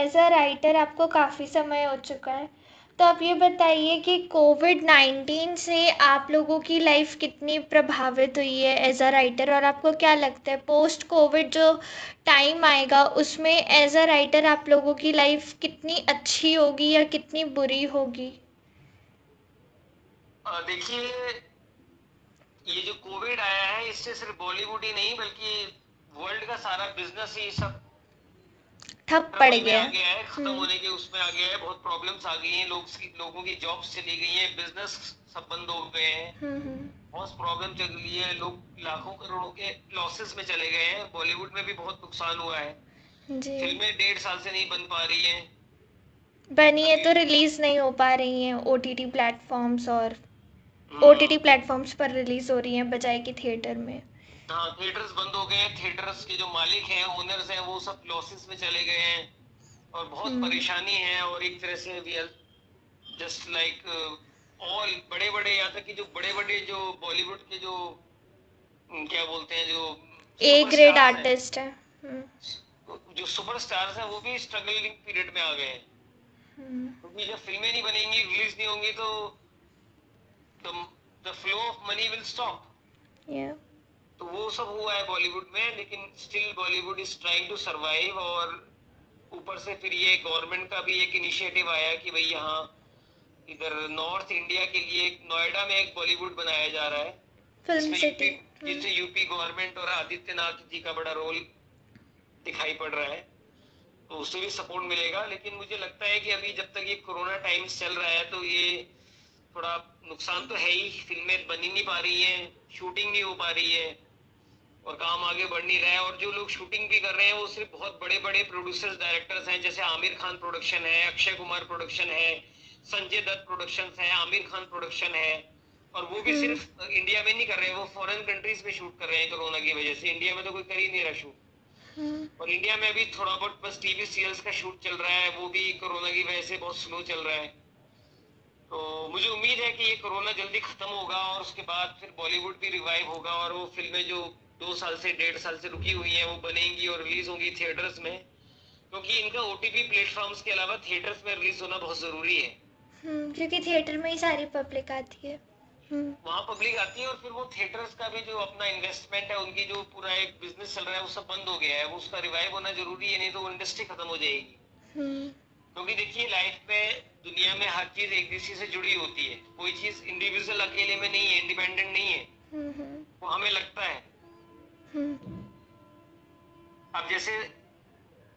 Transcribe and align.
As 0.00 0.16
a 0.16 0.26
writer 0.28 0.76
आपको 0.76 1.06
काफ़ी 1.06 1.46
समय 1.46 1.84
हो 1.84 1.96
चुका 1.96 2.32
है। 2.32 2.48
तो 2.98 3.04
आप 3.04 3.22
ये 3.22 3.34
बताइए 3.34 3.98
कि 4.00 4.16
कोविड 4.32 4.84
नाइन्टीन 4.84 5.54
से 5.56 5.88
आप 5.90 6.28
लोगों 6.30 6.58
की 6.60 6.78
लाइफ 6.78 7.14
कितनी 7.14 7.58
प्रभावित 7.72 8.38
हुई 8.38 8.58
है 8.58 8.76
एज 8.88 9.02
अ 9.02 9.08
राइटर 9.10 9.52
और 9.54 9.64
आपको 9.64 9.92
क्या 9.92 10.14
लगता 10.14 10.50
है 10.50 10.56
पोस्ट 10.56 11.06
कोविड 11.08 11.50
जो 11.50 11.72
टाइम 12.26 12.64
आएगा, 12.64 13.02
उसमें 13.04 13.50
एज 13.52 13.96
अ 13.96 14.04
राइटर 14.04 14.46
आप 14.46 14.68
लोगों 14.68 14.94
की 14.94 15.12
लाइफ 15.12 15.52
कितनी 15.62 15.96
अच्छी 16.08 16.54
होगी 16.54 16.90
या 16.90 17.02
कितनी 17.06 17.44
बुरी 17.44 17.82
होगी? 17.84 18.30
देखिए, 20.66 21.02
ये 22.66 22.82
जो 22.82 22.94
कोविड 22.94 23.40
आया 23.40 23.66
है, 23.66 23.88
इससे 23.90 24.14
सिर्फ़ 24.14 24.38
बॉलीवुड 24.38 24.84
ही 24.84 24.92
नहीं, 24.92 25.16
बल्कि 25.18 25.66
वर्ल्ड 26.14 26.44
का 26.44 26.56
सारा 26.58 26.86
बिज़नेस 26.96 27.36
ही 27.38 27.50
सब 27.50 27.80
ठप 29.08 29.32
पड़ 29.40 29.54
गया। 29.54 29.82
है 29.82 30.24
खत्म 30.24 30.48
हम्म। 30.48 30.58
होने 30.58 30.78
के 30.78 30.88
उसमें 30.88 31.20
आ 31.20 31.30
गया 31.30 31.46
है 31.46 31.56
बहुत 31.56 31.82
प्रॉब्लम्स 31.82 32.26
आ 32.26 32.36
गई 32.36 32.48
हैं 32.48 32.68
लोग 32.68 32.84
लोगों 33.18 33.42
की 33.42 33.54
जॉब्स 33.54 33.94
चली 33.94 34.16
गई 34.16 34.34
हैं 34.34 34.56
बिज़नेस 34.56 35.16
सब 35.34 35.46
बंद 35.50 35.70
हो 35.70 35.92
गए 35.94 36.04
हैं। 36.04 36.40
हम्म, 36.40 36.62
हम्म। 36.62 36.88
बहुत 37.12 37.36
प्रॉब्लम 37.36 37.74
चल 37.74 37.94
रही 37.94 38.18
है 38.18 38.38
लोग 38.38 38.62
लाखों 38.80 39.12
करोड़ों 39.12 39.50
के 39.50 39.70
लॉसेस 39.70 40.34
में 40.36 40.44
चले 40.44 40.70
गए 40.70 40.84
हैं। 40.84 41.12
बॉलीवुड 41.12 41.50
में 41.54 41.64
भी 41.66 41.72
बहुत 41.72 42.00
नुकसान 42.04 42.38
हुआ 42.38 42.58
है। 42.58 42.72
फ़िल्में 43.32 43.96
डेढ़ 43.96 44.18
साल 44.18 44.38
से 44.38 44.52
नहीं 44.52 44.68
बन 44.68 44.78
पा 44.78 45.04
रही 45.04 45.22
हैं। 45.22 45.58
बनी 46.52 46.82
है 46.82 47.04
तो 47.04 47.12
रिलीज़ 47.12 47.60
नहीं 47.60 47.78
हो 47.78 47.90
पा 47.90 48.14
रही 48.14 48.42
हैं 48.44 48.54
ओटीटी 48.54 49.06
प्लेटफॉर्म्स 49.06 49.88
और 49.88 50.16
ओटीटी 51.04 51.38
प्लेटफॉर्म्स 51.38 51.92
पर 51.92 52.10
रिलीज़ 52.10 52.52
हो 52.52 52.58
रही 52.58 52.74
हैं 52.76 52.90
बजाय 52.90 53.18
कि 53.18 53.32
थिएटर 53.32 53.74
में। 53.74 54.02
हाँ 54.50 54.70
थिएटर्स 54.72 55.10
बंद 55.12 55.34
हो 55.34 55.46
गए 55.46 55.68
थिएटर्स 55.74 56.24
के 56.24 56.36
जो 56.36 56.46
मालिक 56.48 56.84
हैं 56.84 57.04
ओनर्स 57.16 57.50
हैं 57.50 57.60
वो 57.60 57.78
सब 57.80 58.02
लॉसेस 58.06 58.46
में 58.48 58.56
चले 58.56 58.84
गए 58.84 58.98
हैं 58.98 59.38
और 59.94 60.06
बहुत 60.06 60.26
हम्म। 60.26 60.48
परेशानी 60.48 60.94
है 60.94 61.20
और 61.22 61.42
एक 61.42 61.60
तरह 61.62 61.76
से 61.76 61.98
we 62.00 62.16
are 62.16 62.28
just 63.18 63.48
like 63.50 63.82
all 64.60 64.94
बड़े 65.10 65.30
बड़े 65.30 65.56
यहाँ 65.56 65.72
तक 65.72 65.84
कि 65.86 65.94
जो 65.94 66.04
बड़े 66.14 66.32
बड़े 66.32 66.58
जो 66.60 66.80
बॉलीवुड 67.02 67.42
के 67.42 67.58
जो 67.58 67.74
क्या 68.90 69.24
बोलते 69.24 69.54
हैं 69.54 69.66
जो 69.68 69.84
ए 70.40 70.64
ग्रेड 70.64 70.98
आर्टिस्ट 70.98 71.58
है 71.58 71.68
हम्म। 72.04 73.14
जो 73.14 73.26
सुपरस्टार्स 73.26 73.96
हैं 73.96 74.04
वो 74.06 74.20
भी 74.20 74.38
स्ट्रगलिंग 74.38 74.94
पीरियड 75.06 75.34
में 75.34 75.40
आ 75.42 75.52
गए 75.52 75.64
हैं 75.64 75.84
हम्म। 76.58 76.88
क्योंकि 77.00 77.26
जब 77.26 77.38
फ़िल्में 77.38 77.72
नहीं 77.72 77.82
बनेंगी 77.82 78.18
रिलीज़ 78.18 78.56
नहीं 78.56 78.68
होंगी 78.68 78.92
तो 78.94 79.38
the 80.60 81.32
flow 81.34 81.58
of 81.58 81.88
money 81.88 82.08
will 82.08 82.22
stop 82.24 82.64
तो 84.20 84.26
वो 84.26 84.48
सब 84.50 84.68
हुआ 84.68 84.94
है 84.94 85.06
बॉलीवुड 85.06 85.46
में 85.54 85.76
लेकिन 85.76 86.06
still 86.18 86.52
Bollywood 86.56 86.98
is 87.00 87.18
trying 87.20 87.48
to 87.48 87.56
survive 87.56 88.16
और 88.18 88.54
ऊपर 89.32 89.58
से 89.58 89.74
फिर 89.82 89.92
ये 89.94 90.16
गवर्नमेंट 90.24 90.68
का 90.70 90.80
भी 90.80 90.98
एक 91.02 91.14
इनिशिएटिव 91.16 91.70
आया 91.70 91.94
कि 91.94 92.10
भाई 92.10 92.22
यहाँ 92.22 92.58
इधर 93.48 93.76
नॉर्थ 93.90 94.32
इंडिया 94.32 94.64
के 94.64 94.78
लिए 94.80 95.08
नोएडा 95.24 95.64
में 95.66 95.74
एक 95.76 95.94
बॉलीवुड 95.94 96.34
बनाया 96.36 96.68
जा 96.68 96.86
रहा 96.88 97.00
है। 97.00 97.12
जिससे 98.64 98.90
यूपी 98.90 99.24
गवर्नमेंट 99.24 99.78
और 99.78 99.88
आदित्यनाथ 99.88 100.58
जी 100.70 100.80
का 100.80 100.92
बड़ा 100.92 101.12
रोल 101.12 101.38
दिखाई 102.44 102.74
पड़ 102.74 102.90
रहा 102.94 103.06
है। 103.06 103.20
तो 104.10 104.16
उससे 104.16 104.40
भी 104.40 104.50
सपोर्ट 104.50 104.84
मिलेगा 104.84 105.24
लेकिन 105.26 105.54
मुझे 105.54 105.78
लगता 105.78 106.06
है 106.06 106.20
कि 106.20 106.30
अभी 106.30 106.52
जब 106.52 106.72
तक 106.74 106.84
ये 106.88 106.94
कोरोना 107.06 107.36
टाइम्स 107.38 107.78
चल 107.80 107.94
रहा 107.94 108.10
है 108.10 108.24
तो 108.30 108.42
ये 108.44 108.82
थोड़ा 109.56 109.76
नुकसान 110.08 110.46
तो 110.48 110.54
है 110.54 110.70
ही। 110.70 110.90
फ़िल्में 111.08 111.46
बनी 111.48 111.72
नहीं 111.72 111.84
पा 111.84 111.98
रही 111.98 112.22
हैं 112.22 112.52
शूटिंग 112.76 113.10
नहीं 113.10 113.22
हो 113.22 113.34
पा 113.34 113.50
रही 113.50 113.72
है। 113.72 114.07
और 114.84 114.94
काम 114.96 115.24
आगे 115.24 115.46
बढ़ 115.46 115.64
नहीं 115.64 115.80
रहा 115.80 115.90
है 115.90 116.00
और 116.00 116.16
जो 116.16 116.30
लोग 116.32 116.50
शूटिंग 116.50 116.88
भी 116.88 116.98
कर 117.00 117.14
रहे 117.14 117.26
हैं 117.26 117.34
वो 117.34 117.46
सिर्फ़ 117.48 117.72
बहुत 117.72 117.98
बड़े 118.02 118.18
बड़े 118.20 118.42
प्रोड्यूसर्स 118.46 118.98
डायरेक्टर्स 118.98 119.48
हैं 119.48 119.60
जैसे 119.62 119.82
आमिर 119.84 120.14
खान 120.14 120.36
प्रोडक्शन 120.38 120.84
है 120.84 121.02
अक्षय 121.06 121.34
कुमार 121.34 121.64
प्रोडक्शन 121.64 122.10
है 122.12 122.30
संजय 122.86 123.20
दत्त 123.22 123.44
प्रोडक्शन 123.46 123.92
है 123.98 124.10
आमिर 124.12 124.46
खान 124.46 124.64
प्रोडक्शन 124.66 125.14
है 125.16 125.32
और 125.94 126.04
वो 126.04 126.20
भी 126.20 126.30
हम्म। 126.30 126.40
सिर्फ़ 126.40 126.90
इंडिया 126.92 127.22
में 127.22 127.32
नहीं 127.32 127.46
कर 127.46 127.58
रहे 127.58 127.68
हैं 127.68 127.76
वो 127.76 127.84
फॉरेन 127.94 128.22
कंट्रीज़ 128.24 128.64
में 128.64 128.72
शूट 128.72 128.98
कर 128.98 129.06
रहे 129.06 129.18
हैं 129.18 129.30
कोरोना 129.30 129.58
की 129.60 129.72
वजह 129.74 129.94
से 129.96 130.10
इंडिया 130.10 130.34
में 130.34 130.44
तो 130.44 130.50
कोई 130.52 130.62
कर 130.64 130.78
ही 130.78 130.88
नहीं 130.88 131.04
रहा 131.04 131.12
शूट 131.14 131.46
हम्म। 131.96 132.28
और 132.40 132.50
इंडिया 132.50 132.76
में 132.76 132.88
अभी 132.88 133.04
थोड़ा 133.12 133.36
बहुत 133.36 133.60
बस 133.64 133.78
टीवी 133.82 134.06
सीरियल्स 134.08 134.40
का 134.40 134.50
शूट 134.54 134.82
चल 134.82 134.96
रहा 134.96 135.12
है 135.12 135.30
वो 135.36 135.48
भी 135.50 135.72
कोरोना 135.78 136.10
की 136.10 136.22
वजह 136.24 136.42
से 136.44 136.56
बहुत 136.58 136.78
स्लो 136.78 137.02
चल 137.04 137.20
रहा 137.20 137.36
है 137.36 137.46
तो 138.70 138.80
मुझे 139.08 139.28
उम्मीद 139.28 139.60
है 139.60 139.70
कि 139.72 139.84
ये 139.84 139.96
कोरोना 139.98 140.32
जल्दी 140.34 140.60
खत्म 140.62 140.86
होगा 140.88 141.16
और 141.28 141.40
उसके 141.40 141.62
बाद 141.68 141.96
फिर 142.00 142.10
बॉलीवुड 142.16 142.58
भी 142.60 142.68
रिवाइव 142.70 143.06
होगा 143.08 143.32
और 143.36 143.52
वो 143.52 143.64
फ़िल्में 143.76 144.02
जो 144.08 144.20
दो 144.60 144.74
साल 144.74 144.96
से 144.96 145.12
डेढ़ 145.12 145.36
साल 145.38 145.58
से 145.58 145.68
रुकी 145.68 145.90
हुई 145.90 146.10
है 146.10 146.26
वो 146.26 146.36
बनेंगी 146.36 146.86
और 146.86 147.02
रिलीज़ 147.02 147.30
होंगी 147.30 147.50
थिएटर्स 147.50 147.98
में। 147.98 148.18
क्योंकि 148.90 149.18
इनका 149.18 149.40
ओटीपी 149.40 149.82
प्लेटफॉर्म्स 149.88 150.42
के 150.42 150.50
अलावा 150.50 150.76
थिएटर्स 150.76 151.24
में 151.26 151.34
रिलीज़ 151.36 151.62
होना 151.62 151.78
बहुत 151.78 152.00
ज़रूरी 152.00 152.36
है। 152.38 152.62
हम्म, 153.04 153.32
क्योंकि 153.32 153.60
थिएटर 153.60 153.96
में 153.96 154.10
ही 154.10 154.18
सारी 154.18 154.44
पब्लिक 154.44 154.90
आती 154.90 155.28
है। 155.28 155.40
हम्म। 155.92 156.16
वहाँ 156.26 156.42
पब्लिक 156.42 156.76
आती 156.76 157.00
है 157.00 157.06
और 157.06 157.18
फिर 157.22 157.30
वो 157.30 157.50
थिएटर्स 157.58 157.94
का 157.94 158.08
भी 158.08 158.20
जो 158.20 158.38
अपना 158.38 158.66
इन्वेस्टमेंट 158.66 159.30
है 159.30 159.36
उनकी 159.38 159.64
जो 159.64 159.82
पूरा 159.82 160.14
एक 160.14 160.38
बिज़नेस 160.40 160.74
चल 160.74 160.84
रहा 160.84 160.94
है 160.94 161.02
वो 161.02 161.08
सब 161.08 161.26
बंद 161.26 161.48
हो 161.48 161.58
गया 161.58 161.76
है। 161.76 161.86
वो 161.86 161.96
उसका 161.96 162.18
रिवाइव 162.18 162.52
होना 162.52 162.72
ज़रूरी 162.72 163.12
है 163.12 163.18
नहीं 163.18 163.32
तो 163.32 163.40
वो 163.40 163.50
इंडस्ट्री 163.50 163.84
खत्म 163.84 164.04
हो 164.04 164.16
जाएगी। 164.16 164.56
हम्म। 164.96 165.28
क्योंकि 165.74 165.94
देखिए 165.94 166.28
लाइफ 166.28 166.58
में 166.70 167.02
दुनिया 167.24 167.54
में 167.54 167.66
हर 167.66 167.84
चीज़ 167.84 168.12
एक 168.12 168.30
दूसरे 168.30 168.54
से 168.54 168.66
जुड़ी 168.66 168.94
होती 168.94 169.26
है। 169.26 169.34
कोई 169.34 169.72
चीज़ 169.72 170.02
इंडिविजुअल 170.04 170.60
अकेले 170.60 170.96
में 170.96 171.10
नहीं 171.12 171.26
है 171.26 171.40
इंडिपेंडेंट 171.40 171.92
नहीं 171.92 172.06
है। 172.06 172.28
वो 173.22 173.28
हमें 173.28 173.50
लगता 173.50 173.84
है। 173.84 174.17
अब 174.88 175.20
जैसे 177.10 177.32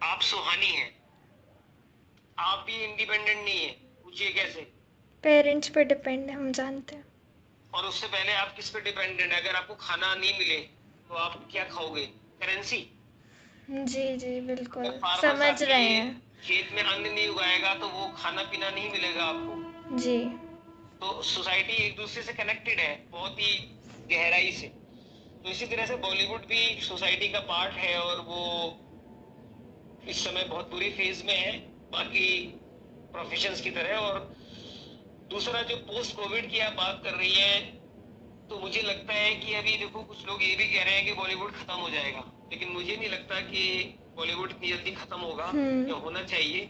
आप 0.03 0.22
सुहानी 0.22 0.67
हैं 0.67 0.91
आप 2.38 2.63
भी 2.67 2.84
इंडिपेंडेंट 2.84 3.38
नहीं 3.38 3.59
है 3.59 3.69
पूछिए 4.03 4.31
कैसे? 4.31 4.62
पेरेंट्स 5.23 5.69
पे 5.69 5.84
डिपेंड 5.84 6.29
है 6.29 6.35
हम 6.35 6.51
जानते 6.51 6.95
हैं। 6.95 7.06
और 7.73 7.85
उससे 7.85 8.07
पहले 8.07 8.34
आप 8.34 8.56
किस 8.56 8.69
पे 8.69 8.81
डिपेंडेंट 8.81 9.34
है? 9.34 9.41
अगर 9.41 9.56
आपको 9.56 9.75
खाना 9.75 10.16
नहीं 10.16 10.39
मिले 10.39 10.57
तो 10.57 11.16
आप 11.16 11.47
क्या 11.51 11.63
खाओगे? 11.63 12.06
करेंसी 12.41 12.89
जी 13.69 14.18
जी 14.18 14.41
बिल्कुल। 14.41 15.00
समझ 15.22 15.63
रहे 15.63 15.83
हैं। 15.83 16.22
खेत 16.44 16.69
में 16.73 16.83
अन्न 16.83 17.06
नहीं 17.06 17.28
उगाएगा 17.28 17.75
तो 17.75 17.88
वो 17.88 18.13
खाना 18.18 18.44
पीना 18.44 18.69
नहीं 18.69 18.91
मिलेगा 18.91 19.23
आपको। 19.23 19.97
जी। 19.97 20.25
तो 21.01 21.22
सोसाइटी 21.23 21.73
एक 21.85 21.95
दूसरे 21.95 22.23
से 22.23 22.33
कनेक्टेड 22.33 22.79
है 22.79 23.07
बहुत 23.12 23.39
ही 23.39 23.53
गहराई 24.12 24.51
से। 24.51 24.72
तो 25.44 25.50
इसी 25.50 25.66
तरह 25.66 25.85
से 25.85 25.96
बॉलीवुड 25.96 26.40
भी 26.40 26.81
सोसाइटी 26.81 27.29
का 27.29 27.40
पार्ट 27.40 27.74
है 27.74 28.00
और 28.00 28.19
वो 28.22 28.41
इस 30.09 30.24
समय 30.25 30.44
बहुत 30.44 30.69
बुरी 30.72 30.90
फ़ेज़ 30.91 31.24
में 31.24 31.38
है। 31.38 31.57
बाकी 31.91 32.59
प्रोफेशंस 33.13 33.62
की 33.62 33.72
तरह 33.72 33.97
और 33.97 34.19
दूसरा 35.30 35.62
जो 35.62 35.75
पोस्ट 35.78 36.16
कोविड 36.16 36.51
की 36.51 36.59
आप 36.59 36.74
बात 36.74 37.01
कर 37.03 37.13
रही 37.13 37.34
है 37.34 37.81
तो 38.50 38.59
मुझे 38.59 38.81
लगता 38.81 39.13
है 39.13 39.35
कि 39.35 39.53
अभी 39.53 39.78
देखो 39.78 40.03
कुछ 40.03 40.25
लोग 40.25 40.44
ये 40.44 40.56
भी 40.56 40.74
कह 40.74 40.84
रहे 40.84 40.94
हैं 40.94 41.06
कि 41.06 41.13
बॉलीवुड 41.13 41.51
खत्म 41.51 41.74
हो 41.74 41.90
जाएगा। 41.90 42.24
लेकिन 42.51 42.69
मुझे 42.69 42.96
नहीं 42.96 43.09
लगता 43.09 43.40
कि 43.41 43.96
बॉलीवुड 44.16 44.51
इतनी 44.51 44.69
जल्दी 44.69 44.91
खत्म 44.91 45.19
होगा 45.19 45.46
हम्म। 45.46 45.88
या 45.90 45.96
होना 45.96 46.24
चाहिए। 46.24 46.66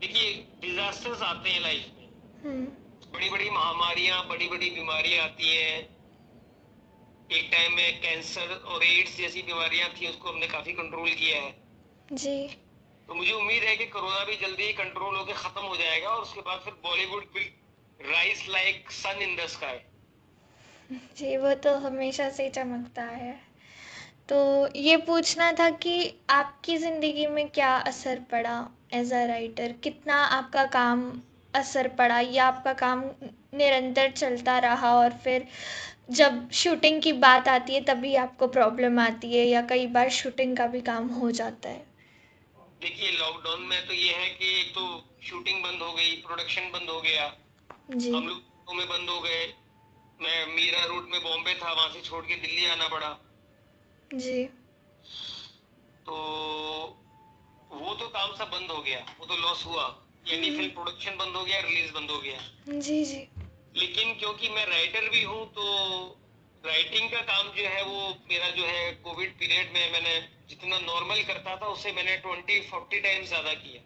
देखिए 0.00 0.32
डिजास्टर्स 0.60 1.22
आते 1.22 1.50
हैं 1.50 1.60
लाइफ 1.60 1.90
में। 1.98 2.06
हम्म। 2.44 2.64
बड़ी 3.12 3.30
बड़ी 3.30 3.50
महामारियाँ 3.50 4.28
बड़ी 4.28 4.48
बड़ी 4.48 4.70
बीमारियाँ 4.70 5.24
आती 5.24 5.56
हैं। 5.56 5.93
एक 7.30 7.48
टाइम 7.52 7.72
में 7.72 8.00
कैंसर 8.00 8.54
और 8.66 8.84
एड्स 8.84 9.16
जैसी 9.16 9.42
बीमारियाँ 9.42 9.88
थी 9.90 10.08
उसको 10.08 10.28
हमने 10.28 10.46
काफ़ी 10.46 10.72
कंट्रोल 10.72 11.10
किया 11.12 11.40
है। 11.42 11.54
जी। 12.12 12.36
तो 13.08 13.14
मुझे 13.14 13.32
उम्मीद 13.32 13.62
है 13.62 13.76
कि 13.76 13.86
कोरोना 13.86 14.24
भी 14.24 14.36
जल्दी 14.36 14.62
ही 14.62 14.72
कंट्रोल 14.72 15.16
होकर 15.16 15.32
खत्म 15.32 15.62
हो 15.62 15.76
जाएगा 15.76 16.08
और 16.08 16.22
उसके 16.22 16.40
बाद 16.40 16.60
फिर 16.60 16.74
Bollywood 16.82 17.24
will 17.34 18.12
rise 18.12 18.44
like 18.48 18.90
sun 18.90 19.22
in 19.22 19.36
the 19.36 19.46
sky 19.48 19.78
जी 21.18 21.36
वो 21.36 21.54
तो 21.54 21.74
हमेशा 21.78 22.28
से 22.30 22.48
चमकता 22.50 23.02
है। 23.02 23.34
तो 24.28 24.36
ये 24.76 24.96
पूछना 24.96 25.50
था 25.52 25.68
कि 25.70 25.96
आपकी 26.30 26.76
ज़िंदगी 26.78 27.26
में 27.26 27.48
क्या 27.48 27.74
असर 27.88 28.20
पड़ा 28.30 28.56
एज 28.94 29.12
अ 29.12 29.24
राइटर 29.26 29.72
कितना 29.82 30.14
आपका 30.14 30.64
काम 30.70 31.10
असर 31.54 31.88
पड़ा 31.88 32.20
या 32.20 32.46
आपका 32.46 32.72
काम 32.72 33.04
निरंतर 33.54 34.10
चलता 34.10 34.58
रहा 34.58 34.94
और 34.94 35.12
फिर 35.24 35.46
जब 36.08 36.50
शूटिंग 36.50 37.02
की 37.02 37.12
बात 37.12 37.48
आती 37.48 37.74
है 37.74 37.80
तभी 37.80 38.14
आपको 38.14 38.46
प्रॉब्लम 38.46 38.98
आती 38.98 39.32
है 39.36 39.44
या 39.46 39.62
कई 39.62 39.86
बार 39.86 40.10
शूटिंग 40.10 40.56
का 40.56 40.66
भी 40.66 40.80
काम 40.80 41.08
हो 41.08 41.30
जाता 41.30 41.68
है? 41.68 41.86
देखिए 42.80 43.10
लॉकडाउन 43.10 43.62
में 43.62 43.86
तो 43.86 43.92
ये 43.92 44.12
है 44.12 44.28
कि 44.30 44.60
एक 44.60 44.74
तो 44.74 45.12
शूटिंग 45.22 45.62
बंद 45.62 45.82
हो 45.82 45.92
गई 45.92 46.16
प्रोडक्शन 46.16 46.70
बंद 46.72 46.90
हो 46.90 47.00
गया। 47.00 47.32
जी। 47.90 48.12
हम 48.12 48.28
लोग 48.28 48.76
में 48.76 48.88
बंद 48.88 49.10
हो 49.10 49.20
गए। 49.20 49.46
मैं 50.20 50.46
मीरा 50.46 50.84
रूट 50.84 51.08
में 51.10 51.22
बॉम्बे 51.22 51.54
था 51.54 51.72
वहाँ 51.72 51.88
से 51.88 52.00
छोड़ 52.00 52.24
के 52.24 52.34
दिल्ली 52.34 52.66
आना 52.66 52.88
पड़ा। 52.88 53.08
जी। 54.14 54.44
तो 56.06 56.14
वो 57.70 57.94
तो 57.94 58.08
काम 58.08 58.34
सब 58.36 58.50
बंद 58.50 58.70
हो 58.70 58.82
गया 58.82 58.98
वो 59.20 59.26
तो 59.26 59.36
लॉस 59.36 59.64
हुआ। 59.66 59.84
यानी 60.28 60.50
फ़िल्म 60.50 60.68
प्रोडक्शन 60.70 61.16
बंद 61.16 61.36
हो 61.36 61.44
गया 61.44 61.60
रिलीज़ 61.60 61.92
बंद 61.92 62.10
हो 62.10 62.18
गया। 62.18 62.78
जी 62.80 63.04
जी। 63.04 63.28
लेकिन 63.74 64.12
क्योंकि 64.14 64.48
मैं 64.48 64.66
राइटर 64.66 65.08
भी 65.08 65.22
हूँ 65.22 65.46
तो 65.52 65.64
राइटिंग 66.64 67.10
का 67.10 67.20
काम 67.22 67.48
जो 67.56 67.68
है 67.68 67.82
वो 67.84 68.08
मेरा 68.30 68.50
जो 68.50 68.66
है 68.66 68.92
कोविड 69.04 69.32
पीरियड 69.38 69.72
में 69.72 69.92
मैंने 69.92 70.20
जितना 70.48 70.78
नॉर्मल 70.80 71.22
करता 71.22 71.56
था 71.56 71.66
उससे 71.68 71.92
मैंने 71.92 72.16
ट्वेंटी 72.16 72.60
फोर्टी 72.68 73.00
टाइम्स 73.00 73.28
ज़्यादा 73.28 73.52
किया। 73.54 73.82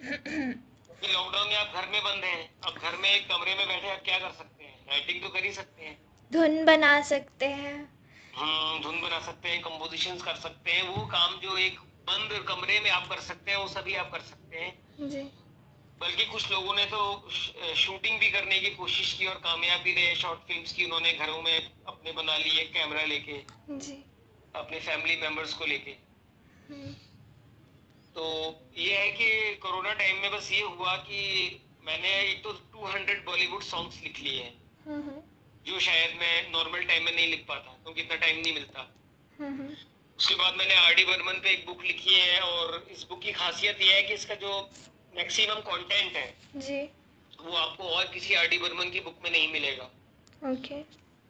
क्योंकि 0.00 1.12
लॉकडाउन 1.12 1.48
में 1.48 1.56
आप 1.56 1.74
घर 1.74 1.88
में 1.88 2.00
बंद 2.02 2.24
हैं 2.24 2.48
अब 2.64 2.74
घर 2.74 2.96
में 2.96 3.10
एक 3.10 3.28
कमरे 3.28 3.54
में 3.54 3.66
बैठे 3.68 3.90
आप 3.90 4.02
क्या 4.04 4.18
कर 4.18 4.32
सकते 4.32 4.64
हैं? 4.64 4.74
राइटिंग 4.90 5.22
तो 5.22 5.28
कर 5.28 5.44
ही 5.44 5.52
सकते 5.52 5.84
हैं। 5.84 5.98
धुन 6.30 6.64
बना 6.64 7.00
सकते 7.02 7.46
हैं। 7.46 7.76
हम्म 8.36 8.82
धुन 8.82 9.00
बना 9.00 9.20
सकते 9.20 9.48
हैं 9.48 9.60
कंपोजिशंस 9.62 10.22
कर 10.22 10.34
सकते 10.36 10.70
हैं 10.70 10.82
वो 10.88 11.06
काम 11.06 11.38
जो 11.40 11.56
एक 11.58 11.78
बंद 12.08 12.44
कमरे 12.48 12.80
में 12.80 12.90
आप 12.90 13.08
कर 13.08 13.20
सकते 13.22 13.50
हैं 13.50 13.58
वो 13.58 13.68
सभी 13.68 13.94
आप 13.94 14.10
कर 14.12 14.20
सकते 14.22 14.56
हैं। 14.56 15.08
जी। 15.10 15.22
बल्कि 16.00 16.24
कुछ 16.26 16.50
लोगों 16.50 16.74
ने 16.74 16.84
तो 16.84 16.98
शूटिंग 17.76 18.18
भी 18.20 18.30
करने 18.30 18.58
की 18.60 18.70
कोशिश 18.70 19.12
की 19.12 19.26
और 19.26 19.34
कामयाब 19.44 19.80
भी 19.80 19.92
रहे 19.94 20.14
शॉर्ट 20.16 20.40
फिल्म्स 20.48 20.72
की। 20.72 20.84
उन्होंने 20.84 21.12
घरों 21.12 21.42
में 21.42 21.70
अपने 21.86 22.12
बना 22.12 22.36
लिए 22.36 22.64
कैमरा 22.74 23.04
लेके 23.04 23.38
जी। 23.78 23.94
अपने 24.54 24.80
फैमिली 24.80 25.16
मेंबर्स 25.16 25.54
को 25.54 25.66
लेके। 25.66 25.90
हम्म, 26.70 26.92
तो 28.14 28.24
ये 28.76 28.96
है 28.98 29.10
कि 29.12 29.54
कोरोना 29.54 29.92
टाइम 29.94 30.18
में 30.18 30.30
बस 30.30 30.50
ये 30.52 30.60
हुआ 30.60 30.96
कि 30.96 31.20
मैंने 31.84 32.12
एक 32.20 32.42
तो 32.44 32.52
200 32.74 33.24
बॉलीवुड 33.24 33.62
सॉन्ग्स 33.62 34.02
लिख 34.02 34.20
लिए 34.20 34.42
हैं 34.42 34.54
हम्म, 34.86 35.02
हम्म, 35.02 35.20
जो 35.66 35.80
शायद 35.80 36.16
मैं 36.20 36.52
नॉर्मल 36.52 36.84
टाइम 36.84 37.04
में 37.04 37.14
नहीं 37.14 37.28
लिख 37.28 37.44
पाता 37.48 37.72
क्योंकि 37.82 38.00
इतना 38.00 38.16
टाइम 38.16 38.40
नहीं 38.40 38.54
मिलता। 38.54 38.92
उसके 40.18 40.34
बाद 40.34 40.54
मैंने 40.54 40.74
आर 40.74 40.94
डी 40.94 41.04
बर्मन 41.04 41.40
पे 41.40 41.50
एक 41.50 41.66
बुक 41.66 41.82
लिखी 41.84 42.14
है 42.14 42.40
और 42.40 42.86
इस 42.90 43.02
बुक 43.08 43.20
की 43.22 43.32
खासियत 43.32 43.82
यह 43.82 43.94
है 43.94 44.02
कि 44.02 44.14
इसका 44.14 44.34
जो 44.34 44.52
मैक्सिमम 45.16 45.60
कंटेंट 45.66 46.16
है 46.16 46.60
जी 46.60 46.80
वो 47.40 47.56
आपको 47.56 47.88
और 47.96 48.06
किसी 48.14 48.34
आर 48.34 48.48
डी 48.48 48.58
बर्मन 48.58 48.90
की 48.90 49.00
बुक 49.00 49.18
में 49.24 49.30
नहीं 49.30 49.52
मिलेगा 49.52 49.90
ओके 50.50 50.80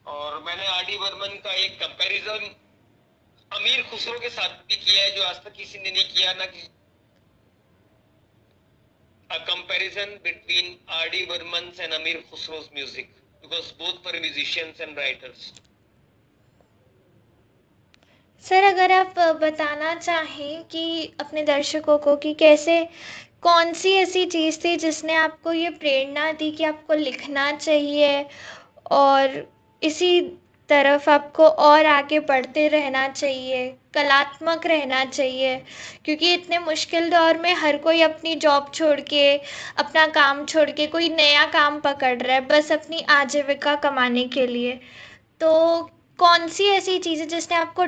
और 0.06 0.42
मैंने 0.44 0.66
आर 0.68 0.84
डी 0.84 0.98
बर्मन 0.98 1.36
का 1.44 1.52
एक 1.64 1.78
कंपैरिजन 1.80 2.48
अमीर 3.50 3.82
खुसरो 3.90 4.18
के 4.18 4.30
साथ 4.30 4.56
भी 4.68 4.76
किया 4.76 5.04
है 5.04 5.10
जो 5.16 5.22
आज 5.24 5.44
तक 5.44 5.52
किसी 5.56 5.78
ने 5.78 5.90
नहीं 5.90 6.08
किया 6.14 6.32
ना 6.34 6.46
कि 6.46 6.68
a 9.30 9.38
comparison 9.40 10.18
between 10.22 10.78
R.D. 10.88 11.26
Burman's 11.26 11.80
and 11.80 11.92
Amir 11.92 12.18
Khusro's 12.22 12.70
music 12.72 13.10
because 13.42 13.72
both 13.72 14.04
were 14.04 14.20
musicians 14.20 14.80
and 14.80 14.96
writers. 14.96 15.52
Sir 18.44 18.62
अगर 18.64 18.92
आप 18.92 19.18
बताना 19.40 19.94
चाहें 19.96 20.64
कि 20.64 20.82
अपने 21.20 21.42
दर्शकों 21.42 21.96
को 21.98 22.14
कि 22.16 22.32
कैसे 22.34 22.76
कौन 23.42 23.72
सी 23.72 23.92
ऐसी 23.92 24.24
चीज़ 24.26 24.58
थी 24.64 24.76
जिसने 24.76 25.14
आपको 25.14 25.52
ये 25.52 25.70
प्रेरणा 25.70 26.32
दी 26.32 26.50
कि 26.50 26.64
आपको 26.64 26.94
लिखना 26.94 27.52
चाहिए? 27.52 28.26
और 28.90 29.52
इसी 29.82 30.20
तरफ़ 30.68 31.10
आपको 31.10 31.46
और 31.46 31.86
आगे 31.86 32.18
बढ़ते 32.20 32.68
रहना 32.68 33.06
चाहिए, 33.08 33.68
कलात्मक 33.94 34.66
रहना 34.66 35.04
चाहिए, 35.04 35.56
क्योंकि 36.04 36.32
इतने 36.34 36.58
मुश्किल 36.58 37.10
दौर 37.10 37.38
में 37.38 37.54
हर 37.54 37.76
कोई 37.76 38.02
अपनी 38.02 38.34
जॉब 38.34 38.70
छोड़ 38.74 39.00
के, 39.00 39.36
अपना 39.78 40.06
काम 40.06 40.44
छोड़ 40.44 40.70
के 40.70 40.86
कोई 40.86 41.08
नया 41.08 41.44
काम 41.46 41.80
पकड़ 41.80 42.22
रहा 42.22 42.34
है, 42.34 42.40
बस 42.40 42.72
अपनी 42.72 43.00
आजीविका 43.10 43.74
कमाने 43.74 44.24
के 44.24 44.46
लिए। 44.46 44.72
तो 45.40 45.82
कौन 46.18 46.48
सी 46.48 46.64
ऐसी 46.64 46.98
चीज़ 46.98 47.24
जिसने 47.24 47.56
आपको 47.56 47.84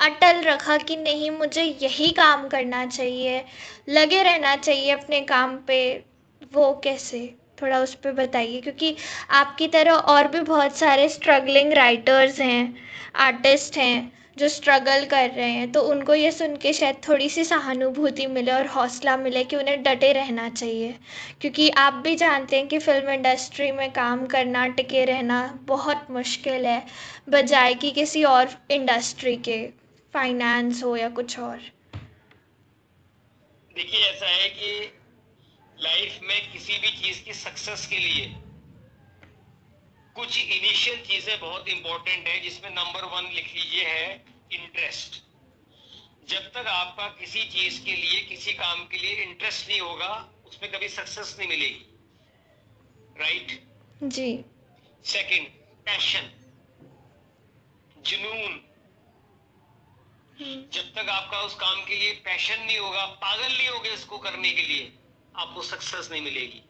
अटल 0.00 0.40
रखा 0.42 0.76
कि 0.76 0.96
नहीं, 0.96 1.30
मुझे 1.30 1.62
यही 1.82 2.10
काम 2.10 2.48
करना 2.48 2.86
चाहिए। 2.86 3.44
लगे 3.88 4.22
रहना 4.22 4.56
चाहिए 4.56 4.90
अपने 4.90 5.20
काम 5.20 5.56
पे। 5.56 6.04
वो 6.52 6.80
कैसे? 6.84 7.34
थोड़ा 7.62 7.78
उस 7.78 7.94
पर 7.94 8.12
बताइए, 8.12 8.60
क्योंकि 8.60 8.96
आपकी 9.30 9.68
तरह 9.68 9.92
और 9.92 10.28
भी 10.28 10.40
बहुत 10.40 10.76
सारे 10.76 11.08
स्ट्रगलिंग 11.08 11.72
राइटर्स 11.72 12.40
हैं 12.40 12.74
आर्टिस्ट 13.16 13.76
हैं, 13.76 14.12
जो 14.38 14.48
स्ट्रगल 14.48 15.04
कर 15.04 15.30
रहे 15.30 15.50
हैं। 15.50 15.72
तो 15.72 15.82
उनको 15.82 16.14
ये 16.14 16.30
सुन 16.32 16.56
के 16.56 16.72
शायद 16.72 16.96
थोड़ी 17.08 17.28
सी 17.28 17.44
सहानुभूति 17.44 18.26
मिले 18.26 18.52
और 18.52 18.66
हौसला 18.66 19.16
मिले 19.16 19.44
कि 19.44 19.56
उन्हें 19.56 19.82
डटे 19.82 20.12
रहना 20.12 20.48
चाहिए। 20.48 20.94
क्योंकि 21.40 21.70
आप 21.70 21.94
भी 21.94 22.14
जानते 22.16 22.56
हैं 22.56 22.66
कि 22.68 22.78
फ़िल्म 22.78 23.10
इंडस्ट्री 23.10 23.72
में 23.72 23.90
काम 23.92 24.26
करना, 24.26 24.66
टिके 24.66 25.04
रहना 25.04 25.58
बहुत 25.62 26.06
मुश्किल 26.10 26.66
है, 26.66 26.82
बजाय 27.28 27.74
कि 27.74 27.90
किसी 27.90 28.24
और 28.24 28.48
इंडस्ट्री 28.70 29.36
के। 29.36 29.79
फाइनेंस 30.14 30.82
हो 30.84 30.96
या 30.96 31.08
कुछ 31.08 31.38
और। 31.38 31.58
देखिए 33.74 34.00
ऐसा 34.00 34.26
है 34.26 34.48
कि 34.48 34.70
लाइफ 35.82 36.18
में 36.22 36.52
किसी 36.52 36.78
भी 36.78 36.90
चीज़ 37.02 37.22
की 37.24 37.32
सक्सेस 37.32 37.86
के 37.86 37.98
लिए 37.98 38.26
कुछ 40.14 40.38
इनिशियल 40.38 41.00
चीज़ें 41.04 41.40
बहुत 41.40 41.68
इंपॉर्टेंट 41.68 42.26
है 42.28 42.40
जिसमें 42.40 42.70
नंबर 42.70 43.04
वन 43.04 43.30
लिख 43.34 43.54
लीजिए 43.54 43.84
है 43.84 44.24
इंटरेस्ट 44.52 45.22
जब 46.28 46.50
तक 46.54 46.66
आपका 46.66 47.06
किसी 47.20 47.44
चीज़ 47.44 47.84
के 47.84 47.94
लिए 47.94 48.20
किसी 48.24 48.52
काम 48.52 48.84
के 48.86 48.98
लिए 48.98 49.22
इंटरेस्ट 49.22 49.68
नहीं 49.68 49.80
होगा 49.80 50.12
उसमें 50.46 50.70
कभी 50.72 50.88
सक्सेस 50.88 51.36
नहीं 51.38 51.48
मिलेगी। 51.48 51.86
Right 53.20 53.46
right? 53.46 54.12
जी। 54.14 54.44
सेकंड 55.04 55.46
पैशन 55.86 56.30
जुनून। 58.06 58.60
जब 60.42 60.92
तक 60.94 61.08
आपका 61.08 61.42
उस 61.42 61.54
काम 61.54 61.84
के 61.84 61.96
लिए 61.96 62.12
पैशन 62.12 62.62
नहीं 62.62 62.78
होगा, 62.78 63.06
पागल 63.06 63.52
नहीं 63.52 63.68
होगे 63.68 63.90
इसको 63.90 64.18
करने 64.18 64.50
के 64.50 64.62
लिए, 64.62 64.92
आपको 65.36 65.62
सक्सेस 65.62 66.08
नहीं 66.10 66.22
मिलेगी। 66.22 66.62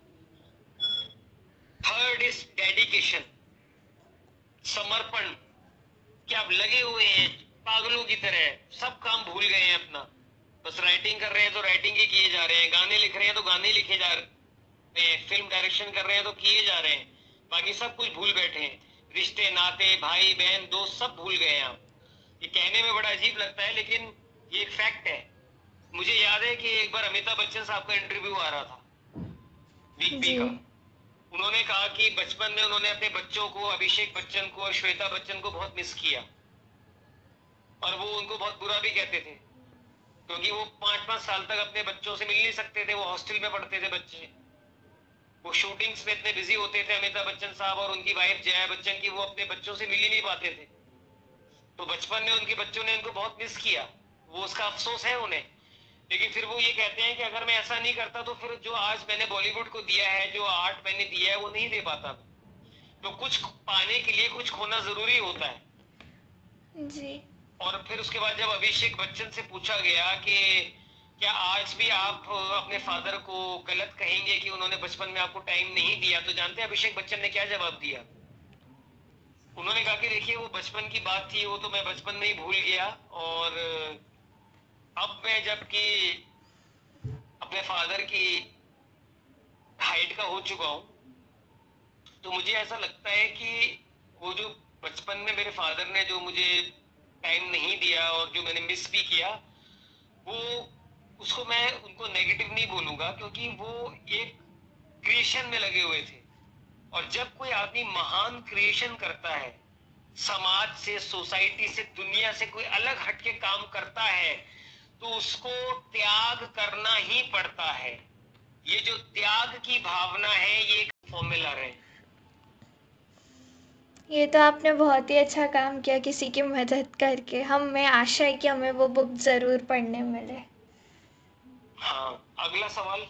थर्ड 1.87 2.23
इज़ 2.23 2.45
डेडिकेशन 2.45 3.25
समर्पण। 4.65 5.37
कि 6.29 6.35
आप 6.35 6.53
लगे 6.53 6.81
हुए 6.81 7.05
हैं, 7.05 7.45
पागलों 7.45 8.05
की 8.05 8.17
तरह, 8.17 8.79
सब 8.79 8.99
काम 8.99 9.25
भूल 9.25 9.45
गए 9.45 9.61
हैं 9.61 9.75
अपना। 9.75 10.09
बस 10.65 10.81
राइटिंग 10.81 11.21
कर 11.21 11.33
रहे 11.33 11.43
हैं 11.43 11.53
तो 11.53 11.61
राइटिंग 11.61 11.97
ही 11.97 12.07
किए 12.07 12.29
जा 12.29 12.45
रहे 12.45 12.57
हैं, 12.57 12.73
गाने 12.73 12.99
लिख 12.99 13.17
रहे 13.17 13.25
हैं 13.25 13.35
तो 13.35 13.43
गाने 13.43 13.73
लिखे 13.73 13.99
जा 13.99 14.13
रहे 14.13 15.07
हैं 15.07 15.29
फ़िल्म 15.29 15.49
डायरेक्शन 15.49 15.91
कर 15.91 16.05
रहे 16.05 16.15
हैं 16.15 16.25
तो 16.25 16.33
किए 16.33 16.65
जा 16.65 16.79
रहे 16.79 16.93
हैं। 16.93 17.13
बाकी 17.51 17.75
सब 17.75 17.97
कुछ 17.97 18.13
भूल 18.13 18.33
बैठे 18.33 18.61
हैं। 18.61 19.05
रिश्ते, 19.17 19.51
नाते, 19.51 19.97
भाई, 19.97 20.35
बहन, 20.35 20.61
दोस्त, 20.61 20.95
सब 20.95 21.17
भूल 21.17 21.37
गए 21.37 21.49
हैं 21.49 21.63
आप। 21.63 21.81
ये 22.41 22.49
कहने 22.49 22.83
में 22.83 22.95
बड़ा 22.95 23.09
अजीब 23.09 23.39
लगता 23.39 23.63
है 23.63 23.75
लेकिन 23.75 24.13
ये 24.53 24.61
एक 24.63 24.71
फैक्ट 24.71 25.07
है। 25.09 25.19
मुझे 25.95 26.13
याद 26.13 26.43
है 26.43 26.55
कि 26.57 26.69
एक 26.81 26.93
बार 26.93 27.05
अमिताभ 27.05 27.39
बच्चन 27.39 27.65
साहब 27.65 27.87
का 27.87 27.95
इंटरव्यू 27.95 28.35
आ 28.35 28.49
रहा 28.49 28.63
था 28.65 28.79
वीक 29.99 30.21
बी 30.21 30.37
का। 30.39 30.45
उन्होंने 31.33 31.63
कहा 31.63 31.87
कि 31.89 32.11
बचपन 32.11 32.53
में 32.53 32.63
उन्होंने 32.63 32.91
अपने 32.91 33.09
बच्चों 33.09 33.49
को 33.49 33.67
अभिषेक 33.69 34.15
बच्चन 34.15 34.49
को 34.57 34.63
और 34.63 34.73
श्वेता 34.73 35.09
बच्चन 35.09 35.41
को 35.41 35.51
बहुत 35.51 35.77
मिस 35.77 35.95
किया। 35.95 36.21
और 37.85 37.99
वो 37.99 38.07
उनको 38.19 38.39
बहुत 38.39 38.59
बुरा 38.61 38.79
भी 38.79 38.91
कहते 38.91 39.21
थे 39.21 39.35
क्योंकि 40.27 40.51
वो 40.51 40.65
पाँच 40.81 41.07
पाँच 41.09 41.21
साल 41.21 41.45
तक 41.45 41.59
अपने 41.59 41.83
बच्चों 41.83 42.17
से 42.17 42.27
मिल 42.27 42.37
नहीं 42.37 42.53
सकते 42.55 42.85
थे 42.89 42.95
वो 42.95 43.05
हॉस्टल 43.05 43.39
में 43.43 43.51
पढ़ते 43.53 43.83
थे 43.83 43.89
बच्चे। 43.91 44.29
वो 45.45 45.53
शूटिंग्स 45.53 46.07
में 46.07 46.13
इतने 46.15 46.33
बिज़ी 46.33 46.55
होते 46.55 46.83
थे 46.89 46.99
अमिताभ 46.99 47.27
बच्चन 47.27 47.53
साहब 47.55 47.79
और 47.79 47.91
उनकी 47.93 48.13
वाइफ 48.15 48.43
जया 48.45 48.67
बच्चन 48.67 49.01
की 49.03 49.09
वो 49.11 49.23
अपने 49.23 49.45
बच्चों 49.47 49.75
से 49.75 49.87
मिल 49.87 49.99
ही 49.99 50.09
नहीं 50.09 50.23
पाते 50.23 50.49
थे। 50.51 50.80
तो 51.81 51.87
बचपन 51.87 52.23
में 52.23 52.33
उनके 52.33 52.55
बच्चों 52.55 52.83
ने 52.85 52.97
उनको 52.97 53.11
बहुत 53.11 53.37
मिस 53.41 53.57
किया। 53.57 53.83
वो 54.29 54.43
उसका 54.45 54.65
अफसोस 54.65 55.05
है 55.05 55.19
उन्हें। 55.19 55.45
लेकिन 56.13 56.33
फिर 56.33 56.45
वो 56.45 56.59
ये 56.59 56.73
कहते 56.73 57.03
हैं 57.03 57.17
कि 57.17 57.23
अगर 57.23 57.45
मैं 57.45 57.55
ऐसा 57.55 57.79
नहीं 57.81 57.95
करता 57.95 58.23
तो 58.23 58.35
फिर 58.35 58.61
जो 58.65 58.73
आज 58.73 59.05
मैंने 59.09 59.27
बॉलीवुड 59.27 59.69
को 59.69 59.81
दिया 59.83 60.09
है 60.09 60.31
जो 60.33 60.45
आर्ट 60.45 60.85
मैंने 60.87 61.05
दिया 61.05 61.31
है 61.31 61.39
वो 61.39 61.49
नहीं 61.49 61.71
दे 61.71 61.81
पाता। 61.81 62.13
तो 63.03 63.11
कुछ 63.11 63.37
पाने 63.67 63.99
के 64.01 64.13
लिए 64.13 64.29
कुछ 64.29 64.51
खोना 64.51 64.81
ज़रूरी 64.81 65.19
होता 65.19 65.47
है। 65.47 66.89
जी। 66.89 67.23
और 67.61 67.85
फिर 67.89 68.01
उसके 68.01 68.19
बाद 68.19 68.39
जब 68.39 68.51
अभिषेक 68.51 68.97
बच्चन 68.97 69.31
से 69.31 69.43
पूछा 69.43 69.77
गया 69.81 70.15
कि 70.17 70.39
क्या 71.19 71.33
आज 71.33 71.75
भी 71.75 71.89
आप 71.89 72.29
अपने 72.29 72.79
फादर 72.79 73.17
को 73.17 73.59
गलत 73.59 73.97
कहेंगे 73.99 74.39
कि 74.39 74.51
उन्होंने 74.51 74.77
बचपन 74.77 75.09
में 75.09 75.21
आपको 75.21 75.41
टाइम 75.41 75.73
नहीं 75.75 76.01
दिया 76.01 76.21
तो 76.21 76.33
जानते 76.33 76.63
हैं 76.63 76.69
अभिषेक 76.69 76.97
बच्चन 76.97 77.21
ने 77.21 77.29
क्या 77.29 77.45
जवाब 77.45 77.73
दिया? 77.73 78.05
उन्होंने 79.57 79.85
कहा 79.85 79.95
कि 79.97 80.09
देखिए, 80.09 80.37
वो 80.37 80.49
बचपन 80.49 80.89
की 80.89 81.01
बात 81.01 81.29
थी, 81.33 81.45
वो 81.45 81.57
तो 81.59 81.69
मैं 81.71 81.85
बचपन 81.85 82.15
में 82.15 82.27
ही 82.27 82.33
भूल 82.35 82.55
गया। 82.57 82.87
और 83.13 83.59
अब 84.97 85.23
मैं 85.25 85.45
जबकि 85.45 85.85
अपने 87.43 87.61
फादर 87.63 88.03
की 88.05 88.27
हाइट 89.81 90.17
का 90.17 90.25
हो 90.25 90.41
चुका 90.43 90.67
हूँ 90.67 90.89
तो 92.25 92.31
मुझे 92.31 92.53
ऐसा 92.53 92.77
लगता 92.79 93.11
है 93.11 93.27
कि 93.29 93.79
वो 94.21 94.33
जो 94.33 94.49
बचपन 94.83 95.19
में 95.19 95.37
मेरे 95.37 95.51
फादर 95.51 95.87
ने 95.87 96.05
जो 96.05 96.21
मुझे 96.21 96.49
टाइम 97.23 97.51
नहीं 97.51 97.79
दिया 97.81 98.09
और 98.11 98.31
जो 98.35 98.43
मैंने 98.43 98.61
मिस 98.61 98.91
भी 98.93 99.03
किया, 99.05 99.29
वो 100.27 100.37
उसको 101.21 101.45
मैं 101.45 101.73
उनको 101.75 102.07
नेगेटिव 102.09 102.53
नहीं 102.55 102.67
बोलूँगा, 102.69 103.11
क्योंकि 103.11 103.49
वो 103.51 103.95
एक 104.11 104.39
क्रिएशन 105.05 105.47
में 105.47 105.59
लगे 105.59 105.83
हुए 105.83 106.03
थे। 106.03 106.20
और 106.93 107.09
जब 107.13 107.37
कोई 107.37 107.51
आदमी 107.51 107.83
महान 107.85 108.41
क्रिएशन 108.49 108.95
करता 108.95 109.35
है 109.35 109.59
समाज 110.19 110.77
से 110.77 110.99
सोसाइटी 110.99 111.69
से 111.69 111.83
दुनिया 111.97 112.33
से 112.33 112.47
कोई 112.47 112.65
अलग 112.65 112.99
हटके 112.99 113.33
काम 113.33 113.63
करता 113.73 114.03
है 114.03 114.35
तो 115.01 115.17
उसको 115.17 115.51
त्याग 115.93 116.43
करना 116.57 116.95
ही 116.95 117.23
पड़ता 117.33 117.71
है। 117.73 117.93
ये 118.67 118.81
जो 118.81 118.97
त्याग 118.97 119.55
की 119.59 119.79
भावना 119.79 120.29
है 120.29 120.59
ये 120.65 120.81
एक 120.81 120.91
फॉर्मूला 121.11 121.49
है। 121.49 121.71
ये 124.11 124.27
तो 124.27 124.39
आपने 124.39 124.73
बहुत 124.73 125.11
ही 125.11 125.17
अच्छा 125.17 125.47
काम 125.47 125.81
किया 125.81 125.99
किसी 125.99 126.29
की 126.29 126.43
मदद 126.43 126.97
करके। 127.01 127.43
हम 127.43 127.63
में 127.63 127.85
आशा 127.87 128.25
है 128.25 128.33
कि 128.33 128.49
हमें 128.49 128.71
वो 128.73 128.89
बुक 128.89 129.13
ज़रूर 129.19 129.65
पढ़ने 129.65 130.03
मिले। 130.03 130.39
हाँ 131.79 132.35
अगला 132.39 132.69
सवाल? 132.69 133.07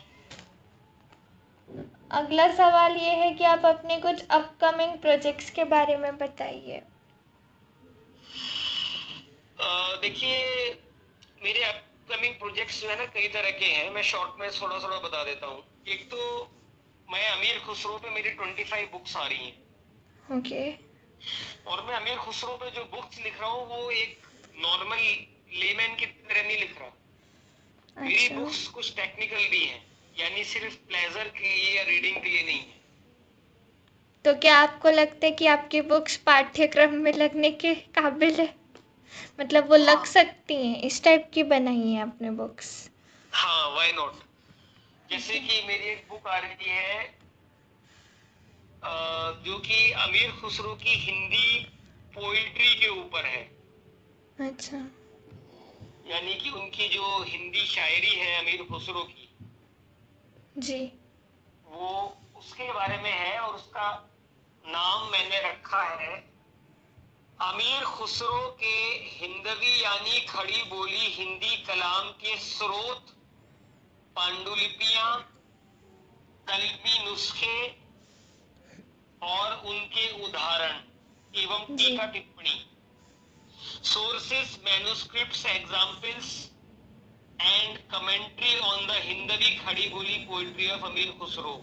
अगला 2.11 2.47
सवाल 2.55 2.97
ये 2.97 3.11
है 3.15 3.31
कि 3.35 3.45
आप 3.45 3.67
अपने 3.67 3.97
कुछ 3.97 4.23
अपकमिंग 4.31 4.93
प्रोजेक्ट्स 4.99 5.51
के 5.51 5.65
बारे 5.65 5.97
में 5.97 6.17
बताइए। 6.19 6.83
देखिए 10.03 10.39
मेरे 11.43 11.63
अपकमिंग 11.65 12.35
प्रोजेक्ट्स 12.35 12.81
जो 12.83 12.89
है 12.89 12.97
ना 12.99 13.05
कई 13.05 13.29
तरह 13.29 13.51
के 13.51 13.67
हैं। 13.67 13.91
मैं 13.91 14.03
शॉर्ट 14.03 14.41
में 14.41 14.51
थोड़ा 14.51 14.79
थोड़ा 14.79 14.99
बता 14.99 15.23
देता 15.25 15.47
हूँ। 15.47 15.63
एक 15.89 16.09
तो 16.11 16.51
मैं 17.09 17.29
अमीर 17.31 17.59
खुसरो 17.67 17.99
पे 17.99 18.11
मेरी 18.11 18.31
25 18.37 18.91
बुक्स 18.93 19.17
आ 19.17 19.27
रही 19.27 19.45
हैं। 19.45 20.39
ओके। 20.39 20.39
okay. 20.39 20.69
और 21.67 21.85
मैं 21.87 21.95
अमीर 21.95 22.17
खुसरो 22.17 22.57
पे 22.57 22.71
जो 22.71 22.85
बुक्स 22.97 23.21
लिख 23.25 23.41
रहा 23.41 23.51
हूँ 23.51 23.67
वो 23.69 23.91
एक 23.91 24.27
नॉर्मल 24.59 24.99
लेमैन 25.61 25.95
की 25.95 26.07
तरह 26.07 26.43
नहीं 26.43 26.59
लिख 26.59 26.79
रहा। 26.79 26.89
अच्छा। 26.89 28.03
मेरी 28.03 28.29
बुक्स 28.35 28.67
कुछ 28.69 28.95
टेक्निकल 28.97 29.49
भी 29.51 29.65
हैं। 29.65 29.90
यानी 30.21 30.45
सिर्फ़ 30.45 30.77
प्लेजर 30.89 31.29
के 31.29 31.49
लिए 31.49 31.77
या 31.77 31.83
रीडिंग 31.83 32.17
के 32.23 32.29
लिए 32.29 32.43
नहीं 32.43 32.59
है। 32.59 32.79
तो 34.25 34.35
क्या 34.35 34.57
आपको 34.59 34.91
लगता 34.91 35.27
है 35.27 35.33
कि 35.33 35.47
आपकी 35.47 35.81
बुक्स 35.91 36.17
पाठ्यक्रम 36.27 36.95
में 36.95 37.13
लगने 37.13 37.51
के 37.51 37.75
काबिल 37.99 38.35
है? 38.41 38.55
मतलब 39.41 39.69
वो 39.71 39.77
हाँ. 39.77 39.85
लग 39.85 40.05
सकती 40.05 40.55
हैं 40.55 40.83
इस 40.83 41.03
टाइप 41.05 41.31
की 41.35 41.43
बनाई 41.43 41.91
है 41.93 42.03
आपने 42.03 42.31
बुक्स 42.31 42.69
हाँ 43.33 43.71
व्हाई 43.71 43.93
नॉट 43.93 44.21
जैसे 45.11 45.39
कि 45.39 45.63
मेरी 45.67 45.85
एक 45.85 46.07
बुक 46.11 46.27
आ 46.27 46.39
रही 46.39 46.71
है 46.71 47.09
जो 49.45 49.59
कि 49.59 49.91
अमीर 49.93 50.31
खुसरो 50.41 50.75
की 50.75 50.95
हिंदी 51.01 51.59
पोइट्री 52.15 52.75
के 52.75 52.89
ऊपर 52.89 53.27
है। 53.27 53.43
अच्छा। 54.39 54.77
यानी 56.07 56.35
कि 56.35 56.51
उनकी 56.51 56.89
जो 56.89 57.23
हिंदी 57.23 57.67
शायरी 57.67 58.15
है 58.15 58.39
अमीर 58.39 58.63
खुसरो 58.71 59.03
की 59.03 59.20
जी। 60.61 60.81
वो 61.67 61.89
उसके 62.37 62.73
बारे 62.73 62.97
में 62.97 63.13
है 63.13 63.39
और 63.39 63.55
उसका 63.55 63.89
नाम 64.65 65.11
मैंने 65.11 65.41
रखा 65.41 65.83
है। 65.83 66.17
अमीर 67.41 67.85
खुसरो 67.85 68.57
के 68.61 68.75
हिंदवी 69.19 69.83
यानी 69.83 70.21
खड़ी 70.27 70.63
बोली 70.63 71.07
हिंदी 71.13 71.57
कलाम 71.57 72.11
के 72.11 72.37
स्रोत 72.37 73.15
पांडुलिपियाँ 74.17 75.11
कलमी 76.49 77.05
नुस्खे 77.05 77.59
और 79.23 79.55
उनके 79.67 80.25
उदाहरण 80.25 80.81
एवं 81.35 81.77
टीका 81.77 82.07
टिप्पणी। 82.07 82.67
Sources 83.85 84.59
manuscripts 84.65 85.43
examples 85.45 86.29
and 87.41 87.79
commentary 87.89 88.55
on 88.63 88.87
the 88.87 88.99
Hindavi 89.09 89.59
Khadi 89.61 89.91
Boli 89.91 90.27
poetry 90.29 90.71
of 90.71 90.83
Amir 90.83 91.13
Khusro. 91.21 91.63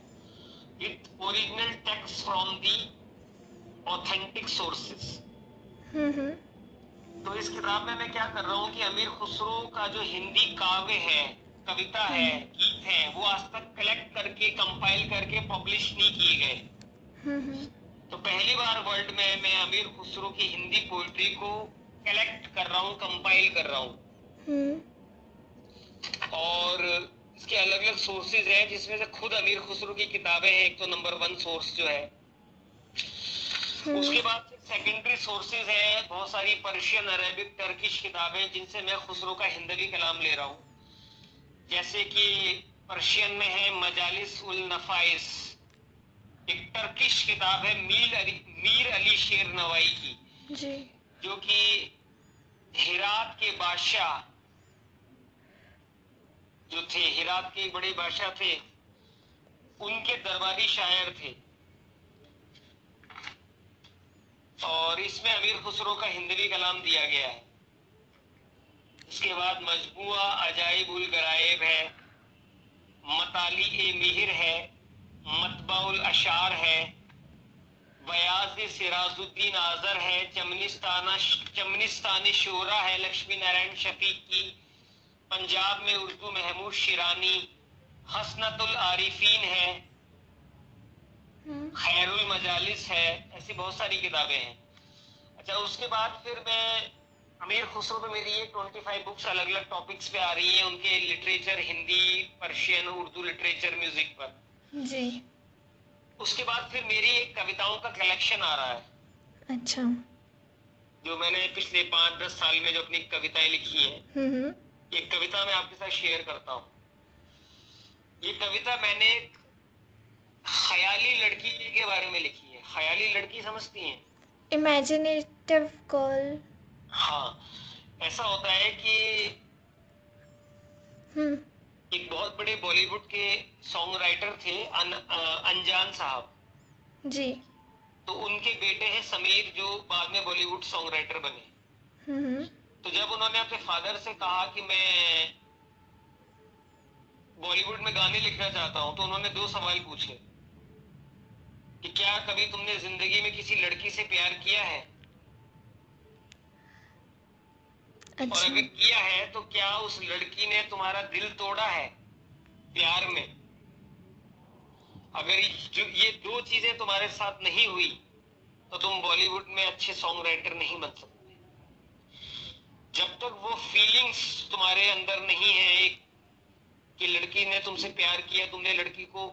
With 0.80 1.10
original 1.22 1.72
text 1.86 2.26
from 2.26 2.60
the 2.62 2.76
authentic 3.88 4.48
sources. 4.48 5.22
mm-hmm. 5.94 6.30
तो 7.26 7.36
इस 7.36 7.50
किताब 7.50 7.86
में 7.88 7.96
मैं 8.00 8.12
क्या 8.12 8.26
कर 8.34 8.44
रहा 8.44 8.56
हूँ 8.56 8.70
कि 8.74 8.82
अमीर 8.84 9.08
खुसरो 9.20 9.54
का 9.76 9.88
जो 9.94 10.02
हिंदी 10.02 10.46
काव्य 10.56 10.94
है 11.06 11.22
कविता 11.70 12.04
है 12.08 12.30
गीत 12.58 12.86
है 12.88 13.00
वो 13.16 13.24
आज 13.26 13.42
तक 13.54 13.74
कलेक्ट 13.78 14.14
करके 14.16 14.50
कंपाइल 14.60 15.10
करके 15.10 15.40
पब्लिश 15.48 15.92
नहीं 15.98 16.12
किए 16.18 16.36
गए। 16.42 16.58
तो 18.12 18.18
पहली 18.18 18.56
बार 18.56 18.84
वर्ल्ड 18.88 19.10
में 19.18 19.42
मैं 19.42 19.56
अमीर 19.62 19.88
खुसरो 19.98 20.30
की 20.38 20.48
हिंदी 20.48 20.80
पोइट्री 20.92 21.34
को 21.42 21.50
कलेक्ट 22.08 22.46
कर 22.56 22.68
रहा 22.68 22.80
हूँ 22.80 22.94
कंपाइल 22.98 23.50
कर 23.56 23.66
रहा 23.70 23.80
हूँ। 23.80 23.94
और 26.34 26.86
इसके 27.38 27.56
अलग 27.56 27.82
अलग 27.82 27.98
सोर्सेज 27.98 28.48
हैं 28.48 28.68
जिसमें 28.70 28.98
से 28.98 29.06
खुद 29.12 29.34
अमीर 29.34 29.60
खुसरो 29.60 29.94
की 29.94 30.06
किताबें 30.08 30.50
हैं। 30.50 30.62
एक 30.62 30.78
तो 30.80 30.86
नंबर 30.88 31.14
वन 31.14 31.36
सोर्स 31.36 31.76
जो 31.76 31.88
है। 31.88 32.04
उसके 33.90 34.22
बाद 34.22 34.50
सेकेंडरी 34.68 35.16
सोर्सेज 35.18 35.68
है। 35.70 36.08
बहुत 36.08 36.32
सारी 36.32 36.54
पर्शियन 36.64 37.06
अरेबिक 37.08 37.56
टर्किश 37.60 38.00
किताबें 38.02 38.52
जिनसे 38.54 38.82
मैं 38.82 38.98
खुसरो 38.98 39.34
का 39.34 39.46
हिंदवी 39.48 39.88
कलाम 39.88 40.22
ले 40.22 40.34
रहा 40.36 40.46
हूँ। 40.46 41.68
जैसे 41.72 42.04
कि 42.06 42.26
पर्शियन 42.90 43.32
में 43.32 43.48
है 43.48 43.70
मजालिस 43.82 44.42
उल 44.44 44.58
नफाइस। 44.74 45.26
एक 46.50 46.72
टर्किश 46.76 47.24
किताब 47.24 47.66
है 47.66 47.74
मीर 47.82 48.14
अली 48.16 48.32
मीर 48.58 48.88
अली 48.88 49.18
शेर 49.18 49.48
नवाई 49.54 49.88
की। 49.96 50.56
जी। 50.56 50.76
जो 51.24 51.36
कि 51.36 51.60
हिरात 52.76 53.38
के 53.40 53.52
बादशाह 53.52 54.14
जो 56.72 56.82
थे, 56.84 57.00
हिरात 57.10 57.52
के 57.56 57.68
बड़े 57.70 57.92
बादशाह 57.92 58.30
थे, 58.32 58.54
उनके 59.80 60.16
दरबारी 60.18 60.68
शायर 60.68 61.14
थे। 61.20 61.36
और 64.68 65.00
इसमें 65.00 65.34
अमीर 65.34 65.62
खुसरो 65.64 65.94
का 65.96 66.08
हिंदवी 66.08 66.48
कलाम 66.50 66.82
दिया 66.82 67.06
गया 67.06 67.28
है। 67.28 67.46
उसके 69.10 69.34
बाद 69.34 69.62
मजबुआ 69.64 70.24
अजाइब 70.48 70.90
उल 70.90 71.06
गराइब 71.06 71.62
है, 71.64 71.86
मताली 73.10 73.64
ए 73.80 73.92
मिहिर 73.94 74.30
है 74.32 74.56
मतबाउल 75.26 76.00
अशार 76.02 76.54
है, 76.54 76.84
बयाज 78.02 78.60
सिराजुद्दीन 78.72 79.56
आजर 79.56 79.98
है, 79.98 80.20
चमनिस्ताना, 80.34 81.18
चमनिस्तानी 81.58 82.32
शोरा 82.34 82.80
है 82.82 82.98
लक्ष्मी 82.98 83.36
नारायण 83.36 83.76
शफीक 83.76 84.24
की 84.28 84.44
पंजाब 85.32 85.82
में 85.86 85.96
उर्दू 85.96 86.32
महमूद 86.32 86.74
शिरानी 86.74 87.36
हसनतुल 88.10 88.76
आरिफीन 88.82 89.42
है 89.46 89.70
हम्म। 91.48 91.70
खैरुल 91.72 92.26
मजालिस 92.30 92.88
है 92.90 93.08
ऐसी 93.38 93.54
बहुत 93.54 93.78
सारी 93.78 93.98
किताबें 94.02 94.36
हैं। 94.36 94.56
अच्छा 95.38 95.56
उसके 95.58 95.88
बाद 95.88 96.22
फिर 96.24 96.40
मैं 96.48 96.66
अमीर 97.42 97.66
खुसरो 97.74 97.98
पे 97.98 98.08
मेरी 98.14 98.32
ये 98.32 98.46
ट्वेंटी 98.54 98.80
फाइव 98.80 99.04
बुक्स 99.06 99.26
अलग 99.26 99.50
अलग 99.50 99.70
टॉपिक्स 99.70 100.10
पे 100.10 100.20
आ 100.20 100.32
रही 100.34 100.58
हैं 100.58 100.64
उनके 100.64 101.00
literature 101.00 101.60
Hindi 101.62 102.22
Persian 102.42 102.88
Urdu 102.90 103.24
literature 103.24 103.76
music 103.80 104.16
पर। 104.20 104.30
जी। 104.86 105.22
उसके 106.20 106.44
बाद 106.44 106.70
फिर 106.72 106.84
मेरी 106.84 107.10
एक 107.10 107.36
कविताओं 107.36 107.78
का 107.78 107.90
कलेक्शन 107.92 108.42
आ 108.42 108.54
रहा 108.56 108.72
है। 108.72 108.82
अच्छा। 109.50 109.82
जो 111.04 111.18
मैंने 111.18 111.46
पिछले 111.56 111.84
पाँच 111.92 112.22
दस 112.22 112.40
साल 112.40 112.60
में 112.60 112.74
जो 112.74 112.82
अपनी 112.82 113.00
कविताएँ 113.12 113.50
लिखी 113.50 113.84
है। 113.84 114.56
ये 114.94 115.00
कविता 115.14 115.46
मैं 115.46 115.54
आपके 115.54 115.76
साथ 115.76 115.90
शेयर 115.90 116.22
करता 116.22 116.52
हूँ। 116.52 116.66
ये 118.24 118.34
कविता 118.34 118.76
मैंने 118.82 119.06
एक 119.06 119.38
ख्याली 120.46 121.14
लड़की 121.24 121.50
के 121.74 121.86
बारे 121.86 122.10
में 122.10 122.20
लिखी 122.20 122.54
है। 122.54 122.62
ख्याली 122.74 123.14
लड़की 123.14 123.42
समझती 123.42 123.82
हैं? 123.82 124.06
इमेजिनेटिव 124.52 125.70
गर्ल 125.92 126.40
हाँ 126.92 127.28
ऐसा 128.02 128.24
होता 128.24 128.52
है 128.52 128.70
कि 128.74 128.96
हम्म। 131.16 131.38
एक 131.94 132.10
बहुत 132.12 132.38
बड़े 132.38 132.56
बॉलीवुड 132.56 133.06
के 133.06 133.26
सॉन्ग 133.64 134.02
राइटर 134.02 134.38
थे 134.46 134.64
अन, 134.64 134.92
अनजान 134.92 135.92
साहब। 135.92 136.34
जी। 137.06 137.32
तो 138.08 138.14
उनके 138.26 138.54
बेटे 138.54 138.86
हैं 138.86 139.02
समीर 139.04 139.54
जो 139.58 139.76
बाद 139.90 140.12
में 140.12 140.24
बॉलीवुड 140.26 140.64
सॉन्ग 140.64 140.94
राइटर 140.94 141.20
बने। 141.20 141.46
हम्म। 142.08 142.48
तो 142.84 142.90
जब 142.92 143.12
उन्होंने 143.12 143.40
अपने 143.40 143.58
फादर 143.58 143.98
से 144.00 144.14
कहा 144.16 144.46
कि 144.56 144.62
मैं 144.62 145.34
बॉलीवुड 147.38 147.80
में 147.82 147.94
गाने 147.96 148.20
लिखना 148.20 148.50
चाहता 148.50 148.80
हूँ 148.80 148.96
तो 148.98 149.04
उन्होंने 149.04 149.30
दो 149.30 149.48
सवाल 149.48 149.80
पूछे 149.80 150.14
कि 151.84 151.90
क्या 151.92 152.18
कभी 152.28 152.46
तुमने 152.52 152.76
ज़िंदगी 152.80 153.22
में 153.22 153.36
किसी 153.36 153.56
लड़की 153.56 153.90
से 153.90 154.04
प्यार 154.04 154.34
किया 154.46 154.64
है? 154.64 154.80
अच्छा। 158.18 158.40
और 158.40 158.52
अगर 158.52 158.62
किया 158.62 158.98
है 159.00 159.26
तो 159.32 159.42
क्या 159.54 159.70
उस 159.80 160.00
लड़की 160.04 160.48
ने 160.48 160.62
तुम्हारा 160.70 161.02
दिल 161.12 161.30
तोड़ा 161.34 161.66
है 161.66 161.88
प्यार 162.76 163.08
में? 163.10 163.26
अगर 165.16 165.42
जो 165.74 165.84
ये 165.98 166.12
दो 166.24 166.42
चीज़ें 166.42 166.78
तुम्हारे 166.78 167.08
साथ 167.12 167.44
नहीं 167.44 167.68
हुई 167.68 167.90
तो 168.72 168.78
तुम 168.78 169.02
बॉलीवुड 169.02 169.46
में 169.50 169.66
अच्छे 169.66 169.94
सॉन्ग 169.94 170.26
राइटर 170.26 170.54
नहीं 170.56 170.80
बन 170.80 170.90
सकते। 170.90 171.17
जब 172.98 173.10
तक 173.22 173.34
वो 173.42 173.56
फीलिंग्स 173.64 174.20
तुम्हारे 174.52 174.90
अंदर 174.90 175.20
नहीं 175.22 175.52
है 175.54 175.66
एक 175.82 175.98
कि 177.00 177.08
लड़की 177.08 177.46
ने 177.46 177.60
तुमसे 177.66 177.90
प्यार 178.00 178.22
किया 178.30 178.46
तुमने 178.48 178.74
लड़की 178.74 179.04
को 179.12 179.26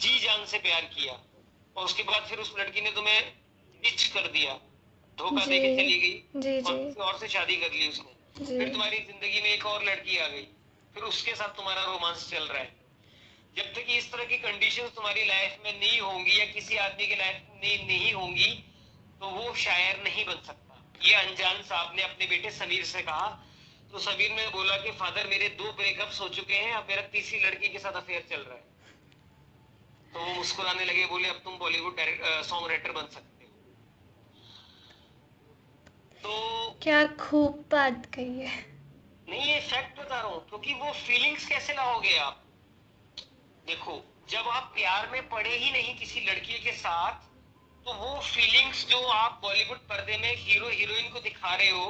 जी 0.00 0.18
जान 0.18 0.44
से 0.52 0.58
प्यार 0.58 0.84
किया 0.94 1.16
और 1.76 1.84
उसके 1.84 2.02
बाद 2.02 2.22
फिर 2.28 2.38
उस 2.38 2.54
लड़की 2.58 2.80
ने 2.80 2.90
तुम्हें 2.92 3.20
डिच 3.82 4.06
कर 4.14 4.28
दिया 4.28 4.54
धोखा 5.18 5.44
देके 5.44 5.74
चली 5.76 5.98
गई 5.98 6.16
और 6.60 6.78
किसी 6.78 7.00
और 7.00 7.18
से 7.18 7.28
शादी 7.28 7.56
कर 7.56 7.72
ली 7.72 7.88
उसने। 7.88 8.46
फिर 8.46 8.68
तुम्हारी 8.68 8.98
ज़िंदगी 9.02 9.40
में 9.40 9.50
एक 9.50 9.66
और 9.66 9.84
लड़की 9.84 10.18
आ 10.18 10.28
गई 10.28 10.46
फिर 10.94 11.02
उसके 11.04 11.34
साथ 11.34 11.56
तुम्हारा 11.56 11.84
रोमांस 11.84 12.28
चल 12.30 12.44
रहा 12.44 12.62
है। 12.62 12.70
जब 13.56 13.72
तक 13.74 13.94
इस 13.98 14.10
तरह 14.12 14.24
की 14.24 14.38
कंडीशन 14.40 14.88
तुम्हारी 14.96 15.24
लाइफ 15.26 15.58
में 15.64 15.72
नहीं 15.74 16.00
होंगी 16.00 16.40
या 16.40 16.46
किसी 16.52 16.76
आदमी 16.86 17.06
की 17.06 17.16
लाइफ 17.16 17.36
में 17.54 17.86
नहीं 17.86 18.12
होंगी 18.14 18.50
तो 19.20 19.30
वो 19.30 19.54
शायर 19.58 20.02
नहीं 20.04 20.24
बन 20.26 20.42
सकता। 20.42 20.61
ये 21.00 21.14
अनजान 21.14 21.62
साहब 21.62 21.94
ने 21.96 22.02
अपने 22.02 22.26
बेटे 22.26 22.50
समीर 22.52 22.84
से 22.86 23.02
कहा। 23.02 23.28
तो 23.92 23.98
समीर 24.00 24.30
ने 24.32 24.46
बोला 24.48 24.76
कि 24.76 24.90
फादर 24.98 25.26
मेरे 25.28 25.48
दो 25.58 25.72
ब्रेकअप्स 25.72 26.20
हो 26.20 26.28
चुके 26.30 26.54
हैं 26.56 26.72
अब 26.74 26.86
मेरा 26.88 27.02
तीसरी 27.08 27.40
लड़की 27.40 27.68
के 27.68 27.78
साथ 27.78 27.92
अफेयर 27.94 28.26
चल 28.30 28.40
रहा 28.40 28.54
है। 28.54 28.70
तो 30.12 30.20
वो 30.20 30.34
मुस्कुराने 30.34 30.84
लगे 30.84 31.06
बोले 31.06 31.28
अब 31.28 31.40
तुम 31.44 31.58
बॉलीवुड 31.58 31.96
सॉन्ग 32.44 32.68
राइटर 32.70 32.92
बन 32.92 33.06
सकते 33.12 33.44
हो। 33.44 33.50
तो 36.22 36.30
क्या 36.82 37.06
खूब 37.20 37.64
बात 37.72 38.06
कही 38.14 38.40
है। 38.40 38.54
नहीं 39.28 39.44
ये 39.44 39.60
फैक्ट 39.62 39.98
बता 40.00 40.20
रहा 40.20 40.28
हूँ 40.28 40.48
क्योंकि 40.48 40.74
वो 40.74 40.92
फीलिंग्स 41.00 41.46
कैसे 41.48 41.72
लाओगे 41.74 42.16
आप? 42.18 42.42
देखो 43.66 44.02
जब 44.30 44.48
आप 44.48 44.70
प्यार 44.74 45.08
में 45.10 45.28
पड़े 45.28 45.56
ही 45.56 45.70
नहीं 45.72 45.94
किसी 45.98 46.20
लड़की 46.26 46.58
के 46.60 46.72
साथ 46.78 47.30
तो 47.86 47.92
वो 47.92 48.20
फीलिंग्स 48.24 48.86
जो 48.88 48.98
आप 49.12 49.38
बॉलीवुड 49.42 49.78
पर्दे 49.88 50.16
में 50.18 50.34
हीरो 50.36 50.68
हीरोइन 50.70 51.08
को 51.12 51.20
दिखा 51.20 51.54
रहे 51.54 51.70
हो 51.70 51.86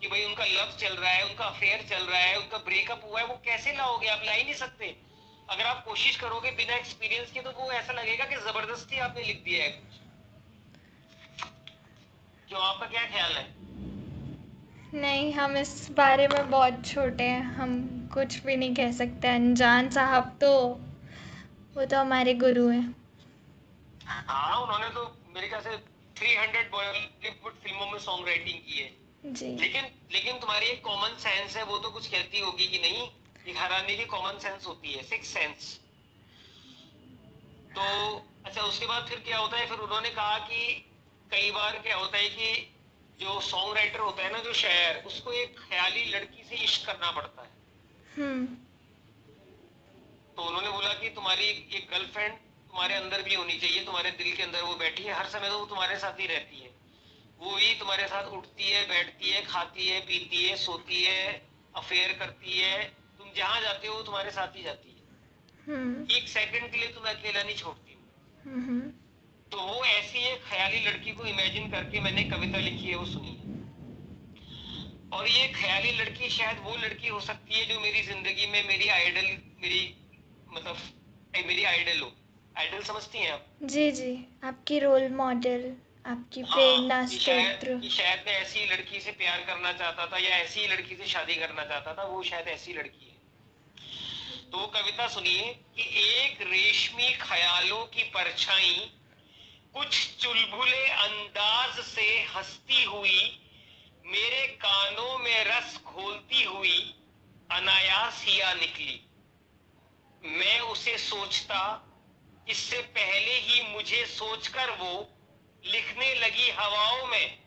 कि 0.00 0.08
भाई 0.08 0.24
उनका 0.24 0.44
लव 0.44 0.76
चल 0.80 0.94
रहा 0.94 1.10
है 1.10 1.24
उनका 1.24 1.44
अफेयर 1.44 1.82
चल 1.90 2.04
रहा 2.04 2.20
है 2.20 2.36
उनका 2.38 2.58
ब्रेकअप 2.58 3.02
हुआ 3.04 3.20
है 3.20 3.26
वो 3.26 3.34
कैसे 3.44 3.72
लाओगे? 3.72 4.08
आप 4.08 4.22
ला 4.26 4.32
ही 4.32 4.44
नहीं 4.44 4.54
सकते। 4.54 4.86
अगर 5.50 5.66
आप 5.66 5.84
कोशिश 5.84 6.16
करोगे 6.16 6.50
बिना 6.50 6.76
एक्सपीरियंस 6.76 7.32
के 7.32 7.40
तो 7.40 7.50
वो 7.50 7.70
ऐसा 7.72 7.92
लगेगा 7.92 8.24
कि 8.24 8.36
ज़बरदस्ती 8.36 8.98
आपने 8.98 9.22
लिख 9.22 9.42
दिया 9.44 9.64
है 9.64 9.70
कुछ। 9.70 10.00
क्यों 12.48 12.62
आपका 12.62 12.86
क्या 12.86 13.04
ख्याल 13.06 13.32
है? 13.32 13.46
नहीं 14.94 15.32
हम 15.32 15.56
इस 15.56 15.88
बारे 15.90 16.28
में 16.28 16.50
बहुत 16.50 16.84
छोटे 16.86 17.24
हैं। 17.24 17.42
हम 17.54 17.76
कुछ 18.14 18.38
भी 18.44 18.56
नहीं 18.56 18.74
कह 18.74 18.92
सकते। 18.92 19.28
अनजान 19.28 19.90
साहब 19.90 20.36
तो 20.40 20.52
वो 21.76 21.84
तो 21.84 21.98
हमारे 21.98 22.34
गुरु 22.34 22.68
हैं। 22.68 22.94
हाँ 24.06 24.60
उन्होंने 24.62 24.88
तो 24.88 25.04
मेरे 25.34 25.48
ख्याल 25.48 25.62
से 25.62 25.76
300 26.18 26.70
बॉलीवुड 26.70 27.54
फ़िल्मों 27.62 27.90
में 27.90 27.98
सॉन्ग 28.00 28.28
राइटिंग 28.28 28.58
की 28.66 28.78
है। 28.78 29.32
जी। 29.32 29.46
लेकिन 29.56 29.84
लेकिन 30.12 30.38
तुम्हारी 30.38 30.66
एक 30.66 30.82
कॉमन 30.84 31.16
सेंस 31.18 31.56
है 31.56 31.62
वो 31.64 31.78
तो 31.78 31.90
कुछ 31.90 32.06
कहती 32.06 32.40
होगी 32.40 32.66
कि 32.66 32.78
नहीं 32.78 33.02
एक 33.48 33.56
हराने 33.56 33.96
की 33.96 34.04
कॉमन 34.04 34.38
सेंस 34.38 34.66
होती 34.66 34.92
है 34.92 35.02
सिक्स 35.02 35.28
सेंस 35.28 35.72
तो 37.76 37.86
अच्छा 38.44 38.62
उसके 38.62 38.86
बाद 38.86 39.08
फिर 39.08 39.18
क्या 39.20 39.38
होता 39.38 39.56
है 39.56 39.66
फिर 39.66 39.78
उन्होंने 39.78 40.10
कहा 40.10 40.38
कि 40.38 40.60
कई 41.30 41.50
बार 41.50 41.78
क्या 41.78 41.96
होता 41.96 42.18
है 42.18 42.28
कि 42.28 42.70
जो 43.20 43.40
सॉन्ग 43.40 43.76
राइटर 43.76 44.00
होता 44.00 44.22
है 44.22 44.32
ना 44.32 44.38
जो 44.38 44.52
शायर 44.52 45.02
उसको 45.06 45.32
एक 45.32 45.58
ख्याली 45.60 46.04
लड़की 46.04 46.44
से 46.48 46.56
इश्क 46.64 46.86
करना 46.86 47.10
पड़ता 47.10 47.42
है। 47.42 47.50
हम्म। 48.16 48.46
तो 50.36 50.42
उन्होंने 50.42 50.70
बोला 50.70 50.92
कि 50.94 51.08
तुम्हारी 51.08 51.44
एक 51.44 51.88
गर्लफ्रेंड 51.90 52.38
तुम्हारे 52.74 52.94
अंदर 52.96 53.20
भी 53.22 53.34
होनी 53.34 53.56
चाहिए 53.58 53.82
तुम्हारे 53.84 54.10
दिल 54.12 54.30
के 54.36 54.42
अंदर 54.42 54.62
वो 54.62 54.74
बैठी 54.76 55.02
है 55.04 55.12
हर 55.14 55.26
समय 55.30 55.48
तो 55.48 55.58
वो 55.58 55.66
तुम्हारे 55.66 55.96
साथ 55.98 56.20
ही 56.20 56.26
रहती 56.26 56.56
है। 56.58 56.70
वो 57.40 57.56
ही 57.56 57.74
तुम्हारे 57.78 58.06
साथ 58.08 58.30
उठती 58.34 58.70
है 58.70 58.80
बैठती 58.88 59.30
है 59.30 59.42
खाती 59.44 59.86
है 59.88 60.00
पीती 60.08 60.42
है 60.44 60.56
सोती 60.58 61.02
है 61.02 61.20
अफेयर 61.74 62.12
करती 62.18 62.58
है 62.58 62.82
तुम 63.18 63.28
जहाँ 63.36 63.60
जाते 63.62 63.88
हो 63.88 64.00
तुम्हारे 64.02 64.30
साथ 64.30 64.56
ही 64.56 64.62
जाती 64.62 64.90
है। 64.90 65.02
हम्म। 65.66 66.06
एक 66.12 66.28
सेकंड 66.28 66.70
के 66.72 66.78
लिए 66.78 66.88
तुम 66.88 67.04
अकेला 67.10 67.42
नहीं 67.42 67.56
छोड़ती 67.56 67.96
हम्म। 68.46 68.80
तो 69.52 69.60
वो 69.60 69.84
ऐसी 69.84 70.26
एक 70.32 70.42
ख्याली 70.48 70.84
लड़की 70.86 71.12
को 71.12 71.26
इमेजिन 71.26 71.70
करके 71.70 72.00
मैंने 72.00 72.24
कविता 72.26 72.64
लिखी 72.66 72.86
है 72.86 72.96
वो 72.96 73.06
सुनी 73.06 73.36
है। 73.36 73.54
और 75.12 75.28
ये 75.28 75.46
ख्याली 75.54 75.92
लड़की 76.00 76.30
शायद 76.32 76.58
वो 76.64 76.76
लड़की 76.78 77.08
हो 77.08 77.20
सकती 77.22 77.54
है 77.54 77.64
जो 77.66 77.80
मेरी 77.80 78.02
ज़िंदगी 78.02 78.46
में 78.48 78.60
मेरी 78.68 78.88
आइडल 78.98 79.32
मेरी 79.62 79.82
मतलब 80.50 80.76
मेरी 81.46 81.64
आइडल 81.66 82.00
हो। 82.00 82.12
आइडल 82.58 82.82
समझती 82.82 83.18
हैं 83.18 83.32
आप? 83.32 83.46
जी 83.62 83.90
जी। 83.92 84.12
आपकी 84.44 84.78
रोल 84.78 85.08
मॉडल 85.12 85.72
आपकी 86.06 86.40
हाँ, 86.40 86.56
प्रेरणा 86.56 87.06
स्त्रोत्र 87.06 87.80
शायद 87.88 88.24
मैं 88.26 88.34
ऐसी 88.40 88.64
लड़की 88.72 89.00
से 89.00 89.10
प्यार 89.12 89.40
करना 89.40 89.72
चाहता 89.72 90.06
था 90.06 90.18
या 90.18 90.36
ऐसी 90.36 90.66
लड़की 90.72 90.96
से 90.96 91.06
शादी 91.06 91.34
करना 91.34 91.64
चाहता 91.64 91.94
था 91.94 92.04
वो 92.04 92.22
शायद 92.22 92.48
ऐसी 92.48 92.72
लड़की 92.72 93.06
है। 93.06 93.12
तो 94.50 94.66
कविता 94.66 95.06
सुनिए 95.08 95.52
कि 95.76 95.82
एक 96.08 96.42
रेशमी 96.42 97.08
ख्यालों 97.20 97.84
की 97.86 98.02
परछाई 98.02 98.74
कुछ 99.74 100.16
चुलबुले 100.20 100.84
अंदाज 100.86 101.80
से 101.84 102.06
हंसती 102.34 102.84
हुई 102.84 103.40
मेरे 104.06 104.46
कानों 104.64 105.18
में 105.18 105.44
रस 105.44 105.80
घोलती 105.86 106.42
हुई 106.42 106.78
अनायास 107.50 108.22
हिया 108.26 108.52
निकली। 108.54 109.00
मैं 110.22 110.60
उसे 110.60 110.96
सोचता 110.98 111.60
इससे 112.48 112.78
पहले 112.78 113.38
ही 113.38 113.62
मुझे 113.74 114.04
सोचकर 114.06 114.70
वो 114.70 115.10
लिखने 115.64 116.14
लगी 116.14 116.50
हवाओं 116.50 117.06
में। 117.06 117.38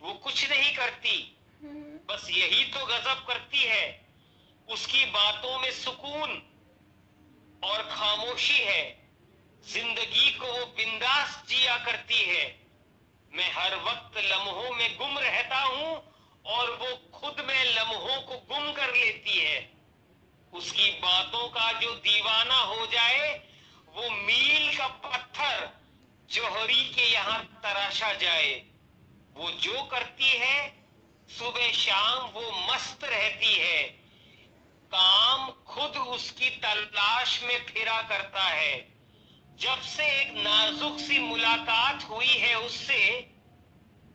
वो 0.00 0.12
कुछ 0.12 0.50
नहीं 0.50 0.74
करती। 0.74 1.36
बस 2.08 2.26
यही 2.30 2.64
तो 2.64 2.86
गजब 2.86 3.24
करती 3.26 3.58
है। 3.58 4.06
उसकी 4.68 5.04
बातों 5.04 5.58
में 5.58 5.70
सुकून 5.70 6.30
और 7.64 7.82
खामोशी 7.82 8.58
है। 8.58 8.82
ज़िंदगी 9.64 10.30
को 10.30 10.46
वो 10.46 10.64
बिंदास 10.66 11.42
जिया 11.48 11.76
करती 11.76 12.22
है। 12.24 12.44
मैं 13.32 13.50
हर 13.52 13.76
वक्त 13.76 14.18
लम्हों 14.24 14.70
में 14.70 14.96
गुम 14.98 15.18
रहता 15.18 15.60
हूँ 15.62 15.94
और 16.46 16.70
वो 16.70 16.96
खुद 17.10 17.44
में 17.44 17.64
लम्हों 17.64 18.20
को 18.22 18.38
गुम 18.54 18.72
कर 18.72 18.94
लेती 18.94 19.38
है। 19.38 19.70
उसकी 20.52 20.90
बातों 20.90 21.48
का 21.48 21.72
जो 21.72 21.94
दीवाना 21.94 22.58
हो 22.58 22.86
जाए 22.86 23.51
वो 23.94 24.10
मील 24.10 24.78
का 24.78 24.86
पत्थर 24.86 25.80
जोहरी 26.30 26.94
के 26.94 27.12
यहाँ 27.12 27.60
तराशा 27.62 28.12
जाए। 28.12 28.62
वो 29.34 29.50
जो 29.50 29.82
करती 29.82 30.28
है, 30.28 30.86
सुबह 31.38 31.72
शाम 31.72 32.30
वो 32.30 32.72
मस्त 32.72 33.04
रहती 33.04 33.54
है। 33.54 33.82
काम 34.94 35.50
खुद 35.50 35.96
उसकी 35.96 36.50
तलाश 36.50 37.42
में 37.42 37.66
फिरा 37.66 38.02
करता 38.02 38.42
है। 38.42 38.92
जब 39.60 39.80
से 39.80 40.20
एक 40.20 40.32
नाजुक 40.32 40.98
सी 40.98 41.18
मुलाकात 41.18 42.04
हुई 42.10 42.34
है 42.36 42.58
उससे, 42.58 43.30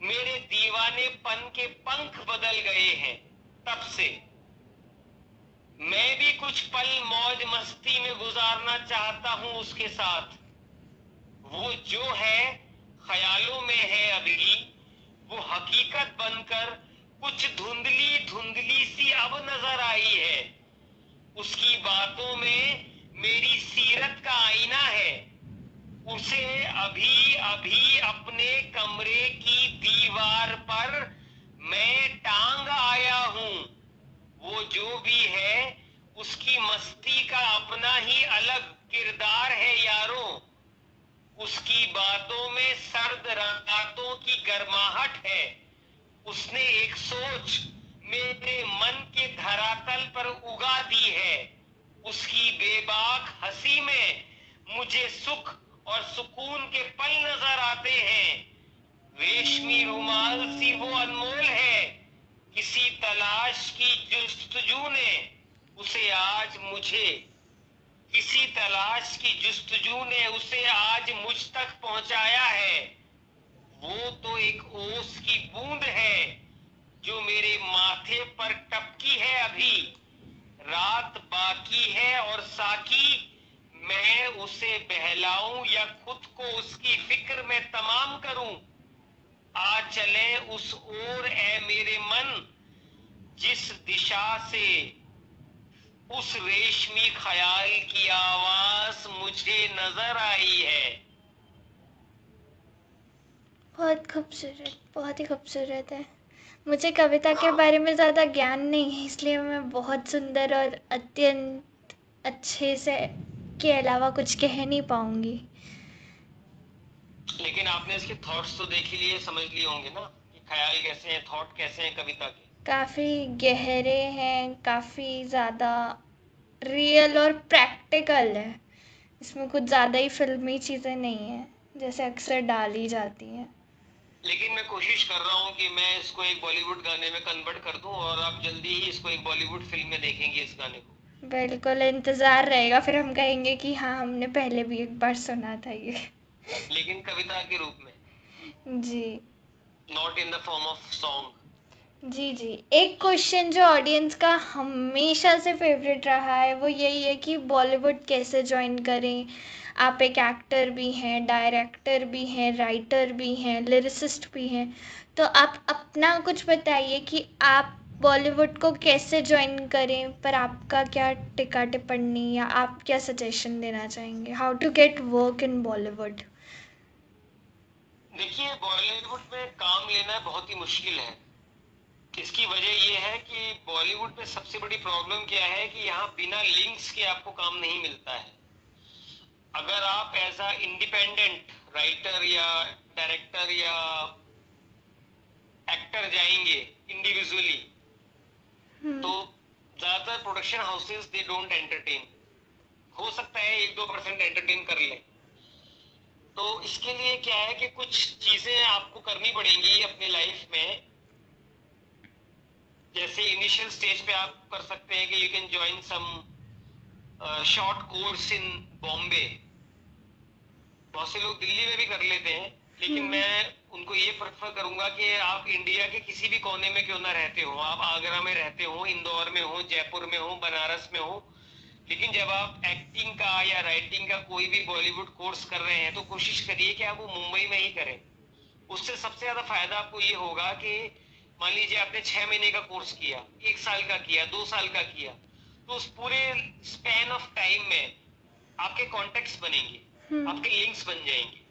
मेरे 0.01 0.39
दीवानेपन 0.39 1.51
के 1.55 1.67
पंख 1.67 2.25
बदल 2.27 2.59
गए 2.59 2.93
हैं, 2.93 3.17
तब 3.63 3.81
से। 3.81 4.26
मैं 5.81 6.19
भी 6.19 6.31
कुछ 6.31 6.61
पल 6.61 6.87
मौज 7.05 7.43
मस्ती 7.47 7.99
में 7.99 8.17
गुजारना 8.17 8.77
चाहता 8.77 9.31
हूँ 9.31 9.51
उसके 9.53 9.87
साथ। 9.87 10.21
वो 11.41 11.73
जो 11.73 12.03
है, 12.13 12.53
ख्यालों 13.07 13.61
में 13.61 13.75
है 13.75 14.11
अभी। 14.11 14.73
वो 15.27 15.37
हकीकत 15.37 16.15
बनकर 16.19 16.65
कुछ 17.21 17.45
धुंधली 17.55 18.25
धुंधली 18.25 18.85
सी 18.85 19.11
अब 19.11 19.35
नज़र 19.35 19.79
आई 19.79 20.15
है। 20.15 20.65
उसकी 21.37 21.77
बातों 21.77 22.35
में 22.35 22.85
मेरी 23.15 23.59
सीरत 23.59 24.21
का 24.25 24.45
आईना 24.47 24.81
है। 24.81 25.27
उसे 26.15 26.65
अभी 26.65 27.35
अभी 27.35 27.97
अपने 27.99 28.61
कमरे 28.61 29.29
की 29.29 29.67
दीवार 29.67 30.55
पर 30.55 31.17
मैं 31.61 32.17
टांग 32.17 32.67
आया 32.69 33.19
हूँ। 33.25 33.76
वो 34.39 34.63
जो 34.63 35.00
भी 35.00 35.23
है, 35.23 35.78
उसकी 36.17 36.60
मस्ती 36.60 37.28
का 37.28 37.38
अपना 37.38 37.95
ही 37.95 38.23
अलग 38.23 38.73
किरदार 38.73 39.52
है 39.52 39.86
यारो। 39.86 40.43
उसकी 41.39 41.86
बातों 41.86 42.50
में 42.50 42.76
सर्द 42.76 43.23
रातों 43.28 44.15
की 44.15 44.43
गर्माहट 44.47 45.26
है। 45.26 45.62
उसने 46.26 46.62
एक 46.62 46.95
सोच 46.95 47.67
मेरे 48.04 48.63
मन 48.63 49.12
के 49.17 49.36
धरातल 49.36 50.12
पर 50.15 50.26
उगा 50.26 50.82
दी 50.82 51.10
है। 51.10 51.63
उसकी 52.06 52.52
बेबाक 52.52 53.39
हँसी 53.43 53.82
में 53.82 54.23
मुझे 54.69 55.10
सुख 55.10 55.56
और 55.88 56.04
सुकून 56.04 56.65
के 56.65 56.84
पल 56.84 57.12
नज़र 57.12 57.60
आते 57.60 57.91
हैं। 57.91 58.58
रेशमी 59.19 59.84
रुमाल 59.84 60.60
सी 60.60 60.76
वो 60.76 60.88
अनमोल 60.88 61.39
है। 61.39 62.07
किसी 62.58 62.89
तलाश 62.89 63.70
की 63.70 64.08
जुस्तजू 64.12 64.89
ने 64.89 65.32
उसे 65.78 66.10
आज 66.10 66.58
मुझे। 66.62 67.30
किसी 68.13 68.46
तलाश 68.46 69.17
की 69.17 69.34
जुस्तजू 69.34 70.06
ने 70.06 70.28
उसे 70.28 70.65
आज 70.65 71.12
मुझ 71.12 71.36
तक 71.54 71.80
पहुँचाया 71.82 72.43
है। 72.43 72.84
वो 73.80 74.12
तो 74.12 74.38
एक 74.38 74.76
ओस 74.76 75.17
की 75.17 75.39
बूंद 75.39 75.84
है 75.84 76.41
जो 77.04 77.22
मेरे 77.22 77.58
माथे 77.62 78.24
पर 78.24 78.54
टपकी 78.54 79.15
है 79.15 79.39
अभी। 79.50 79.82
रात 80.60 81.17
बाकी 81.17 81.91
है 81.91 82.20
और 82.20 82.41
साकी 82.41 83.38
मैं 83.76 84.28
उसे 84.28 84.78
बहलाऊं 84.78 85.65
या 85.65 85.86
खुद 85.86 86.26
को 86.26 86.43
उसकी 86.43 86.98
फ़िक्र 86.98 87.43
में 87.43 87.72
तमाम 87.72 88.20
करूँ? 88.20 88.66
आ 89.58 89.80
चले 89.89 90.56
उस 90.56 90.74
ओर 90.74 91.26
ए 91.26 91.60
मेरे 91.67 91.98
मन, 91.98 92.48
जिस 93.39 93.72
दिशा 93.86 94.38
से, 94.52 94.67
उस 96.17 96.36
रेशमी 96.36 97.10
ख्याल 97.10 97.70
की 97.89 98.08
आवाज़ 98.08 99.08
मुझे 99.20 99.58
नज़र 99.74 100.17
आई 100.17 100.62
है। 100.62 100.89
बहुत 103.76 104.12
खूबसूरत, 104.12 104.78
बहुत 104.96 105.20
ही 105.20 105.26
खूबसूरत 105.26 105.91
है। 105.91 106.06
मुझे 106.67 106.91
कविता 106.91 107.34
के 107.34 107.52
बारे 107.52 107.80
में 107.80 107.93
ज़्यादा 107.96 108.26
ज्ञान 108.26 108.67
नहीं 108.67 108.91
है, 108.91 109.06
इसलिए 109.06 109.38
मैं 109.38 109.70
बहुत 109.70 110.08
सुंदर 110.08 110.56
और 110.56 110.80
अत्यंत 110.91 111.96
अच्छे 112.26 112.76
से, 112.76 112.96
के 113.62 113.72
अलावा 113.72 114.10
कुछ 114.10 114.36
कह 114.36 114.65
नहीं 114.65 114.82
पाऊँगी। 114.82 115.39
लेकिन 117.27 117.67
आपने 117.67 117.95
इसके 117.95 118.13
थॉट्स 118.27 118.57
तो 118.57 118.65
देख 118.65 118.85
ही 118.85 118.97
लिए 118.97 119.17
समझ 119.19 119.43
लिए 119.43 119.65
होंगे 119.65 119.89
ना 119.89 120.01
कि 120.33 120.39
ख्याल 120.49 120.81
कैसे 120.83 121.09
हैं 121.09 121.23
थॉट 121.25 121.57
कैसे 121.57 121.81
हैं 121.83 121.95
कविता 121.95 122.27
के। 122.27 122.45
काफ़ी 122.65 123.25
गहरे 123.41 123.99
हैं 124.13 124.53
काफ़ी 124.61 125.23
ज़्यादा 125.25 125.73
रियल 126.61 127.17
और 127.17 127.33
प्रैक्टिकल 127.49 128.35
है। 128.37 128.49
इसमें 129.21 129.47
कुछ 129.49 129.63
ज़्यादा 129.63 129.99
ही 129.99 130.09
फिल्मी 130.11 130.57
चीज़ें 130.59 130.95
नहीं 130.95 131.29
है 131.29 131.45
जैसे 131.77 132.03
अक्सर 132.05 132.41
डाली 132.43 132.87
जाती 132.87 133.25
हैं। 133.25 133.47
लेकिन 134.23 134.53
मैं 134.53 134.67
कोशिश 134.67 135.03
कर 135.03 135.19
रहा 135.19 135.39
हूँ 135.39 135.51
कि 135.51 135.69
मैं 135.69 135.99
इसको 135.99 136.23
एक 136.23 136.41
बॉलीवुड 136.41 136.83
गाने 136.83 137.09
में 137.11 137.21
कन्वर्ट 137.21 137.57
कर 137.63 137.77
दूँ 137.77 137.91
और 137.93 138.19
आप 138.19 138.41
जल्दी 138.43 138.69
ही 138.69 138.89
इसको 138.89 139.09
एक 139.09 139.23
बॉलीवुड 139.23 139.63
फ़िल्म 139.63 139.87
में 139.87 140.01
देखेंगे 140.01 140.41
इस 140.41 140.55
गाने 140.59 140.79
को। 140.79 141.27
बिल्कुल 141.29 141.81
इंतज़ार 141.81 142.49
रहेगा। 142.49 142.79
फिर 142.79 142.95
हम 142.95 143.13
कहेंगे 143.13 143.55
कि 143.55 143.73
हाँ 143.73 143.97
हमने 143.99 144.27
पहले 144.33 144.63
भी 144.63 144.77
एक 144.77 144.99
बार 144.99 145.15
सुना 145.17 145.55
था 145.65 145.71
ये। 145.71 145.95
लेकिन 146.47 147.01
कविता 147.01 147.41
के 147.41 147.57
रूप 147.57 147.77
में। 147.81 148.81
जी। 148.81 149.19
Not 149.88 150.19
in 150.19 150.31
the 150.31 150.41
form 150.45 150.63
of 150.63 150.91
song 150.93 151.36
जी 152.03 152.31
जी। 152.33 152.51
एक 152.73 152.97
क्वेश्चन 153.01 153.49
जो 153.51 153.62
ऑडियंस 153.62 154.15
का 154.15 154.29
हमेशा 154.43 155.38
से 155.38 155.53
फेवरेट 155.53 156.05
रहा 156.07 156.36
है 156.36 156.53
वो 156.55 156.67
यही 156.67 157.01
है 157.03 157.15
कि 157.15 157.38
बॉलीवुड 157.38 158.03
कैसे 158.05 158.43
ज्वाइन 158.43 158.77
करें? 158.79 159.25
आप 159.77 160.01
एक 160.01 160.17
एक्टर 160.17 160.69
भी 160.69 160.91
हैं 160.91 161.25
डायरेक्टर 161.25 162.05
भी 162.05 162.25
हैं 162.25 162.55
राइटर 162.57 163.12
भी 163.13 163.33
हैं 163.36 163.62
लिरिसिस्ट 163.62 164.33
भी 164.33 164.47
हैं 164.47 164.73
तो 165.17 165.23
आप 165.23 165.65
अपना 165.69 166.17
कुछ 166.19 166.49
बताइए 166.49 166.99
कि 166.99 167.25
आप 167.41 167.73
बॉलीवुड 168.01 168.57
को 168.57 168.71
कैसे 168.71 169.21
ज्वाइन 169.21 169.67
करें? 169.67 170.12
पर 170.21 170.33
आपका 170.33 170.83
क्या 170.83 171.12
टिका 171.38 171.63
टिप्पणी 171.65 172.31
या 172.33 172.45
आप 172.45 172.79
क्या 172.86 172.99
सजेशन 172.99 173.60
देना 173.62 173.86
चाहेंगे? 173.88 174.31
How 174.31 174.53
to 174.53 174.69
get 174.71 174.99
work 175.01 175.43
in 175.43 175.62
Bollywood 175.63 176.21
देखिए 178.17 178.53
बॉलीवुड 178.62 179.21
में 179.34 179.49
काम 179.56 179.89
लेना 179.89 180.19
बहुत 180.19 180.49
ही 180.49 180.56
मुश्किल 180.56 180.99
है। 180.99 181.17
इसकी 182.13 182.45
वजह 182.45 182.86
यह 182.86 182.99
है 182.99 183.17
कि 183.19 183.53
बॉलीवुड 183.65 184.17
में 184.17 184.25
सबसे 184.25 184.60
बड़ी 184.60 184.77
प्रॉब्लम 184.77 185.25
क्या 185.25 185.45
है 185.45 185.67
कि 185.67 185.80
यहाँ 185.80 186.08
बिना 186.17 186.41
लिंक्स 186.41 186.91
के 186.91 187.03
आपको 187.06 187.32
काम 187.34 187.58
नहीं 187.58 187.82
मिलता 187.82 188.13
है। 188.13 188.32
अगर 189.53 189.84
आप 189.84 190.15
एज 190.17 190.39
अ 190.41 190.51
इंडिपेंडेंट 190.51 191.51
राइटर 191.75 192.23
या 192.25 192.47
डायरेक्टर 192.95 193.51
या 193.51 193.75
एक्टर 195.67 196.10
जाएँगे 196.12 196.60
इंडिविजुअली 196.89 197.60
हम्म। 198.84 199.01
तो 199.01 199.12
ज़्यादातर 199.80 200.23
production 200.23 200.60
houses 200.62 201.06
they 201.12 201.23
don't 201.27 201.51
entertain 201.51 202.08
हो 202.95 203.12
सकता 203.12 203.39
है 203.39 203.58
एक 203.60 203.75
दो 203.75 203.86
परसेंट 203.86 204.21
एंटरटेन 204.21 204.63
कर 204.65 204.80
ले। 204.80 205.01
तो 206.38 206.43
इसके 206.62 206.93
लिए 206.93 207.15
क्या 207.17 207.36
है 207.36 207.54
कि 207.54 207.67
कुछ 207.76 207.89
चीज़ें 208.23 208.63
आपको 208.63 209.00
करनी 209.02 209.32
पड़ेंगी 209.36 209.82
अपनी 209.84 210.08
लाइफ 210.08 210.41
में। 210.52 210.84
जैसे 212.95 213.23
इनिशियल 213.23 213.69
स्टेज 213.69 214.02
पे 214.02 214.13
आप 214.13 214.36
कर 214.52 214.62
सकते 214.63 214.95
हैं 214.95 215.08
कि 215.10 215.23
you 215.23 215.30
can 215.30 215.47
join 215.52 215.82
some 215.84 216.06
short 217.45 217.80
course 217.89 218.32
in 218.32 218.45
Bombay 218.82 219.26
बहुत 220.93 221.12
से 221.12 221.19
लोग 221.19 221.39
दिल्ली 221.39 221.65
में 221.65 221.78
भी 221.78 221.86
कर 221.86 222.02
लेते 222.04 222.34
हैं 222.34 222.47
लेकिन 222.82 222.97
हम्म। 222.97 223.12
मैं 223.12 223.56
उनको 223.73 223.95
ये 223.95 224.12
प्रेफर 224.19 224.54
करूँगा 224.54 224.88
कि 224.89 225.10
आप 225.23 225.47
इंडिया 225.50 225.88
के 225.88 226.00
किसी 226.02 226.28
भी 226.28 226.39
कोने 226.39 226.69
में 226.69 226.86
क्यों 226.86 227.00
ना 227.00 227.12
रहते 227.12 227.41
हो। 227.41 227.58
आप 227.62 227.82
आगरा 227.84 228.21
में 228.21 228.34
रहते 228.34 228.63
हो 228.63 228.86
इंदौर 228.86 229.30
में 229.30 229.41
हो 229.41 229.62
जयपुर 229.63 230.06
में 230.06 230.17
हो 230.17 230.36
बनारस 230.43 230.89
में 230.93 231.00
हो 231.00 231.17
लेकिन 231.89 232.12
जब 232.12 232.30
आप 232.30 232.62
एक्टिंग 232.65 233.13
का 233.15 233.41
या 233.41 233.60
राइटिंग 233.62 234.08
का 234.10 234.17
कोई 234.21 234.47
भी 234.47 234.60
बॉलीवुड 234.65 235.10
कोर्स 235.15 235.43
कर 235.45 235.60
रहे 235.60 235.76
हैं 235.76 235.93
तो 235.95 236.02
कोशिश 236.02 236.39
करिए 236.47 236.73
कि 236.73 236.84
आप 236.84 236.97
वो 237.00 237.08
मुंबई 237.08 237.45
में 237.47 237.58
ही 237.58 237.69
करें 237.73 238.00
उससे 238.69 238.95
सबसे 238.95 239.19
ज़्यादा 239.19 239.41
फ़ायदा 239.41 239.78
आपको 239.78 240.00
ये 240.00 240.15
होगा 240.15 240.52
कि 240.54 240.73
मान 241.41 241.54
लीजिए 241.54 241.78
आपने 241.78 242.02
छह 242.02 242.26
महीने 242.28 242.52
का 242.52 242.60
कोर्स 242.60 242.91
किया 242.93 243.23
एक 243.43 243.58
साल 243.58 243.82
का 243.82 243.97
किया 243.97 244.26
दो 244.26 244.43
साल 244.45 244.67
का 244.67 244.82
किया 244.82 245.12
तो 245.67 245.73
उस 245.73 245.86
पूरे 245.91 246.19
स्पैन 246.65 247.12
ऑफ़ 247.12 247.30
टाइम 247.36 247.69
में 247.69 247.95
आपके 248.60 248.86
कॉन्टेक्ट 248.88 249.39
बनेंगे 249.41 249.80
हम्म। 250.12 250.28
आपके 250.28 250.50
लिंक्स 250.50 250.86
बन 250.88 251.06
जाएँगे 251.06 251.45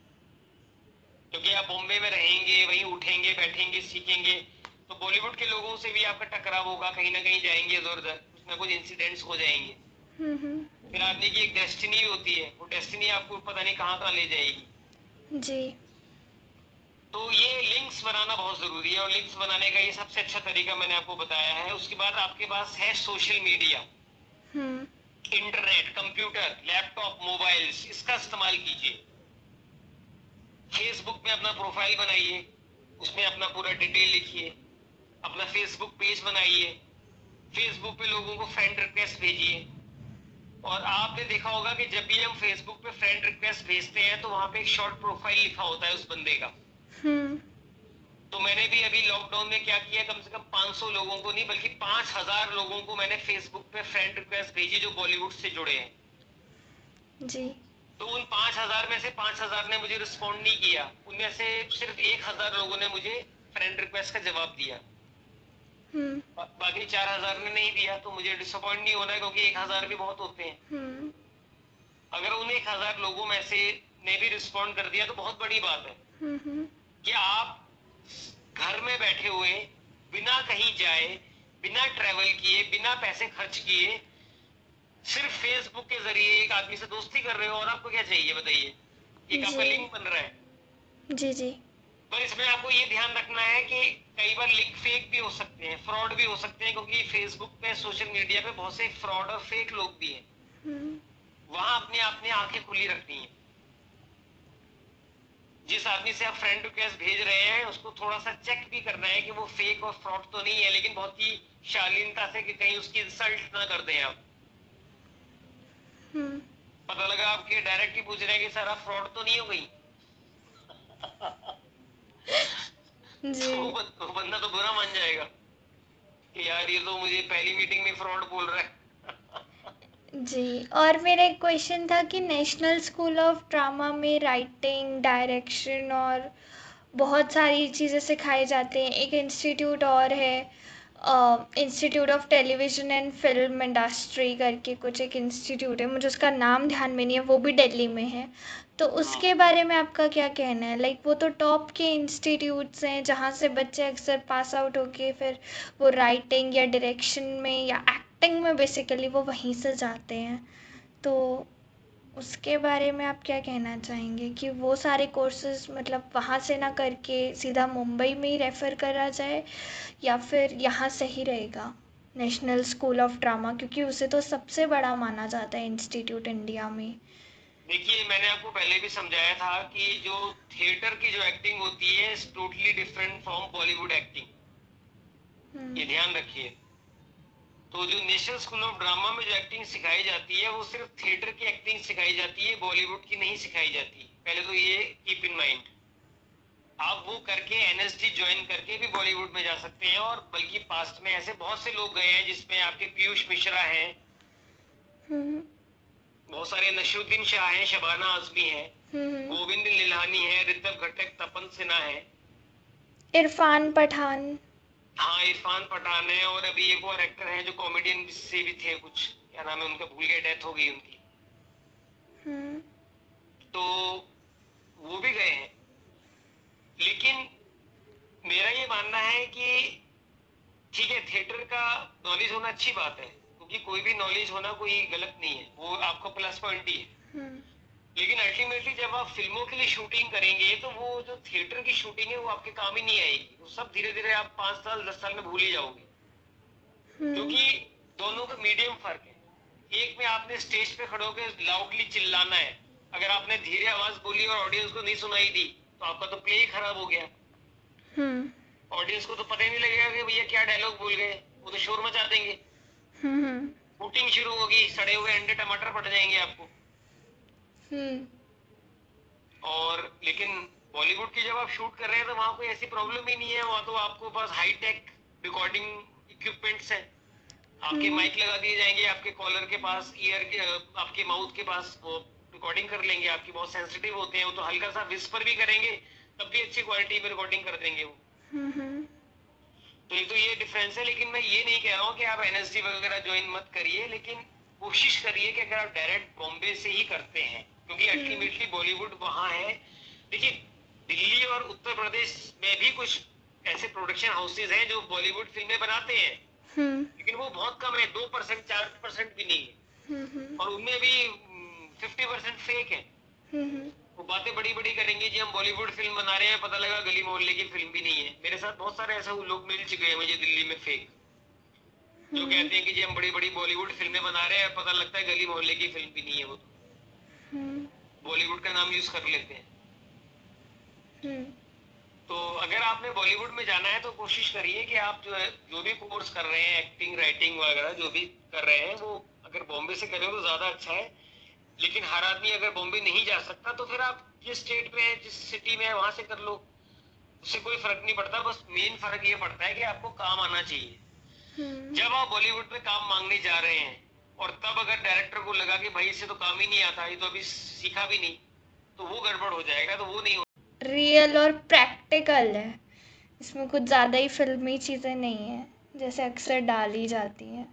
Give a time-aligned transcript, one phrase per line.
[1.32, 4.34] क्योंकि आप बॉम्बे में रहेंगे वहीं उठेंगे बैठेंगे सीखेंगे
[4.88, 8.22] तो बॉलीवुड के लोगों से भी आपका टकराव होगा कहीं ना कहीं जाएँगे इधर उधर
[8.32, 9.85] कुछ ना कुछ इंसिडेंट्स हो जाएँगे।
[10.16, 14.26] फिर आदमी की एक डेस्टिनी होती है। वो डेस्टिनी आपको पता नहीं कहाँ कहाँ ले
[14.28, 15.68] जाएगी। जी।
[17.12, 20.74] तो ये लिंक्स बनाना बहुत ज़रूरी है और लिंक्स बनाने का ये सबसे अच्छा तरीका
[20.76, 23.84] मैंने आपको बताया है। उसके बाद आपके पास है social media
[25.34, 28.92] internet computer laptop mobiles इसका इस्तेमाल कीजिए।
[30.72, 32.38] फेसबुक में अपना प्रोफ़ाइल बनाइए।
[33.00, 34.48] उसमें अपना पूरा डिटेल लिखिए।
[35.24, 36.72] अपना फेसबुक पेज बनाइए।
[37.54, 39.66] फेसबुक पे लोगों को फ्रेंड रिक्वेस्ट भेजिए।
[40.66, 44.28] और आपने देखा होगा कि जब भी हम फेसबुक पे फ्रेंड रिक्वेस्ट भेजते हैं तो
[44.28, 46.52] वहाँ पे एक शॉर्ट प्रोफ़ाइल लिखा होता है उस बंदे का।
[47.02, 47.36] हम्म।
[48.32, 51.46] तो मैंने भी अभी लॉकडाउन में क्या किया कम से कम 500 लोगों को नहीं
[51.48, 57.26] बल्कि 5000 लोगों को मैंने फेसबुक पे फ्रेंड रिक्वेस्ट भेजी जो बॉलीवुड से जुड़े हैं।
[57.26, 57.46] जी।
[58.00, 61.46] तो उन पाँच हज़ार में से पाँच हज़ार ने मुझे रिस्पॉन्ड नहीं किया। उनमें से
[61.72, 63.14] सिर्फ़ एक हज़ार लोगों ने मुझे
[63.54, 64.76] फ्रेंड रिक्वेस्ट का जवाब दिया।
[65.94, 69.86] हम्म। बाकी चार हज़ार ने नहीं दिया तो मुझे डिसअपॉइंट नहीं होना क्योंकि एक हज़ार
[69.86, 71.12] भी बहुत होते हैं। हम्म।
[72.12, 73.60] अगर उन एक हज़ार लोगों में से
[74.06, 76.64] ने भी रिस्पॉन्ड कर दिया तो बहुत बड़ी बात है। हम्म,
[77.04, 77.68] कि आप
[78.58, 79.52] घर में बैठे हुए
[80.12, 81.08] बिना कहीं जाए
[81.62, 84.00] बिना ट्रेवल किए बिना पैसे खर्च किए
[85.04, 88.34] सिर्फ़ फेसबुक के ज़रिए एक आदमी से दोस्ती कर रहे हो और आपको क्या चाहिए
[88.34, 88.74] बताइए?
[89.30, 90.34] एक आपका लिंक बन रहा है।
[91.12, 91.50] जी जी।
[92.12, 93.80] पर इसमें आपको ये ध्यान रखना है कि
[94.18, 97.50] कई बार लिंक फेक भी हो सकते हैं फ्रॉड भी हो सकते हैं क्योंकि फेसबुक
[97.62, 100.24] पे सोशल मीडिया पे बहुत से फ्रॉड और फेक लोग भी हैं
[100.64, 100.94] हम्म।
[101.48, 103.34] वहाँ अपने अपने आँखें खुली रखनी है
[105.66, 109.06] जिस आदमी से आप फ्रेंड रिक्वेस्ट भेज रहे हैं उसको थोड़ा सा चेक भी करना
[109.06, 112.52] है कि वो फेक और फ्रॉड तो नहीं है लेकिन बहुत ही शालीनता से कि
[112.54, 114.22] कहीं उसकी इंसल्ट ना कर दें आप
[116.14, 116.38] हम्म।
[116.88, 119.46] पता लगा आपके डायरेक्ट ही पूछ रहे हैं कि सर आप फ्रॉड तो नहीं हो
[119.46, 119.68] गई
[123.24, 125.24] जी। तो, तो बंदा तो बुरा मान जाएगा
[126.34, 128.74] कि यार ये तो मुझे पहली मीटिंग में फ्रॉड बोल रहा है।
[130.24, 136.30] जी और मेरा एक क्वेश्चन था कि नेशनल स्कूल ऑफ़ ड्रामा में राइटिंग डायरेक्शन और
[136.96, 140.50] बहुत सारी चीज़ें सिखाई जाती हैं। एक इंस्टीट्यूट और है
[141.58, 146.90] institute of television and film industry करके कुछ एक इंस्टीट्यूट है। मुझे उसका नाम ध्यान
[146.90, 148.28] में नहीं है वो भी दिल्ली में है।
[148.78, 150.76] तो उसके बारे में आपका क्या कहना है?
[150.78, 155.38] लाइक वो तो टॉप के इंस्टीट्यूट्स हैं जहाँ से बच्चे अक्सर पास आउट होके फिर
[155.80, 160.46] वो राइटिंग या डायरेक्शन में या एक्टिंग में बेसिकली वो वहीं से जाते हैं।
[161.04, 161.14] तो
[162.16, 166.70] उसके बारे में आप क्या कहना चाहेंगे कि वो सारे कोर्सेज मतलब वहाँ से ना
[166.70, 169.42] करके सीधा मुंबई में ही रेफ़र करा जाए
[170.04, 171.72] या फिर यहाँ से ही रहेगा?
[172.14, 176.94] नेशनल स्कूल ऑफ़ ड्रामा क्योंकि उसे तो सबसे बड़ा माना जाता है इंस्टीट्यूट इंडिया में।
[177.68, 180.16] देखिए मैंने आपको पहले भी समझाया था कि जो
[180.52, 186.48] थिएटर की जो एक्टिंग होती है totally different from Bollywood acting ये ध्यान रखिए।
[187.72, 191.30] तो जो नेशनल स्कूल ऑफ़ ड्रामा में जो एक्टिंग सिखाई जाती है वो सिर्फ़ थिएटर
[191.30, 194.76] की एक्टिंग सिखाई जाती है बॉलीवुड की नहीं सिखाई जाती। पहले तो ये
[195.06, 195.62] कीप इन माइंड
[196.80, 201.02] आप वो करके एनएसडी ज्वाइन करके भी बॉलीवुड में जा सकते हैं और बल्कि पास्ट
[201.02, 203.88] में ऐसे बहुत से लोग गए हैं जिसमें आपके पीयूष मिश्रा हैं।
[205.10, 205.42] हम्म।
[206.30, 211.48] बहुत सारे नशरुद्दीन शाह हैं शबाना आजमी है हम्म। गोविंद लिलानी है ऋतव घटक तपन
[211.56, 212.12] सिन्हा है।
[213.14, 214.38] इरफान पठान।
[214.98, 218.74] हाँ इरफान पठान है और अभी एक और एक्टर है जो कॉमेडियन से भी थे
[218.74, 219.86] कुछ। क्या नाम है उनका?
[219.86, 221.00] भूल गया डेथ हो गई उनकी।
[222.26, 222.58] हम्म।
[223.44, 223.62] तो
[224.76, 225.56] वो भी गए हैं।
[226.80, 227.28] लेकिन
[228.24, 229.82] मेरा ये मानना है कि
[230.74, 234.80] ठीक है थिएटर का नॉलेज होना अच्छी बात है। क्योंकि कोई भी नॉलेज होना कोई
[234.92, 237.42] गलत नहीं है। वो आपका प्लस पॉइंट ही है। हम्म।
[237.98, 242.10] लेकिन अल्टीमेटली जब आप फ़िल्मों के लिए शूटिंग करेंगे तो वो जो थिएटर की शूटिंग
[242.10, 244.94] है वो आपके काम ही नहीं आएगी। वो सब धीरे धीरे आप पाँच साल दस
[244.94, 245.84] साल में भूल ही जाओगे।
[247.00, 247.42] हम्म। क्योंकि
[247.98, 249.14] दोनों का मीडियम फ़र्क है।
[249.72, 252.50] एक में आपने स्टेज पे खड़े होकर लाउडली चिल्लाना है।
[252.94, 255.44] अगर आपने धीरे आवाज़ बोली और ऑडियंस को नहीं सुनाई दी
[255.80, 257.04] तो आपका तो प्ले ही खराब हो गया।
[258.72, 261.50] Audience hmm. को तो पता ही नहीं लगेगा कि भैया क्या डायलॉग बोल गए। वो
[261.50, 262.38] तो शोर मचा देंगे।
[263.04, 266.44] कुटिंग शुरू होगी सड़े हुए अंडे टमाटर पड़ जाएँगे आपको।
[267.70, 268.06] हम्म।
[269.42, 270.36] और लेकिन
[270.72, 273.32] बॉलीवुड की जब आप शूट कर रहे हैं तो वहाँ कोई ऐसी प्रॉब्लम ही नहीं
[273.32, 274.86] है वहाँ तो आपको पास हाई टेक
[275.24, 275.66] रिकॉर्डिंग
[276.10, 276.80] इक्विपमेंट्स है।
[277.62, 280.38] आपके माइक हम्म। लगा दिए जाएँगे आपके कॉलर के पास ईयर के
[280.80, 281.98] आपके माउथ के पास वो
[282.32, 285.70] रिकॉर्डिंग कर लेंगे आपकी बहुत सेंसिटिव होते हैं वो तो हल्का सा विस्पर भी करेंगे
[286.18, 287.96] तब भी अच्छी क्वालिटी में रिकॉर्डिंग कर देंगे वो।
[288.32, 288.50] हम्म,
[289.90, 292.20] तो एक तो ये डिफरेंस है लेकिन मैं ये नहीं कह रहा हूँ कि आप
[292.20, 294.24] एनएसडी वगैरह ज्वाइन मत करिए लेकिन
[294.60, 298.98] कोशिश करिए कि अगर आप डायरेक्ट बॉम्बे से ही करते हैं क्योंकि अल्टीमेटली हम्म। बॉलीवुड
[299.00, 299.52] वहाँ है।
[300.10, 300.30] देखिए
[300.88, 303.00] दिल्ली और उत्तर प्रदेश में भी कुछ
[303.46, 306.14] ऐसे प्रोडक्शन हाउसेज हैं जो बॉलीवुड फ़िल्में बनाते हैं।
[306.56, 309.54] हम्म। लेकिन वो बहुत कम है दो परसेंट चार परसेंट भी नहीं है।
[309.88, 310.94] हम्म, और उनमें भी
[311.80, 312.84] फिफ्टी परसेंट फेक है।
[313.98, 317.02] वो बातें बड़ी बड़ी करेंगे जी हम बॉलीवुड फ़िल्म बना रहे हैं पता लगा गली
[317.02, 319.96] मोहल्ले की फ़िल्म भी नहीं है मेरे साथ बहुत सारे ऐसे लोग मिल चुके हैं
[319.96, 320.88] मुझे दिल्ली में फेक
[322.08, 324.72] जो हम्म। कहते हैं कि जी हम बड़ी बड़ी बॉलीवुड फ़िल्में बना रहे हैं पता
[324.72, 326.36] लगता है गली मोहल्ले की फ़िल्म भी नहीं है वो
[328.04, 329.46] बॉलीवुड हम्म। का नाम यूज़ कर लेते हैं
[331.04, 331.24] हम्म।
[332.08, 335.62] तो अगर आपने बॉलीवुड में जाना है तो कोशिश करिए कि आप जो है जो
[335.62, 338.94] भी कोर्स कर रहे हैं एक्टिंग राइटिंग वगैरह जो भी कर रहे हैं वो
[339.26, 340.86] अगर बॉम्बे से करें तो ज़्यादा अच्छा है
[341.58, 344.94] लेकिन हर आदमी अगर बॉम्बे नहीं जा सकता तो फिर आप जिस स्टेट में है
[345.02, 346.34] जिस सिटी में है वहाँ से कर लो।
[347.22, 350.42] उससे कोई फ़र्क नहीं पड़ता बस मेन फ़र्क ये पड़ता है कि आपको काम आना
[350.42, 350.78] चाहिए।
[351.38, 353.74] हम्म। जब आप बॉलीवुड में काम मांगने जा रहे हैं
[354.18, 356.96] और तब अगर डायरेक्टर को लगा कि भाई इससे तो काम ही नहीं आता ये
[356.96, 358.16] तो अभी सीखा भी नहीं
[358.78, 360.22] तो वो गड़बड़ हो जाएगा तो वो नहीं
[360.60, 362.48] रियल और प्रैक्टिकल है।
[363.20, 367.46] इसमें कुछ ज़्यादा ही फिल्मी चीज़ें नहीं है जैसे अक्सर डाली जाती हैं।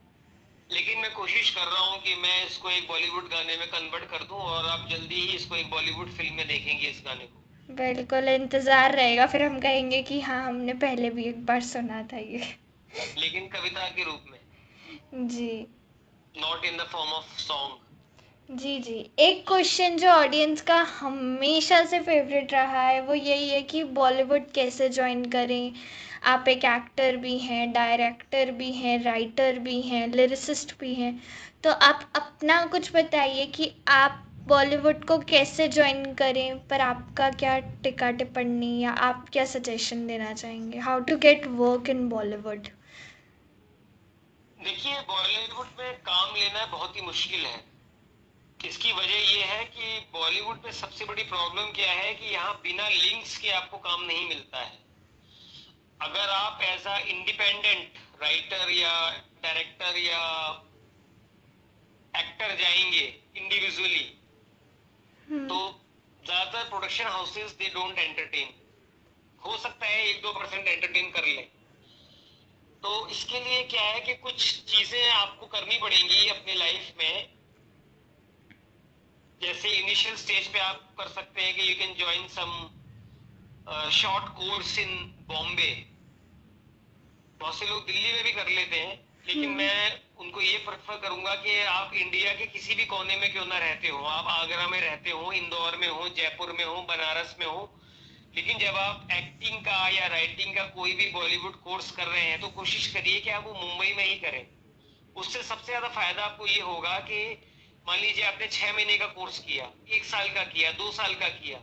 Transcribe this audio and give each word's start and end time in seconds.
लेकिन 0.73 0.99
मैं 0.99 1.11
कोशिश 1.13 1.49
कर 1.49 1.65
रहा 1.65 1.85
हूँ 1.85 1.97
कि 2.03 2.15
मैं 2.15 2.45
इसको 2.45 2.69
एक 2.69 2.87
बॉलीवुड 2.87 3.29
गाने 3.29 3.57
में 3.57 3.67
कन्वर्ट 3.67 4.03
कर 4.11 4.23
दूँ 4.23 4.37
और 4.37 4.65
आप 4.69 4.87
जल्दी 4.91 5.15
ही 5.15 5.35
इसको 5.35 5.55
एक 5.55 5.69
बॉलीवुड 5.69 6.09
फ़िल्म 6.09 6.33
में 6.33 6.47
देखेंगे 6.47 6.87
इस 6.87 7.01
गाने 7.05 7.25
को। 7.25 7.75
बिल्कुल 7.75 8.29
इंतज़ार 8.29 8.95
रहेगा। 8.95 9.25
फिर 9.25 9.43
हम 9.43 9.59
कहेंगे 9.59 10.01
कि 10.03 10.19
हाँ 10.21 10.43
हमने 10.45 10.73
पहले 10.79 11.09
भी 11.09 11.25
एक 11.25 11.45
बार 11.45 11.61
सुना 11.63 12.01
था 12.03 12.17
ये। 12.17 12.41
लेकिन 13.17 13.47
कविता 13.47 13.87
के 13.89 14.03
रूप 14.03 14.25
में। 14.31 15.27
जी। 15.27 15.55
Not 16.35 16.65
in 16.65 16.77
the 16.77 16.87
form 16.91 17.11
of 17.11 17.39
song 17.39 17.81
जी 18.49 18.77
जी। 18.79 18.95
एक 19.19 19.47
क्वेश्चन 19.47 19.97
जो 19.97 20.09
ऑडियंस 20.09 20.61
का 20.61 20.81
हमेशा 20.91 21.83
से 21.85 21.99
फेवरेट 21.99 22.53
रहा 22.53 22.81
है 22.81 23.01
वो 23.01 23.13
यही 23.13 23.49
है 23.49 23.61
कि 23.63 23.83
बॉलीवुड 23.93 24.51
कैसे 24.51 24.89
ज्वाइन 24.89 25.23
करें? 25.25 25.73
आप 26.23 26.47
एक 26.47 26.65
एक्टर 26.65 27.15
भी 27.17 27.37
हैं 27.37 27.71
डायरेक्टर 27.73 28.51
भी 28.51 28.71
हैं 28.73 29.03
राइटर 29.03 29.59
भी 29.59 29.81
हैं 29.81 30.07
लिरिसिस्ट 30.07 30.77
भी 30.79 30.93
हैं 30.93 31.13
तो 31.63 31.71
आप 31.83 32.09
अपना 32.15 32.65
कुछ 32.65 32.91
बताइए 32.95 33.45
कि 33.55 33.71
आप 33.89 34.19
बॉलीवुड 34.47 35.03
को 35.05 35.17
कैसे 35.19 35.67
ज्वाइन 35.67 36.13
करें, 36.13 36.67
पर 36.67 36.81
आपका 36.81 37.29
क्या 37.31 37.57
टिका 37.83 38.09
टिप्पणी 38.11 38.79
या 38.79 38.91
आप 39.01 39.25
क्या 39.33 39.45
सजेशन 39.45 40.05
देना 40.07 40.33
चाहेंगे? 40.33 40.79
How 40.79 40.99
to 41.01 41.17
get 41.17 41.47
work 41.49 41.89
in 41.89 42.07
Bollywood 42.09 42.67
देखिए 44.57 44.99
बॉलीवुड 45.07 45.67
में 45.79 45.93
काम 46.01 46.35
लेना 46.35 46.65
बहुत 46.67 46.95
ही 46.95 47.01
मुश्किल 47.01 47.45
है। 47.45 47.59
इसकी 48.59 48.91
वजह 48.91 49.31
यह 49.31 49.45
है 49.45 49.63
कि 49.65 49.99
बॉलीवुड 50.13 50.59
में 50.65 50.71
सबसे 50.71 51.05
बड़ी 51.05 51.23
प्रॉब्लम 51.23 51.71
क्या 51.71 51.91
है 51.91 52.13
कि 52.13 52.33
यहाँ 52.33 52.53
बिना 52.63 52.87
लिंक्स 52.89 53.37
के 53.37 53.49
आपको 53.51 53.77
काम 53.79 54.03
नहीं 54.03 54.27
मिलता 54.29 54.59
है। 54.59 54.77
अगर 55.99 56.29
आप 56.29 56.61
एज 56.63 56.87
अ 56.87 56.97
इंडिपेंडेंट 56.99 57.97
राइटर 58.21 58.69
या 58.71 58.93
डायरेक्टर 59.43 59.97
या 59.97 60.21
एक्टर 62.13 62.55
जाएँगे 62.55 63.05
इंडिविजुअली 63.37 64.05
हम्म। 65.29 65.47
तो 65.47 65.57
ज़्यादातर 66.25 66.69
production 66.69 67.05
houses 67.07 67.51
they 67.51 67.69
don't 67.69 67.99
entertain 67.99 68.53
हो 69.41 69.57
सकता 69.57 69.85
है 69.85 70.03
एक 70.07 70.21
दो 70.21 70.31
परसेंट 70.33 70.67
एंटरटेन 70.67 71.09
कर 71.11 71.25
ले। 71.25 71.41
तो 72.83 73.07
इसके 73.07 73.39
लिए 73.39 73.63
क्या 73.63 73.83
है 73.83 73.99
कि 74.01 74.13
कुछ 74.17 74.35
चीज़ें 74.65 75.09
आपको 75.09 75.45
करनी 75.47 75.77
पड़ेंगी 75.77 76.27
अपने 76.29 76.53
लाइफ 76.55 76.93
में। 76.97 77.29
जैसे 79.41 79.69
इनिशियल 79.69 80.15
स्टेज 80.15 80.47
पे 80.47 80.59
आप 80.59 80.93
कर 80.97 81.07
सकते 81.09 81.41
हैं 81.41 81.53
कि 81.55 81.69
you 81.69 81.75
can 81.75 81.93
join 81.97 82.27
some 82.29 82.51
short 83.67 84.25
course 84.35 84.77
in 84.79 84.89
Bombay 85.27 85.71
बहुत 87.39 87.57
से 87.59 87.65
लोग 87.65 87.85
दिल्ली 87.85 88.11
में 88.13 88.23
भी 88.23 88.31
कर 88.31 88.47
लेते 88.47 88.79
हैं 88.79 88.95
लेकिन 89.27 89.45
हम्म। 89.45 89.57
मैं 89.57 90.01
उनको 90.19 90.41
ये 90.41 90.57
प्रेफर 90.57 90.97
करूँगा 90.97 91.35
कि 91.35 91.61
आप 91.63 91.93
इंडिया 91.93 92.33
के 92.33 92.45
किसी 92.45 92.75
भी 92.75 92.85
कोने 92.85 93.15
में 93.15 93.31
क्यों 93.31 93.45
ना 93.45 93.57
रहते 93.57 93.87
हो? 93.87 93.97
आप 93.97 94.27
आगरा 94.27 94.67
में 94.67 94.79
रहते 94.81 95.11
हो 95.11 95.31
इंदौर 95.31 95.77
में 95.77 95.87
हो 95.87 96.09
जयपुर 96.09 96.51
में 96.51 96.65
हो 96.65 96.81
बनारस 96.89 97.35
में 97.39 97.45
हो 97.45 97.69
लेकिन 98.35 98.57
जब 98.57 98.75
आप 98.75 99.07
एक्टिंग 99.11 99.59
का 99.61 99.87
या 99.89 100.07
राइटिंग 100.07 100.55
का 100.55 100.63
कोई 100.75 100.93
भी 100.93 101.09
बॉलीवुड 101.11 101.55
कोर्स 101.63 101.91
कर 101.91 102.07
रहे 102.07 102.21
हैं 102.21 102.39
तो 102.41 102.47
कोशिश 102.47 102.87
करिए 102.93 103.19
कि 103.19 103.29
आप 103.29 103.43
वो 103.45 103.53
मुंबई 103.53 103.93
में 103.97 104.05
ही 104.05 104.15
करें। 104.19 104.45
उससे 105.15 105.43
सबसे 105.43 105.65
ज़्यादा 105.65 105.87
फ़ायदा 105.87 106.23
आपको 106.23 106.47
ये 106.47 106.61
होगा 106.61 106.97
कि 106.99 107.19
मान 107.87 107.99
लीजिए 107.99 108.25
आपने 108.25 108.47
छह 108.47 108.73
महीने 108.73 108.97
का 108.97 109.05
कोर्स 109.05 109.39
किया 109.39 109.69
एक 109.95 110.05
साल 110.05 110.29
का 110.29 110.43
किया 110.43 110.71
दो 110.71 110.91
साल 110.91 111.13
का 111.15 111.29
किया 111.29 111.59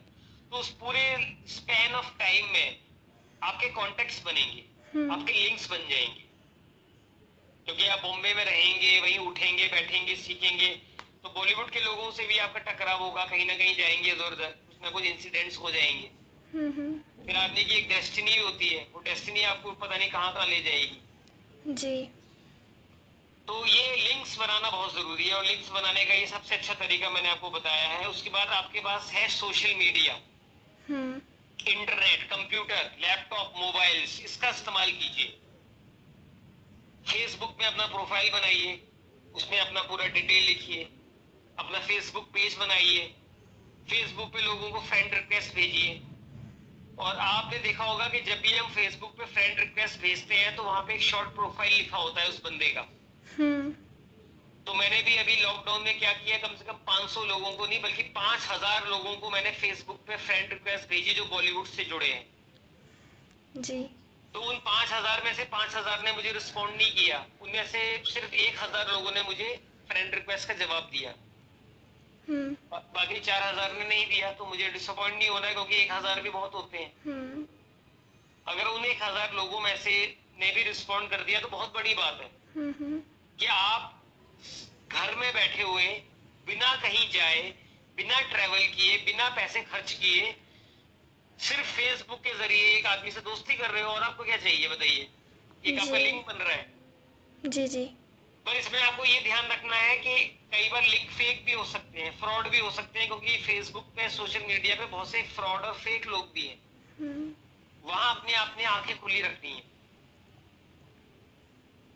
तो 0.50 0.56
उस 0.56 0.68
पूरे 0.70 1.02
स्पैन 1.48 1.94
ऑफ़ 1.94 2.18
टाइम 2.18 2.46
में 2.52 2.78
आपके 3.42 3.68
कॉन्टेक्ट 3.70 4.24
बनेंगे 4.24 4.64
हम्म। 4.94 5.12
आपके 5.12 5.32
लिंक्स 5.32 5.70
बन 5.70 5.88
जाएँगे। 5.90 6.24
क्योंकि 7.64 7.86
आप 7.86 8.00
बॉम्बे 8.02 8.34
में 8.34 8.44
रहेंगे 8.44 9.00
वहीं 9.00 9.18
उठेंगे 9.18 9.66
बैठेंगे 9.66 10.16
सीखेंगे 10.16 10.68
तो 11.22 11.28
बॉलीवुड 11.28 11.70
के 11.70 11.80
लोगों 11.80 12.10
से 12.10 12.26
भी 12.26 12.38
आपका 12.38 12.60
टकराव 12.70 13.02
होगा 13.02 13.24
कहीं 13.24 13.46
ना 13.46 13.54
कहीं 13.54 13.74
जाएँगे 13.76 14.12
इधर 14.12 14.32
उधर 14.32 14.50
कुछ 14.68 14.82
ना 14.82 14.90
कुछ 14.90 15.04
इंसिडेंट्स 15.04 15.58
हो 15.58 15.70
जाएँगे। 15.70 16.10
हम्म, 16.54 16.70
हम्म। 16.72 17.26
फिर 17.26 17.36
आदमी 17.36 17.64
की 17.64 17.74
एक 17.74 17.88
डेस्टिनी 17.88 18.36
होती 18.38 18.68
है 18.68 18.86
वो 18.94 19.00
डेस्टिनी 19.00 19.42
आपको 19.42 19.72
पता 19.72 19.96
नहीं 19.96 20.10
कहाँ 20.10 20.32
कहाँ 20.34 20.46
ले 20.46 20.60
जाएगी। 20.62 21.74
जी। 21.74 22.02
तो 23.48 23.66
ये 23.66 23.96
लिंक्स 23.96 24.36
बनाना 24.38 24.70
बहुत 24.70 24.94
ज़रूरी 24.94 25.28
है 25.28 25.34
और 25.34 25.44
लिंक्स 25.44 25.68
बनाने 25.68 26.04
का 26.04 26.14
ये 26.14 26.26
सबसे 26.26 26.54
अच्छा 26.54 26.74
तरीका 26.74 27.10
मैंने 27.10 27.28
आपको 27.28 27.50
बताया 27.50 27.88
है। 27.88 28.08
उसके 28.08 28.30
बाद 28.30 28.48
आपके 28.48 28.80
पास 28.80 29.10
है 29.12 29.28
social 29.28 29.74
media 29.74 30.18
internet, 31.68 32.22
computer, 32.22 32.90
laptop, 33.00 33.52
mobiles, 33.56 34.20
इसका 34.20 34.48
इस्तेमाल 34.48 34.90
कीजिए। 34.90 35.38
फेसबुक 37.06 37.56
में 37.60 37.66
अपना 37.66 37.86
प्रोफ़ाइल 37.86 38.30
बनाइए, 38.32 38.72
उसमें 39.34 39.60
अपना 39.60 39.82
पूरा 39.82 40.06
डिटेल 40.06 40.44
लिखिए, 40.44 40.82
अपना 41.58 41.78
फेसबुक 41.78 42.28
पेज 42.28 42.56
बनाइए 42.56 43.14
फेसबुक 43.90 44.32
पे 44.32 44.40
लोगों 44.40 44.70
को 44.70 44.80
फ्रेंड 44.80 45.14
रिक्वेस्ट 45.14 45.54
भेजिए। 45.54 45.94
और 46.98 47.16
आपने 47.16 47.58
देखा 47.58 47.84
होगा 47.84 48.08
कि 48.08 48.20
जब 48.20 48.40
भी 48.40 48.52
हम 48.52 48.70
फेसबुक 48.70 49.16
पे 49.18 49.24
फ्रेंड 49.24 49.58
रिक्वेस्ट 49.58 50.00
भेजते 50.00 50.34
हैं 50.34 50.56
तो 50.56 50.62
वहाँ 50.62 50.82
पे 50.82 50.94
एक 50.94 51.02
शॉर्ट 51.02 51.28
प्रोफ़ाइल 51.28 51.74
लिखा 51.74 51.96
होता 51.96 52.20
है 52.20 52.28
उस 52.28 52.42
बंदे 52.44 52.68
का। 52.68 52.86
हम्म। 53.38 53.74
तो 54.70 54.74
मैंने 54.74 55.00
भी 55.02 55.16
अभी 55.18 55.34
लॉकडाउन 55.36 55.82
में 55.82 55.98
क्या 55.98 56.12
किया 56.14 56.36
कम 56.38 56.54
से 56.56 56.64
कम 56.64 56.76
500 56.88 57.24
लोगों 57.24 57.50
को 57.52 57.66
नहीं 57.66 57.80
बल्कि 57.82 58.02
5000 58.16 58.86
लोगों 58.88 59.14
को 59.16 59.30
मैंने 59.30 59.50
फेसबुक 59.52 59.96
पे 60.06 60.16
फ्रेंड 60.16 60.52
रिक्वेस्ट 60.52 60.88
भेजी 60.90 61.14
जो 61.14 61.24
बॉलीवुड 61.24 61.66
से 61.68 61.84
जुड़े 61.84 62.06
हैं। 62.06 63.62
जी। 63.62 63.78
तो 64.34 64.40
उन 64.42 64.56
पाँच 64.66 64.92
हज़ार 64.92 65.22
में 65.24 65.32
से 65.34 65.44
पाँच 65.56 65.74
हज़ार 65.76 66.04
ने 66.04 66.12
मुझे 66.12 66.32
रिस्पॉन्ड 66.32 66.76
नहीं 66.76 66.92
किया। 66.92 67.18
उनमें 67.42 67.66
से 67.66 67.82
सिर्फ़ 68.12 68.34
एक 68.36 68.62
हज़ार 68.62 68.92
लोगों 68.92 69.12
ने 69.12 69.22
मुझे 69.24 69.50
फ्रेंड 69.90 70.14
रिक्वेस्ट 70.14 70.48
का 70.48 70.54
जवाब 70.64 70.88
दिया। 70.92 71.14
हम्म। 72.28 72.78
बाकी 72.94 73.20
चार 73.20 73.42
हज़ार 73.42 73.72
ने 73.72 73.84
नहीं 73.84 74.06
दिया 74.06 74.32
तो 74.32 74.46
मुझे 74.46 74.68
डिसअपॉइंट 74.70 75.16
नहीं 75.16 75.28
होना 75.28 75.52
क्योंकि 75.52 75.82
एक 75.82 75.92
हज़ार 75.92 76.20
भी 76.20 76.30
बहुत 76.30 76.54
होते 76.54 76.78
हैं। 76.78 76.92
हम्म। 77.06 77.46
अगर 78.46 78.66
उन 78.68 78.84
एक 78.86 79.02
हज़ार 79.02 79.34
लोगों 79.34 79.60
में 79.60 79.76
से 79.78 80.00
ने 80.40 80.52
भी 80.52 80.62
रिस्पॉन्ड 80.64 81.10
कर 81.10 81.24
दिया 81.24 81.40
तो 81.40 81.48
बहुत 81.50 81.74
बड़ी 81.74 81.94
बात 81.94 82.20
है। 82.20 82.30
हम्म, 82.56 82.98
कि 83.38 83.46
आप 83.46 83.96
घर 84.92 85.14
में 85.14 85.34
बैठे 85.34 85.62
हुए 85.62 85.86
बिना 86.46 86.76
कहीं 86.76 87.10
जाए 87.10 87.54
बिना 87.96 88.20
ट्रेवल 88.20 88.58
किए 88.58 88.96
बिना 88.96 89.28
पैसे 89.28 89.60
खर्च 89.60 89.92
किए 89.92 90.36
सिर्फ़ 91.40 91.66
फेसबुक 91.66 92.20
के 92.20 92.34
ज़रिए 92.34 92.78
एक 92.78 92.86
आदमी 92.86 93.10
से 93.10 93.20
दोस्ती 93.20 93.54
कर 93.54 93.70
रहे 93.70 93.82
हो 93.82 93.90
और 93.90 94.02
आपको 94.02 94.24
क्या 94.24 94.36
चाहिए 94.36 94.68
बताइए? 94.68 95.08
एक 95.66 95.78
आपका 95.78 95.98
लिंक 95.98 96.26
बन 96.26 96.34
रहा 96.34 96.52
है। 96.52 96.72
जी 97.46 97.68
जी। 97.68 97.84
पर 98.46 98.56
इसमें 98.56 98.82
आपको 98.82 99.04
ये 99.04 99.20
ध्यान 99.20 99.46
रखना 99.46 99.76
है 99.76 99.96
कि 99.96 100.24
कई 100.24 100.68
बार 100.68 100.82
लिंक 100.82 101.10
फेक 101.10 101.44
भी 101.44 101.52
हो 101.52 101.64
सकते 101.64 102.00
हैं 102.00 102.18
फ्रॉड 102.18 102.48
भी 102.48 102.58
हो 102.58 102.70
सकते 102.70 102.98
हैं 102.98 103.08
क्योंकि 103.08 103.36
फेसबुक 103.36 103.84
पे 103.84 104.08
सोशल 104.08 104.40
मीडिया 104.40 104.74
पे 104.74 104.86
बहुत 104.86 105.10
से 105.10 105.22
फ्रॉड 105.22 105.60
और 105.60 105.74
फेक 105.74 106.06
लोग 106.06 106.32
भी 106.32 106.46
हैं। 106.46 106.58
हम्म। 107.00 107.34
वहाँ 107.88 108.16
अपने 108.16 108.34
अपनी 108.34 108.64
आँखें 108.64 109.00
खुली 109.00 109.20
रखनी 109.20 109.50
है। 109.50 109.62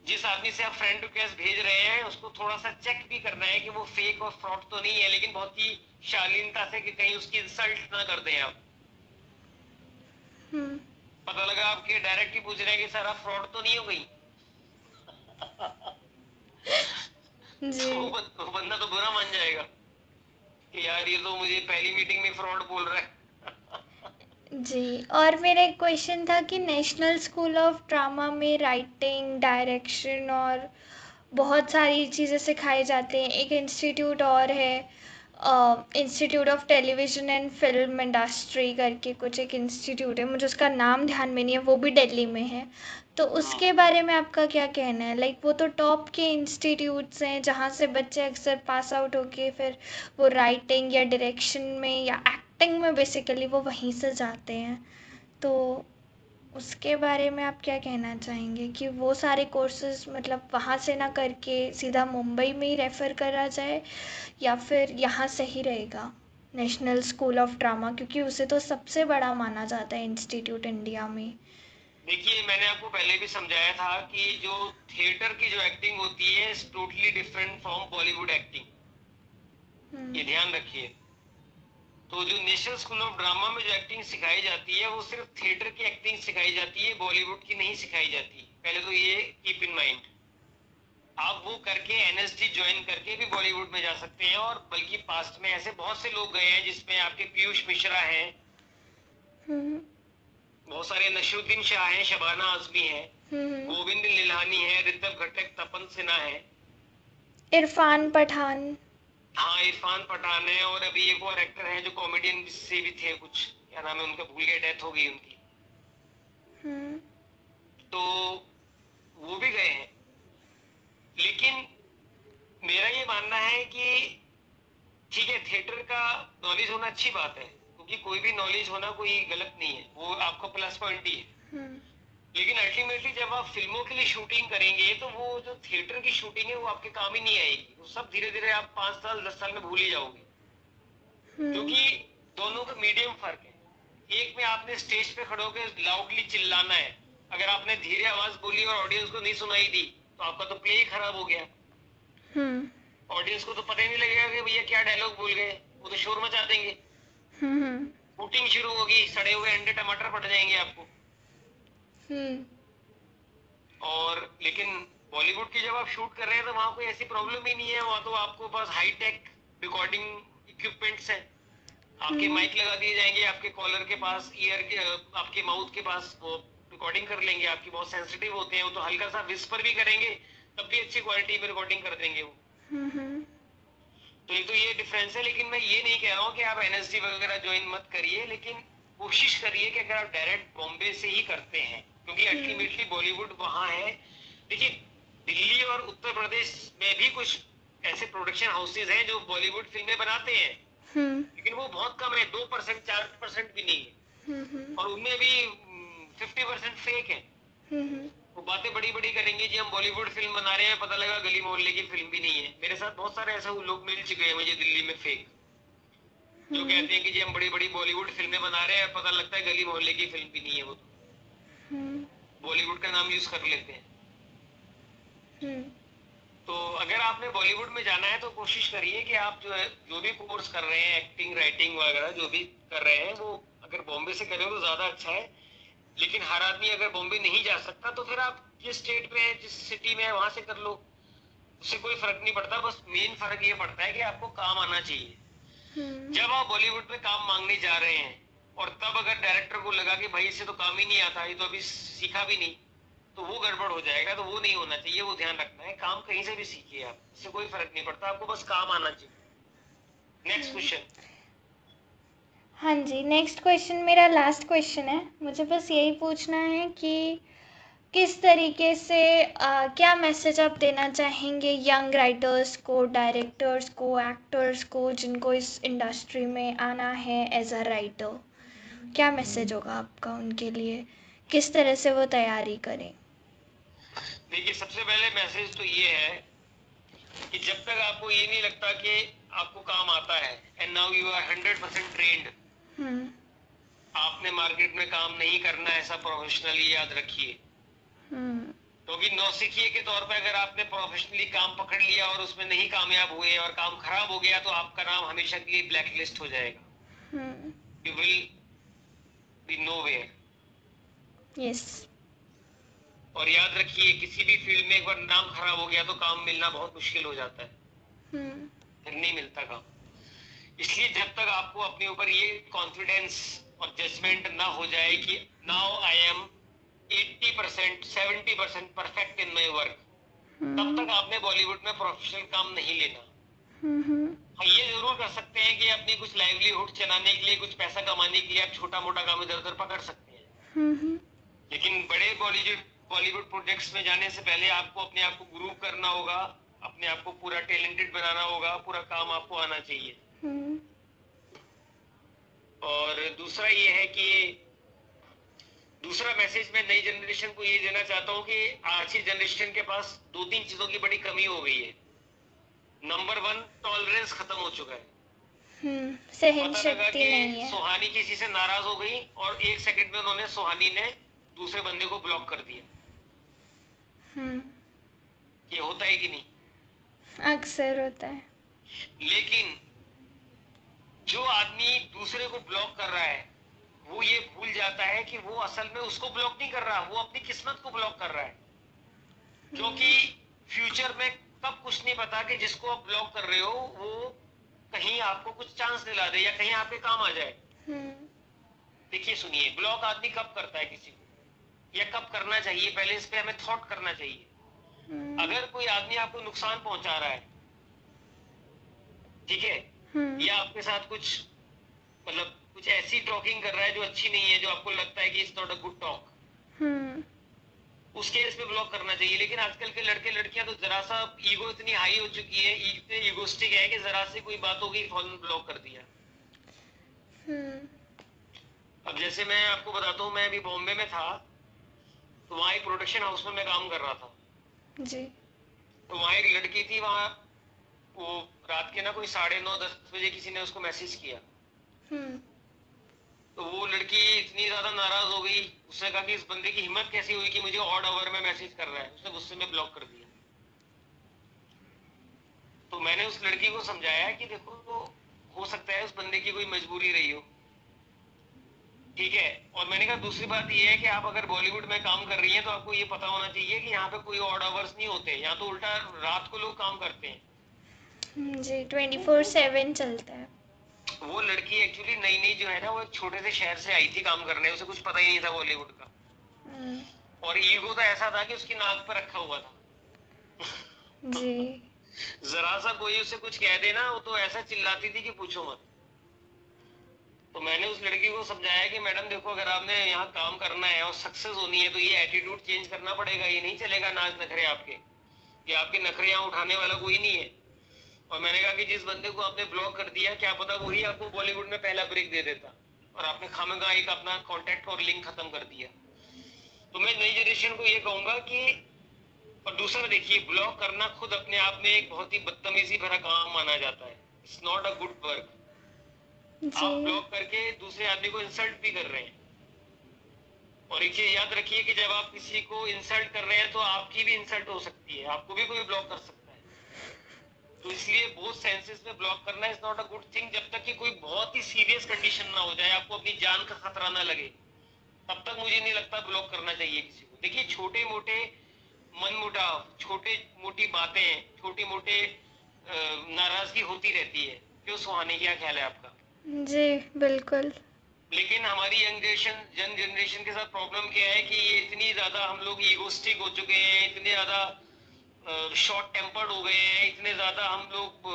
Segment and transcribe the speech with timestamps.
[0.07, 3.47] जिस आदमी से आप फ्रेंड रिक्वेस्ट भेज रहे हैं उसको थोड़ा सा चेक भी करना
[3.47, 6.93] है कि वो फेक और फ्रॉड तो नहीं है लेकिन बहुत ही शालीनता से कि
[6.93, 8.55] कहीं उसकी इंसल्ट ना कर दें आप।
[10.53, 10.77] हम्म।
[11.27, 13.85] पता लगा आपके डायरेक्ट ही पूछ रहे हैं कि सर आप फ्रॉड तो नहीं हो
[13.85, 14.07] गई?
[17.71, 17.95] जी।
[18.37, 19.62] तो बंदा तो बुरा मान जाएगा
[20.73, 23.13] कि यार ये तो मुझे पहली मीटिंग में फ्रॉड बोल रहा है।
[24.55, 30.69] जी और मेरा एक क्वेश्चन था कि नेशनल स्कूल ऑफ़ ड्रामा में राइटिंग डायरेक्शन और
[31.35, 34.77] बहुत सारी चीज़ें सिखाई जाती हैं। एक इंस्टीट्यूट और है
[35.97, 41.31] institute of television and film industry करके कुछ एक इंस्टीट्यूट है। मुझे उसका नाम ध्यान
[41.31, 42.67] में नहीं है वो भी दिल्ली में है।
[43.17, 45.17] तो उसके बारे में आपका क्या कहना है?
[45.17, 49.51] लाइक like, वो तो टॉप के इंस्टीट्यूट्स हैं जहाँ से बच्चे अक्सर पास आउट होके
[49.51, 49.77] फिर
[50.19, 52.23] वो राइटिंग या डायरेक्शन में या
[52.61, 54.87] एक्टिंग में बेसिकली वो वहीं से जाते हैं।
[55.43, 55.51] तो
[56.57, 61.09] उसके बारे में आप क्या कहना चाहेंगे कि वो सारे कोर्सेज मतलब वहाँ से ना
[61.11, 63.83] करके सीधा मुंबई में ही रेफ़र करा जाए
[64.43, 66.12] या फिर यहाँ से ही रहेगा?
[66.55, 71.29] नेशनल स्कूल ऑफ़ ड्रामा क्योंकि उसे तो सबसे बड़ा माना जाता है इंस्टीट्यूट इंडिया में।
[72.07, 76.53] देखिए मैंने आपको पहले भी समझाया था कि जो थिएटर की जो एक्टिंग होती है
[76.73, 78.64] totally different from Bollywood acting
[80.17, 80.95] ये ध्यान रखिए।
[82.14, 85.70] तो जो नेशनल स्कूल ऑफ़ ड्रामा में जो एक्टिंग सिखाई जाती है वो सिर्फ़ थिएटर
[85.70, 89.74] की एक्टिंग सिखाई जाती है बॉलीवुड की नहीं सिखाई जाती पहले तो ये कीप इन
[89.74, 90.03] माइंड
[91.18, 95.42] आप वो करके एनएसडी ज्वाइन करके भी बॉलीवुड में जा सकते हैं और बल्कि पास्ट
[95.42, 98.24] में ऐसे बहुत से लोग गए हैं जिसमें आपके पीयूष मिश्रा हैं।
[100.66, 105.88] बहुत सारे नशरुद्दीन शाह हैं शबाना आजमी है हम्म। गोविंद लिलानी है ऋतव घटक तपन
[105.96, 106.42] सिन्हा है
[107.53, 108.77] इरफान पठान
[109.37, 113.16] हाँ इरफान पठान है और अभी एक और एक्टर है जो कॉमेडियन से भी थे
[113.16, 114.25] कुछ। क्या नाम है उनका?
[114.25, 115.38] भूल गया डेथ हो गई उनकी।
[116.64, 116.99] हम्म।
[117.88, 118.00] तो
[119.17, 119.90] वो भी गए हैं।
[121.19, 121.54] लेकिन
[122.65, 124.21] मेरा ये मानना है कि
[125.13, 129.21] ठीक है थिएटर का नॉलेज होना अच्छी बात है क्योंकि कोई भी नॉलेज होना कोई
[129.21, 131.94] गलत नहीं है। वो आपका प्लस पॉइंट ही है। हम्म।
[132.37, 136.49] लेकिन अल्टीमेटली जब आप फ़िल्मों के लिए शूटिंग करेंगे तो वो जो थिएटर की शूटिंग
[136.49, 139.33] है वो आपके काम ही नहीं आएगी। वो सब धीरे धीरे आप पाँच साल दस
[139.33, 140.23] साल में भूल ही जाओगे।
[141.39, 141.85] हम्म। क्योंकि
[142.37, 143.53] दोनों का मीडियम फ़र्क है।
[144.11, 146.91] एक में आपने स्टेज पे खड़े होकर लाउडली चिल्लाना है।
[147.33, 149.83] अगर आपने धीरे आवाज़ बोली और ऑडियंस को नहीं सुनाई दी
[150.19, 151.43] तो आपका तो प्ले ही खराब हो गया।
[153.11, 155.89] Audience hmm. को तो पता ही नहीं लगेगा कि भैया क्या डायलॉग बोल गए। वो
[155.89, 156.73] तो शोर मचा देंगे।
[157.35, 160.89] शूटिंग हम्म, शुरू होगी सड़े हुए अंडे टमाटर पड़ जाएँगे आपको।
[163.85, 167.46] और लेकिन बॉलीवुड की जब आप शूट कर रहे हैं तो वहाँ कोई ऐसी प्रॉब्लम
[167.46, 169.25] ही नहीं है वहाँ तो आपको पास हाईटेक
[169.63, 170.05] रिकॉर्डिंग
[170.50, 171.19] इक्विपमेंट्स है
[172.00, 174.77] आपके माइक हम्म। लगा दिए जाएँगे आपके कॉलर के पास ईयर के
[175.19, 176.37] आपके माउथ के पास वो
[176.73, 180.11] रिकॉर्डिंग कर लेंगे आपकी बहुत सेंसिटिव होते हैं वो तो हल्का सा विस्पर भी करेंगे
[180.59, 182.35] तब भी अच्छी क्वालिटी में रिकॉर्डिंग कर देंगे वो
[182.71, 183.23] हम्म।
[184.29, 186.63] तो ये तो ये डिफरेंस है लेकिन मैं ये नहीं कह रहा हूँ कि आप
[186.63, 188.63] एनएसडी वगैरह ज्वाइन मत करिए लेकिन
[189.00, 193.37] कोशिश करिए कि अगर आप डायरेक्ट बॉम्बे से ही करते हैं क्योंकि अल्टीमेटली हम्म। बॉलीवुड
[193.40, 193.90] वहाँ है।
[194.48, 194.69] देखिए
[195.27, 197.38] दिल्ली और उत्तर प्रदेश में भी कुछ
[197.85, 200.52] ऐसे प्रोडक्शन हाउसेज हैं जो बॉलीवुड फ़िल्में बनाते हैं।
[200.94, 203.92] हम्म। लेकिन वो बहुत कम है दो परसेंट चार परसेंट भी नहीं है।
[204.27, 205.33] हम्म, और उनमें भी
[206.19, 207.23] फिफ्टी परसेंट फेक है।
[208.37, 211.40] वो बातें बड़ी बड़ी करेंगे जी हम बॉलीवुड फ़िल्म बना रहे हैं पता लगा गली
[211.40, 214.35] मोहल्ले की फ़िल्म भी नहीं है। मेरे साथ बहुत सारे ऐसे लोग मिल चुके हैं
[214.35, 215.27] मुझे दिल्ली में फेक
[216.52, 219.37] जो। कहते हैं कि जी हम बड़ी बड़ी बॉलीवुड फ़िल्में बना रहे हैं पता लगता
[219.37, 220.79] है गली मोहल्ले की फ़िल्म भी नहीं है वो।
[222.45, 223.85] बॉलीवुड का नाम यूज़ कर लेते हैं
[225.42, 225.63] हम्म।
[226.47, 230.01] तो अगर आपने बॉलीवुड में जाना है तो कोशिश करिए कि आप जो है जो
[230.01, 233.31] भी कोर्स कर रहे हैं एक्टिंग राइटिंग वगैरह जो भी कर रहे हैं वो
[233.65, 235.23] अगर बॉम्बे से करें तो ज़्यादा अच्छा है
[235.97, 239.35] लेकिन हर आदमी अगर बॉम्बे नहीं जा सकता तो फिर आप जिस स्टेट में है
[239.40, 240.73] जिस सिटी में है वहाँ से कर लो
[241.63, 244.81] उससे कोई फ़र्क नहीं पड़ता बस मेन फ़र्क ये पड़ता है कि आपको काम आना
[244.81, 245.17] चाहिए
[245.77, 248.23] हम्म। जब आप बॉलीवुड में काम मांगने जा रहे हैं
[248.57, 251.35] और तब अगर डायरेक्टर को लगा कि भाई इससे तो काम ही नहीं आता ये
[251.35, 252.55] तो अभी सीखा भी नहीं
[253.17, 256.00] तो वो गड़बड़ हो जाएगा तो वो नहीं होना चाहिए वो ध्यान रखना है। काम
[256.00, 259.13] कहीं से भी सीखिए आप इससे कोई फ़र्क नहीं पड़ता आपको बस काम आना चाहिए।
[260.25, 260.83] नेक्स्ट क्वेश्चन
[262.59, 267.21] हाँ जी नेक्स्ट क्वेश्चन मेरा लास्ट क्वेश्चन है। मुझे बस यही पूछना है कि
[267.94, 274.65] किस तरीके से आ, क्या मैसेज आप देना चाहेंगे यंग राइटर्स को डायरेक्टर्स को एक्टर्स
[274.65, 278.19] को जिनको इस इंडस्ट्री में आना है एज अ राइटर
[278.97, 280.85] क्या मैसेज होगा आपका उनके लिए?
[281.31, 282.93] किस तरह से वो तैयारी करें?
[284.31, 286.13] देखिए सबसे पहले मैसेज तो ये है
[287.33, 288.95] कि जब तक आपको ये नहीं लगता कि
[289.33, 292.29] आपको काम आता है and now you are hundred percent trained
[292.79, 293.09] hmm.
[293.95, 297.39] आपने मार्केट में काम नहीं करना ऐसा प्रोफेशनली याद रखिए।
[298.11, 298.53] हम्म।
[298.87, 302.69] क्योंकि तो नौसिखिए के तौर पर अगर आपने प्रोफेशनली काम पकड़ लिया और उसमें नहीं
[302.71, 306.21] कामयाब हुए और काम खराब हो गया तो आपका नाम हमेशा के लिए ब्लैक लिस्ट
[306.21, 307.23] हो जाएगा।
[307.87, 308.29] You will
[309.47, 310.13] be nowhere
[311.38, 311.88] yes
[313.17, 316.21] और याद रखिए किसी भी फ़ील्ड में एक बार नाम खराब हो गया तो काम
[316.21, 317.51] मिलना बहुत मुश्किल हो जाता है।
[318.13, 318.49] हम्म।
[318.85, 319.63] फिर नहीं मिलता काम।
[320.61, 325.81] इसलिए जब तक आपको अपने ऊपर ये कॉन्फिडेंस और जजमेंट ना हो जाए कि now
[325.81, 326.27] I am
[326.90, 329.81] 80 percent seventy percent perfect in my work
[330.42, 333.01] तब तक आपने बॉलीवुड में प्रोफेशनल काम नहीं लेना।
[334.39, 337.81] हाँ ये ज़रूर कर सकते हैं कि अपनी कुछ लाइवलीहुड चलाने के लिए कुछ पैसा
[337.83, 340.23] कमाने के लिए आप छोटा मोटा काम इधर उधर पकड़ सकते हैं।
[341.53, 345.89] लेकिन बड़े बॉलीवुड बॉलीवुड प्रोजेक्ट्स में जाने से पहले आपको अपने आप को ग्रूव करना
[345.89, 346.17] होगा
[346.63, 350.59] अपने आप को पूरा टैलेंटेड बनाना होगा पूरा काम आपको आना चाहिए। हम्म।
[352.63, 354.07] और दूसरा ये है कि
[355.83, 359.63] दूसरा मैसेज मैं नई जनरेशन को ये देना चाहता हूँ कि आज की जनरेशन के
[359.63, 361.73] पास दो तीन चीज़ों की बड़ी कमी हो गई है।
[362.85, 364.87] नंबर वन टॉलरेंस खत्म हो चुका है।
[365.65, 370.01] हम्म, सहन शक्ति नहीं है। सुहानी किसी से नाराज़ हो गई और एक सेकंड में
[370.01, 370.99] उन्होंने सुहानी ने
[371.37, 372.79] दूसरे बंदे को ब्लॉक कर दिया।
[374.15, 374.43] हम्म।
[375.53, 376.25] ये होता है कि नहीं?
[377.37, 378.27] अक्सर होता है।
[379.03, 379.61] लेकिन
[381.09, 383.31] जो आदमी दूसरे को ब्लॉक कर रहा है
[383.85, 386.97] वो ये भूल जाता है कि वो असल में उसको ब्लॉक नहीं कर रहा वो
[386.97, 388.39] अपनी किस्मत को ब्लॉक कर रहा है।
[389.55, 394.09] क्योंकि फ्यूचर में कब कुछ नहीं पता कि जिसको आप ब्लॉक कर रहे हो वो
[394.73, 397.35] कहीं आपको कुछ चांस दिला दे या कहीं आपके काम आ जाए।
[398.90, 401.01] देखिए सुनिए ब्लॉक आदमी कब करता है किसी को?
[401.75, 402.71] या कब करना चाहिए?
[402.71, 404.27] पहले इस पे हमें थॉट करना चाहिए।
[405.21, 407.21] अगर कोई आदमी आपको नुकसान पहुँचा रहा है
[409.29, 409.59] ठीक है?
[409.95, 411.21] हम्म। या आपके साथ कुछ
[412.09, 415.11] मतलब कुछ ऐसी टॉकिंग कर रहा है जो अच्छी नहीं है जो आपको लगता है
[415.11, 416.11] कि it's not a good talk
[417.95, 421.51] उस केस में ब्लॉक करना चाहिए। लेकिन आजकल के लड़के लड़कियाँ तो जरा सा ईगो
[421.51, 424.88] इतनी हाई हो चुकी है इतने ईगोस्टिक है कि जरा से कोई बात हो गई
[424.88, 425.83] फ़ौरन ब्लॉक कर दिया।
[427.29, 427.69] हम्म।
[428.87, 431.07] अब जैसे मैं आपको बताता हूँ मैं अभी बॉम्बे में था
[432.29, 434.15] तो वहाँ एक प्रोडक्शन हाउस में मैं काम कर रहा था।
[434.81, 435.05] जी।
[435.88, 437.09] तो वहाँ एक लड़की थी वहाँ
[437.97, 438.21] वो
[438.51, 441.19] रात के ना कोई साढ़े नौ दस बजे किसी ने उसको मैसेज किया।
[441.90, 442.21] हम्म।
[443.37, 446.89] तो वो लड़की इतनी ज़्यादा नाराज़ हो गई, उसने कहा कि इस बंदे की हिम्मत
[446.93, 448.91] कैसी हुई कि मुझे ऑड आवर में मैसेज कर रहा है?
[448.91, 450.09] उसने गुस्से में ब्लॉक कर दिया।
[452.71, 454.95] तो मैंने उस लड़की को समझाया कि देखो तो
[455.37, 457.21] हो सकता है उस बंदे की कोई मजबूरी रही हो।
[458.97, 459.51] ठीक है?
[459.55, 462.33] और मैंने कहा, दूसरी बात यह है कि आप अगर बॉलीवुड में काम कर रही
[462.33, 465.17] हैं तो आपको ये पता होना चाहिए कि यहाँ पे कोई ऑड आवर्स नहीं होते।
[465.17, 470.29] यहाँ तो उल्टा रात को लोग काम करते हैं। जी ट्वेंटी फोर सेवन चलता है।
[471.05, 473.88] वो लड़की एक्चुअली नई नई जो है ना वो एक छोटे से शहर से आई
[473.96, 475.90] थी काम करने उसे कुछ पता ही नहीं था बॉलीवुड का।
[476.46, 476.81] हम्म।
[477.23, 479.52] और ईगो तो ऐसा था कि उसकी नाक पर रखा हुआ था।
[481.11, 481.63] जी।
[482.25, 485.61] जरा सा कोई उसे कुछ कह देना वो तो ऐसा चिल्लाती थी कि पूछो मत।
[487.35, 490.83] तो मैंने उस लड़की को समझाया कि मैडम देखो अगर आपने यहाँ काम करना है
[490.83, 494.44] और सक्सेस होनी है तो ये एटीट्यूड चेंज करना पड़ेगा ये नहीं चलेगा नाच नखरे
[494.46, 494.73] आपके।
[495.46, 497.31] ये आपके नखरे यहाँ उठाने वाला कोई नहीं है।
[498.11, 501.09] और मैंने कहा कि जिस बंदे को आपने ब्लॉक कर दिया क्या पता वही आपको
[501.11, 502.52] बॉलीवुड में पहला ब्रेक दे देता।
[502.96, 505.69] और आपने खामगा एक अपना कॉन्टेक्ट और लिंक खत्म कर दिया।
[506.73, 508.40] तो मैं नई जनरेशन को ये कहूँगा कि
[509.46, 513.33] और दूसरा देखिए ब्लॉक करना खुद अपने आप में एक बहुत ही बदतमीजी भरा काम
[513.35, 515.31] माना जाता है। It's not a good work
[516.57, 519.23] आप ब्लॉक करके दूसरे आदमी को इंसल्ट भी कर रहे हैं।
[520.71, 523.59] और एक चीज़ याद रखिए कि जब आप किसी को इंसल्ट कर रहे हैं तो
[523.59, 526.23] आपकी भी इंसल्ट हो सकती है। आपको भी कोई ब्लॉक कर सकता है।
[527.65, 530.73] तो इसलिए बहुत सेंसेस में ब्लॉक करना is not a good thing जब तक कि
[530.81, 534.27] कोई बहुत ही सीरियस कंडीशन ना हो जाए आपको अपनी जान का खतरा ना लगे
[535.08, 538.17] तब तक मुझे नहीं लगता ब्लॉक करना चाहिए किसी को। देखिए छोटे मोटे
[538.94, 541.96] मन मुटाव छोटे मोटी बातें छोटी मोटे
[542.67, 544.35] नाराज़गी होती रहती है।
[544.65, 545.90] क्यों सुहानी क्या ख्याल है आपका?
[546.50, 546.67] जी
[546.98, 547.52] बिल्कुल।
[548.10, 552.27] लेकिन हमारी यंग जनरेशन यंग जनरेशन के साथ प्रॉब्लम क्या है कि ये इतनी ज़्यादा
[552.27, 554.38] हम लोग ईगोस्टिक हो चुके हैं इतने ज़्यादा
[555.27, 558.10] शॉर्ट टेम्पर्ड हो गए हैं, इतने ज़्यादा हम लोग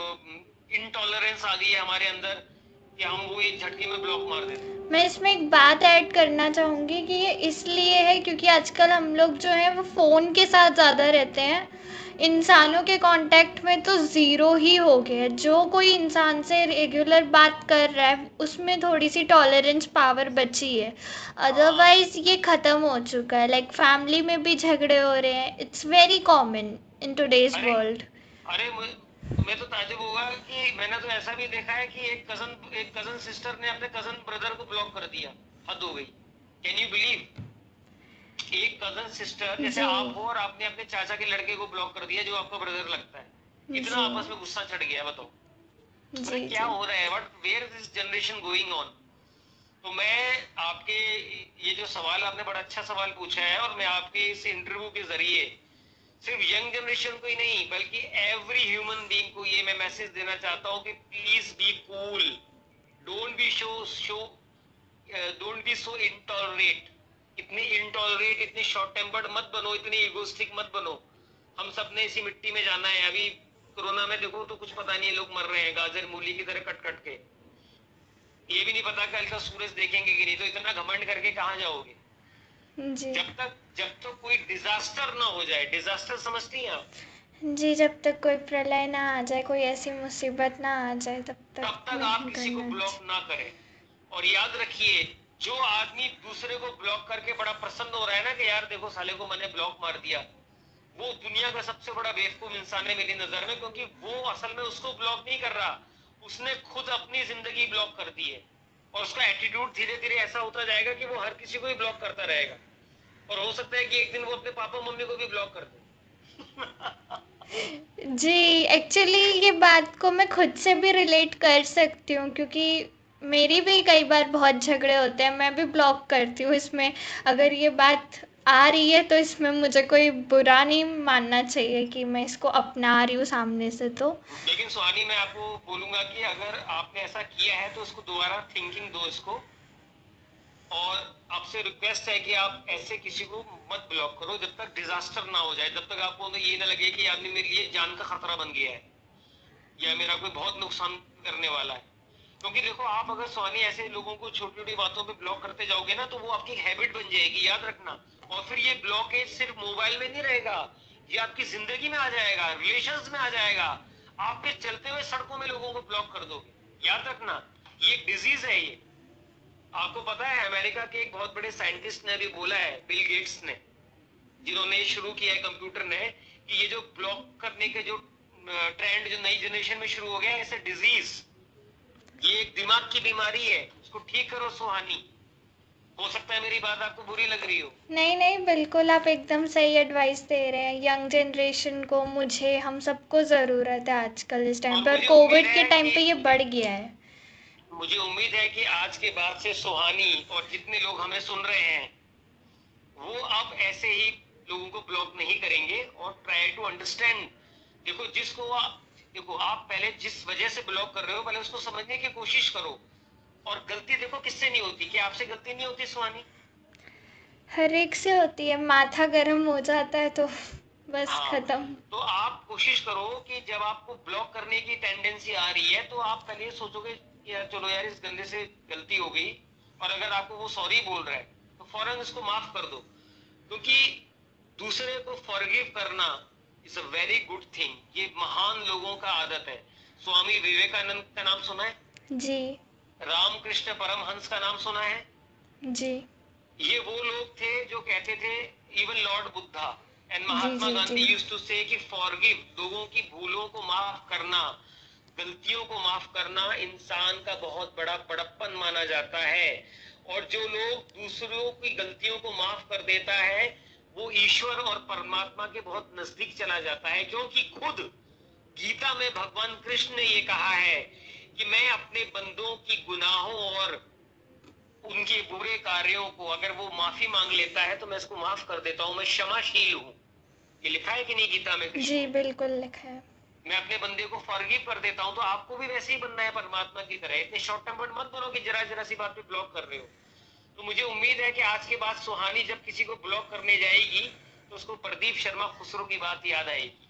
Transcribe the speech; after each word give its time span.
इनटॉलरेंस 0.72 1.45
आ 1.45 1.55
गई 1.55 1.70
है 1.70 1.80
हमारे 1.80 2.05
अंदर 2.07 2.43
कि 2.97 3.03
हम 3.03 3.26
वो 3.28 3.39
एक 3.41 3.60
झटके 3.60 3.86
में 3.88 4.01
ब्लॉक 4.01 4.28
मार 4.30 4.43
देते 4.45 4.62
हैं। 4.62 4.89
मैं 4.91 5.05
इसमें 5.05 5.32
एक 5.32 5.49
बात 5.49 5.84
ऐड 5.84 6.12
करना 6.14 6.49
चाहूँगी 6.49 7.01
कि 7.07 7.14
ये 7.16 7.32
इसलिए 7.47 7.95
है 7.97 8.20
क्योंकि 8.20 8.47
आजकल 8.49 8.91
हम 8.91 9.16
लोग 9.16 9.38
जो 9.38 9.49
है, 9.49 9.74
वो 9.76 9.84
फ़ोन 9.86 10.32
के 10.34 10.45
साथ 10.45 10.72
ज़्यादा 10.72 11.10
रहते 11.10 11.41
हैं। 11.41 11.68
इंसानों 12.22 12.82
के 12.84 12.97
कांटेक्ट 12.97 13.64
में 13.66 13.82
तो 13.84 13.95
ज़ीरो 13.97 14.53
ही 14.55 14.76
हो 14.78 14.97
गया 15.01 15.28
जो 15.38 15.64
कोई 15.68 15.93
इंसान 15.93 16.41
से 16.43 16.66
रेगुलर 16.66 17.24
बात 17.32 17.64
कर 17.70 17.89
रहा 17.89 18.07
है, 18.07 18.30
उसमें 18.39 18.80
थोड़ी 18.80 19.10
सी 19.10 19.24
टॉलरेंस 19.24 19.86
पावर 19.95 20.30
बची 20.32 20.78
है। 20.80 20.93
अदरवाइज़ 21.39 22.18
ये 22.20 22.36
ख़त्म 22.45 22.80
हो 22.82 22.99
चुका 23.05 23.38
है। 23.38 23.47
लाइक 23.47 23.72
फैमिली 23.74 24.22
में 24.22 24.43
भी 24.43 24.55
झगड़े 24.57 24.97
हो 24.97 25.14
रहे 25.16 25.34
हैं। 25.34 25.57
It's 25.60 25.86
very 25.88 26.20
common 26.30 26.78
in 27.02 27.14
today's 27.16 27.56
world 27.58 28.04
अरे 28.54 28.70
मैं 28.72 29.58
तो 29.60 29.66
ताजुब 29.66 30.00
होगा 30.02 30.24
कि 30.47 30.72
मैंने 30.78 30.97
तो 31.00 31.08
ऐसा 31.10 31.34
भी 31.36 31.47
देखा 31.47 31.74
है 31.74 31.88
कि 31.88 32.00
एक 32.12 32.26
कज़न 32.32 32.76
एक 32.78 32.97
कज़न 32.97 33.18
सिस्टर 33.26 33.58
ने 33.62 33.70
अपने 33.70 33.88
कज़न 33.95 34.16
ब्रदर 34.28 34.54
को 34.54 34.64
ब्लॉक 34.66 34.93
कर 34.93 35.06
दिया। 35.08 35.30
हद 35.70 35.84
हो 35.84 35.93
गई। 35.93 36.04
कैन 36.66 36.80
यू 36.80 36.88
बिलीव 36.91 37.18
एक 38.56 38.80
कज़न 38.84 39.10
सिस्टर 39.16 39.62
जैसे 39.62 39.82
आप 39.84 40.14
हो 40.16 40.24
और 40.24 40.38
आपने 40.38 40.66
अपने 40.66 40.84
चाचा 40.86 41.16
के 41.16 41.26
लड़के 41.26 41.56
को 41.56 41.68
ब्लॉक 41.68 41.93
कर 41.95 42.06
दिया 42.06 42.24
जो 42.24 42.36
आपका 42.36 42.58
ब्रदर 42.58 42.89
लगता 42.89 43.20
है। 43.20 43.28
इतना 43.80 43.97
आपस 44.00 44.30
में 44.30 44.39
गुस्सा 44.39 44.64
चढ़ 44.66 44.84
गया 44.84 45.04
बताओ। 45.04 45.26
अरे 45.26 46.47
क्या 46.47 46.64
हो 46.66 46.84
रहा 46.86 46.95
है? 46.95 47.10
What 47.10 47.32
where 47.43 47.70
this 47.74 47.93
generation 47.95 48.39
going 48.41 48.74
on 48.74 48.86
तो 49.84 49.91
मैं 49.93 50.20
आपके 50.60 51.00
ये 51.68 51.74
जो 51.76 51.86
सवाल 51.88 52.24
आपने 52.24 52.43
बड़ा 52.43 52.60
अच्छा 52.60 52.82
सवाल 52.84 53.12
पूछा 53.18 53.41
है 53.41 53.60
और 53.60 53.76
मैं 53.78 53.86
आपके 53.88 54.26
इस 54.32 54.45
इंटरव्यू 54.47 54.89
के 54.89 55.04
ज़रिए 55.12 55.43
सिर्फ़ 56.22 56.42
यंग 56.44 56.74
जनरेशन 56.74 57.18
को 57.18 57.28
ही 57.28 57.36
नहीं, 57.36 57.70
बल्कि 57.70 58.00
एवरी 58.22 58.64
ह्यूमन 58.64 59.08
बींग 59.08 59.34
को 59.34 59.46
ये 59.46 59.62
मैं 59.64 59.78
मैसेज 59.80 60.10
देना 60.12 60.36
चाहता 60.38 60.70
हूँ 60.70 60.84
कि 60.84 60.92
please 60.92 61.54
be 61.58 61.72
cool 61.88 62.24
don't 63.08 63.36
be 63.38 63.50
show 63.52 63.86
show 63.88 64.18
don't 65.40 65.64
be 65.66 65.76
so 65.76 65.96
intolerant 65.98 66.90
इतनी 67.38 67.62
इनटॉलरेट 67.62 68.42
इतनी 68.42 68.64
शॉर्ट 68.64 68.94
टेम्पर्ड 68.96 69.28
मत 69.32 69.52
बनो, 69.54 69.74
इतनी 69.76 69.98
इगोस्टिक 69.98 70.52
मत 70.56 70.72
बनो. 70.74 71.02
हम 71.58 71.72
सबने 71.72 72.04
इसी 72.06 72.22
मिट्टी 72.22 72.52
में 72.52 72.64
जाना 72.66 72.88
है. 72.88 73.08
अभी 73.10 73.30
कोरोना 73.78 74.06
में 74.08 74.20
देखो 74.22 74.44
तो 74.46 74.56
कुछ 74.56 74.72
पता 74.72 74.98
नहीं 74.98 75.10
है, 75.10 75.16
लोग 75.16 75.32
मर 75.36 75.46
रहे 75.46 75.62
हैं, 75.62 75.76
गाजर, 75.76 76.06
मूली 76.06 76.34
की 76.34 76.44
तरह 76.44 76.60
कट 76.62 76.82
कट 76.82 77.04
के. 77.04 77.12
ये 78.50 78.64
भी 78.66 78.74
नहीं 78.74 78.84
पता 78.84 79.06
कल 79.08 79.30
का 79.30 79.40
सूरज 79.40 79.72
देखेंगे 79.72 80.14
कि 80.14 80.26
नहीं 80.26 80.38
तो 80.38 80.46
इतना 80.46 80.74
घमंड 80.74 81.06
करके 81.06 81.32
कहा 81.32 81.56
जाओगे। 81.56 81.96
जब 82.80 83.30
तक 83.38 83.56
जब 83.78 83.90
तक 84.04 84.20
कोई 84.22 84.38
डिजास्टर 84.48 85.14
ना 85.14 85.26
हो 85.28 85.44
जाए 85.44 85.66
डिजास्टर 85.66 86.18
समझती 86.18 86.60
हैं 86.60 86.72
आप? 86.72 86.86
जी 87.56 87.74
जब 87.76 88.02
तक 88.02 88.20
कोई 88.24 88.36
प्रलय 88.50 88.86
ना 88.88 89.02
आ 89.10 89.22
जाए 89.22 89.42
कोई 89.44 89.62
ऐसी 89.62 89.92
मुसीबत 89.92 90.58
ना 90.62 90.76
आ 90.90 90.94
जाए 90.96 91.22
तब 91.22 91.36
तक 91.56 91.62
तब 91.62 91.84
तक 91.88 92.04
आप 92.04 92.30
किसी 92.30 92.54
को 92.54 92.62
ब्लॉक 92.64 93.00
ना 93.04 93.20
करें। 93.20 93.52
और 94.12 94.26
याद 94.26 94.56
रखिए 94.56 95.04
जो 95.42 95.56
आदमी 95.56 96.08
दूसरे 96.24 96.58
को 96.58 96.72
ब्लॉक 96.76 97.08
करके 97.08 97.34
बड़ा 97.34 97.52
प्रसन्न 97.58 97.94
हो 97.96 98.06
रहा 98.06 98.16
है 98.16 98.24
ना 98.24 98.34
कि 98.34 98.48
यार 98.50 98.66
देखो 98.66 98.90
साले 98.90 99.14
को 99.14 99.28
मैंने 99.28 99.48
ब्लॉक 99.48 99.78
मार 99.82 99.98
दिया 99.98 100.20
वो 100.96 101.12
दुनिया 101.24 101.52
का 101.52 101.62
सबसे 101.62 101.92
बड़ा 101.92 102.12
बेवकूफ़ 102.12 102.54
इंसान 102.54 102.88
है 102.88 102.96
मेरी 102.98 103.14
नज़र 103.16 103.48
में 103.48 103.60
क्योंकि 103.60 103.84
वो 104.04 104.22
असल 104.32 104.56
में 104.58 104.64
उसको 104.64 104.94
ब्लॉक 104.94 105.24
नहीं 105.28 105.40
कर 105.42 105.52
रहा। 105.52 105.80
उसने 106.22 106.56
खुद 106.66 106.90
अपनी 106.90 107.24
ज़िंदगी 107.26 107.68
ब्लॉक 107.68 107.96
कर 107.98 108.10
दी 108.10 108.30
है। 108.32 108.42
और 108.94 109.04
उसका 109.04 109.26
एटीट्यूड 109.26 109.72
धीरे 109.74 109.96
धीरे 109.98 110.16
ऐसा 110.16 110.40
होता 110.40 110.64
जाएगा 110.64 110.94
कि 110.94 111.06
वो 111.06 111.20
हर 111.20 111.34
किसी 111.34 111.60
को 111.60 111.68
ही 111.68 111.74
ब्लॉक 111.74 112.00
करता 112.02 112.24
रहेगा। 112.24 112.56
और 113.32 113.40
हो 113.40 113.52
सकता 113.54 113.78
है 113.78 113.86
कि 113.86 113.98
एक 113.98 114.12
दिन 114.12 114.24
वो 114.24 114.32
अपने 114.32 114.52
पापा 114.52 114.82
मम्मी 114.82 115.06
को 115.06 115.16
भी 115.16 115.28
ब्लॉक 115.28 115.54
कर 115.54 115.62
दे। 115.64 115.78
जी 118.16 118.64
एक्चुअली 118.74 119.22
ये 119.42 119.52
बात 119.60 119.96
को 120.00 120.12
मैं 120.12 120.28
खुद 120.30 120.54
से 120.58 120.74
भी 120.76 120.92
रिलेट 120.92 121.36
कर 121.42 121.64
सकती 121.66 122.14
हूँ 122.14 122.30
क्योंकि 122.30 122.66
मेरी 123.22 123.60
भी 123.62 123.82
कई 123.82 124.04
बार 124.04 124.24
बहुत 124.30 124.56
झगड़े 124.56 124.96
होते 124.96 125.24
हैं 125.24 125.38
मैं 125.38 125.54
भी 125.56 125.64
ब्लॉक 125.72 126.06
करती 126.10 126.44
हूँ 126.44 126.54
इसमें। 126.56 126.94
अगर 127.28 127.54
ये 127.54 127.70
बात 127.80 128.20
आ 128.48 128.68
रही 128.68 128.90
है 128.92 129.02
तो 129.04 129.16
इसमें 129.18 129.50
मुझे 129.52 129.82
कोई 129.84 130.10
बुरा 130.30 130.64
नहीं 130.64 130.84
मानना 131.04 131.42
चाहिए 131.44 131.86
कि 131.88 132.04
मैं 132.06 132.24
इसको 132.26 132.48
अपना 132.60 133.04
रही 133.04 133.16
हूँ 133.16 133.26
सामने 133.26 133.70
से 133.72 133.90
तो। 133.92 134.10
लेकिन 134.48 134.70
सुहानी 134.70 135.06
मैं 135.06 135.16
आपको 135.16 135.56
बोलूँगा 135.68 136.04
कि 136.04 136.24
अगर 136.24 136.60
आपने 136.70 137.02
ऐसा 137.02 137.22
किया 137.22 137.56
है 137.56 137.74
तो 137.76 137.82
उसको 137.82 138.02
दोबारा 138.02 138.40
थिंकिंग 138.56 138.88
दो 138.90 139.08
इसको। 139.08 139.40
और 140.72 140.98
आपसे 141.32 141.62
रिक्वेस्ट 141.62 142.10
है 142.10 142.20
कि 142.20 142.34
आप 142.36 142.66
ऐसे 142.70 142.98
किसी 143.00 143.26
को 143.26 143.40
मत 143.72 143.88
ब्लॉक 143.90 144.18
करो 144.20 144.38
जब 144.38 144.56
तक 144.58 144.74
डिजास्टर 144.76 145.30
ना 145.32 145.40
हो 145.40 145.54
जाए, 145.56 145.70
जब 145.70 145.88
तक 145.88 146.02
आपको 146.02 146.38
ये 146.38 146.58
ना 146.58 146.66
लगे 146.66 146.90
कि 146.92 147.06
आदमी 147.08 147.30
मेरे 147.30 147.50
लिए 147.50 147.70
जान 147.72 147.96
का 147.96 148.04
खतरा 148.06 148.36
बन 148.36 148.52
गया 148.54 148.72
है, 148.72 148.82
या 149.80 149.96
मेरा 149.96 150.16
कोई 150.16 150.30
बहुत 150.32 150.60
नुकसान 150.60 150.96
करने 151.26 151.50
वाला 151.50 151.74
है। 151.74 151.88
क्योंकि 152.42 152.62
देखो, 152.62 152.84
आप 152.84 153.10
अगर 153.12 153.28
सोनी 153.30 153.60
ऐसे 153.62 153.88
लोगों 153.90 154.16
को 154.16 154.30
छोटी 154.30 154.56
छोटी 154.56 154.76
बातों 154.76 155.04
पे 155.04 155.14
ब्लॉक 155.14 155.42
करते 155.44 155.66
जाओगे 155.66 155.96
ना 155.96 156.06
तो 156.06 156.20
वो 156.20 156.30
आपकी 156.30 156.56
हैबिट 156.58 156.94
बन 156.94 157.10
जाएगी, 157.12 157.48
याद 157.48 157.66
रखना। 157.66 157.92
और 158.30 158.44
फिर 158.44 158.60
ये 158.60 158.74
ब्लॉकेज 158.84 159.28
सिर्फ़ 159.30 159.60
मोबाइल 159.60 159.98
में 160.00 160.10
नहीं 160.10 160.22
रहेगा, 160.24 160.58
ये 161.10 161.18
आपकी 161.20 161.44
ज़िंदगी 161.46 161.90
में 161.90 161.98
आ 161.98 162.10
जाएगा 162.10 162.52
रिलेशन 162.54 163.10
में 163.12 163.20
आ 163.20 163.30
जाएगा। 163.30 163.66
आपके 164.22 164.52
चलते 164.60 164.90
हुए 164.90 165.04
सड़कों 165.06 165.38
में 165.38 165.48
लोगों 165.48 165.74
को 165.74 165.82
ब्लॉक 165.82 166.12
कर 166.14 166.26
दोगे। 166.26 166.88
याद 166.88 167.08
रखना, 167.08 167.42
ये 167.82 167.98
डिज़ीज़ 168.06 168.46
है 168.46 168.60
ये। 168.60 168.80
आपको 169.74 170.02
पता 170.02 170.28
है 170.28 170.46
अमेरिका 170.46 170.82
के 170.84 171.02
एक 171.02 171.12
बहुत 171.14 171.36
बड़े 171.36 171.52
साइंटिस्ट 171.52 172.06
ने 172.06 172.18
भी 172.18 172.28
बोला 172.36 172.56
है 172.56 172.72
बिल 172.88 173.02
गेट्स 173.08 173.42
ने 173.46 173.56
जिन्होंने 174.42 174.84
शुरू 174.86 175.12
किया 175.12 175.34
है 175.34 175.40
कंप्यूटर 175.42 175.86
ने 175.86 176.00
कि 176.48 176.62
ये 176.62 176.68
जो 176.68 176.80
ब्लॉक 176.98 177.26
करने 177.42 177.68
के 177.68 177.84
जो 177.84 177.98
ट्रेंड 178.48 179.10
जो 179.10 179.18
नई 179.24 179.38
जनरेशन 179.38 179.78
में 179.78 179.88
शुरू 179.88 180.12
हो 180.12 180.20
गया 180.20 180.32
है 180.32 180.40
ऐसे 180.42 180.58
डिज़ीज़ 180.66 181.12
ये 182.26 182.40
एक 182.42 182.54
दिमाग 182.56 182.90
की 182.94 183.00
बीमारी 183.00 183.46
है 183.46 183.62
उसको 183.82 184.00
ठीक 184.10 184.32
करो 184.32 184.50
सुहानी। 184.50 185.04
हो 185.98 186.10
सकता 186.10 186.34
है 186.36 186.42
मेरी 186.42 186.60
बात 186.60 186.82
आपको 186.82 187.04
बुरी 187.04 187.26
लग 187.28 187.44
रही 187.46 187.60
हो। 187.60 187.72
नहीं 187.92 188.16
नहीं 188.18 188.38
बिल्कुल 188.46 188.92
आप 188.92 189.08
एकदम 189.08 189.46
सही 189.54 189.74
एडवाइस 189.78 190.22
दे 190.28 190.40
रहे 190.52 190.62
हैं। 190.62 190.76
यंग 190.84 191.10
जनरेशन 191.10 191.84
को 191.84 192.04
मुझे 192.06 192.58
हम 192.60 192.80
सबको 192.80 193.24
ज़रूरत 193.32 193.90
है 193.90 193.96
आजकल 194.04 194.48
इस 194.50 194.62
टाइम 194.64 194.86
पर। 194.86 195.06
कोविड 195.08 195.54
के 195.54 195.64
टाइम 195.70 195.90
पे 195.96 196.02
ये 196.02 196.14
बढ़ 196.28 196.42
गया 196.44 196.72
है। 196.72 196.99
मुझे 197.80 197.98
उम्मीद 197.98 198.34
है 198.36 198.48
कि 198.50 198.64
आज 198.64 198.98
के 198.98 199.10
बाद 199.10 199.38
से 199.40 199.54
सुहानी 199.54 200.28
और 200.32 200.48
जितने 200.52 200.80
लोग 200.80 201.00
हमें 201.02 201.20
सुन 201.20 201.40
रहे 201.40 201.60
हैं 201.60 201.90
वो 202.98 203.14
अब 203.14 203.54
ऐसे 203.60 203.88
ही 203.88 204.10
लोगों 204.50 204.68
को 204.70 204.80
ब्लॉक 204.80 205.14
नहीं 205.18 205.40
करेंगे 205.42 205.82
और 205.84 206.12
ट्राई 206.26 206.48
टू 206.48 206.62
अंडरस्टैंड 206.62 207.30
देखो 207.86 208.06
जिसको 208.06 208.50
आप 208.50 208.82
देखो 209.14 209.36
आप 209.36 209.66
पहले 209.70 209.92
जिस 209.92 210.28
वजह 210.28 210.50
से 210.50 210.62
ब्लॉक 210.62 210.94
कर 210.96 211.04
रहे 211.04 211.18
हो 211.18 211.24
पहले 211.24 211.40
उसको 211.40 211.58
समझने 211.58 211.98
की 211.98 212.12
कोशिश 212.12 212.50
करो। 212.50 212.80
और 213.46 213.66
गलती 213.70 213.96
देखो 213.96 214.20
किससे 214.20 214.50
नहीं 214.50 214.62
होती? 214.62 214.86
क्या 214.86 215.06
आपसे 215.06 215.26
गलती 215.26 215.54
नहीं 215.54 215.68
होती 215.68 215.86
सुहानी? 215.86 216.24
हर 217.56 217.74
एक 217.74 217.96
से 217.96 218.18
होती 218.18 218.48
है। 218.48 218.62
माथा 218.66 219.06
गर्म 219.06 219.46
हो 219.46 219.60
जाता 219.60 219.98
है 219.98 220.10
तो 220.10 220.26
बस 220.90 221.08
हाँ, 221.10 221.32
खत्म। 221.32 221.74
तो 221.92 221.98
आप 221.98 222.46
कोशिश 222.48 222.80
करो 222.80 223.08
कि 223.30 223.42
जब 223.50 223.64
आपको 223.64 223.94
ब्लॉक 223.94 224.34
करने 224.34 224.62
की 224.62 224.76
टेंडेंसी 224.76 225.34
आ 225.34 225.50
रही 225.52 225.74
है 225.74 225.84
तो 225.84 225.98
आप 225.98 226.26
पहले 226.28 226.52
सोचोगे 226.52 226.94
यार 227.30 227.50
चलो 227.52 227.70
यार 227.70 227.86
इस 227.86 228.00
गंदे 228.04 228.24
से 228.26 228.44
गलती 228.70 228.98
हो 228.98 229.10
गई 229.10 229.32
और 229.82 229.92
अगर 229.92 230.12
आपको 230.12 230.36
वो 230.36 230.48
सॉरी 230.48 230.80
बोल 230.82 231.02
रहा 231.04 231.16
है 231.16 231.24
तो 231.60 231.66
फ़ौरन 231.72 232.00
उसको 232.00 232.22
माफ़ 232.22 232.54
कर 232.54 232.66
दो। 232.68 232.78
क्योंकि 233.50 233.76
दूसरे 234.60 234.98
को 235.00 235.16
फॉरगिव 235.28 235.72
करना 235.76 236.08
is 236.66 236.80
a 236.80 236.82
very 236.90 237.20
good 237.26 237.44
thing 237.58 237.98
ये 237.98 238.12
महान 238.18 238.64
लोगों 238.68 238.96
का 238.96 239.12
आदत 239.14 239.46
है। 239.50 239.58
स्वामी 240.04 240.40
विवेकानंद 240.40 241.04
का 241.16 241.24
नाम 241.24 241.42
सुना 241.42 241.64
है? 241.64 241.76
जी। 242.12 242.40
रामकृष्ण 243.02 243.74
परमहंस 243.74 244.28
का 244.28 244.40
नाम 244.40 244.58
सुना 244.58 244.82
है? 244.82 245.06
जी। 245.64 245.94
ये 246.62 246.80
वो 246.80 247.04
लोग 247.04 247.36
थे 247.42 247.66
जो 247.66 247.80
कहते 247.82 248.16
थे 248.16 248.34
even 248.82 248.98
lord 248.98 249.34
Buddha 249.34 249.68
and 250.12 250.26
Mahatma 250.28 250.72
Gandhi 250.72 251.02
used 251.02 251.30
to 251.30 251.38
say 251.38 251.64
कि 251.66 251.78
फॉरगिव 251.92 252.46
लोगों 252.60 252.86
की 252.86 253.02
भूलों 253.12 253.48
को 253.48 253.62
माफ़ 253.62 254.10
करना। 254.10 254.42
गलतियों 255.20 255.64
को 255.66 255.80
माफ़ 255.80 256.08
करना 256.08 256.54
इंसान 256.56 257.24
का 257.24 257.36
बहुत 257.36 257.76
बड़ा 257.78 257.98
बड़प्पन 258.10 258.54
माना 258.56 258.86
जाता 258.86 259.20
है। 259.20 259.64
और 260.10 260.28
जो 260.32 260.40
लोग 260.40 261.02
दूसरों 261.02 261.52
की 261.52 261.76
गलतियों 261.76 262.20
को 262.20 262.32
माफ़ 262.32 262.64
कर 262.70 262.82
देता 262.84 263.14
है, 263.14 263.48
वो 263.96 264.12
ईश्वर 264.12 264.56
और 264.64 264.78
परमात्मा 264.90 265.46
के 265.46 265.62
बहुत 265.62 265.92
नज़दीक 266.00 266.38
चला 266.38 266.60
जाता 266.60 266.90
है, 266.90 267.04
क्योंकि 267.04 267.44
खुद 267.50 267.82
गीता 268.58 268.94
में 268.94 269.10
भगवान 269.10 269.54
कृष्ण 269.66 269.96
ने 269.96 270.04
ये 270.04 270.22
कहा 270.22 270.50
है 270.50 270.80
कि 271.38 271.46
मैं 271.46 271.70
अपने 271.70 272.04
बंदों 272.16 272.56
की 272.58 272.84
गुनाहों 272.88 273.34
और 273.34 273.76
उनके 274.84 275.22
बुरे 275.22 275.58
कार्यों 275.58 276.06
को 276.10 276.28
अगर 276.28 276.52
वो 276.52 276.70
माफ़ी 276.74 277.08
मांग 277.08 277.32
लेता 277.32 277.62
है 277.62 277.78
तो 277.78 277.86
मैं 277.86 277.98
इसको 277.98 278.18
माफ़ 278.18 278.46
कर 278.48 278.60
देता 278.60 278.84
हूँ, 278.84 278.96
मैं 278.96 279.06
क्षमाशील 279.06 279.74
हूँ। 279.74 279.94
ये 280.64 280.70
लिखा 280.70 280.92
है 280.92 281.04
कि 281.04 281.16
नहीं 281.16 281.32
गीता 281.32 281.58
में? 281.58 281.72
जी, 281.78 282.06
बिल्कुल 282.08 282.52
लिखा 282.52 282.88
है। 282.88 283.02
मैं 283.46 283.58
अपने 283.58 283.78
बंदे 283.78 284.04
को 284.06 284.18
फॉरगिव 284.22 284.64
कर 284.68 284.80
देता 284.80 285.04
हूँ 285.04 285.16
तो 285.16 285.22
आपको 285.24 285.58
भी 285.58 285.68
वैसे 285.68 285.94
ही 285.94 286.00
बनना 286.00 286.24
है 286.24 286.32
परमात्मा 286.32 286.82
की 286.84 286.98
तरह। 286.98 287.16
इतने 287.18 287.40
शॉर्ट 287.40 287.66
टर्म 287.66 287.82
मत 288.00 288.12
बनो 288.14 288.28
कि 288.30 288.40
जरा 288.42 288.64
जरा 288.66 288.84
सी 288.84 288.96
बात 288.96 289.16
पे 289.16 289.22
ब्लॉक 289.30 289.54
कर 289.54 289.64
रहे 289.64 289.80
हो। 289.80 289.86
तो 290.58 290.64
मुझे 290.64 290.84
उम्मीद 290.84 291.20
है 291.20 291.32
कि 291.32 291.42
आज 291.44 291.68
के 291.68 291.76
बाद 291.78 291.96
सुहानी 291.98 292.44
जब 292.44 292.64
किसी 292.64 292.84
को 292.84 292.96
ब्लॉक 293.04 293.30
करने 293.32 293.58
जाएगी 293.58 294.02
तो 294.50 294.56
उसको 294.56 294.76
प्रदीप 294.78 295.16
शर्मा 295.18 295.48
खुसरो 295.58 295.86
की 295.86 295.98
बात 295.98 296.26
याद 296.26 296.48
आएगी। 296.50 296.88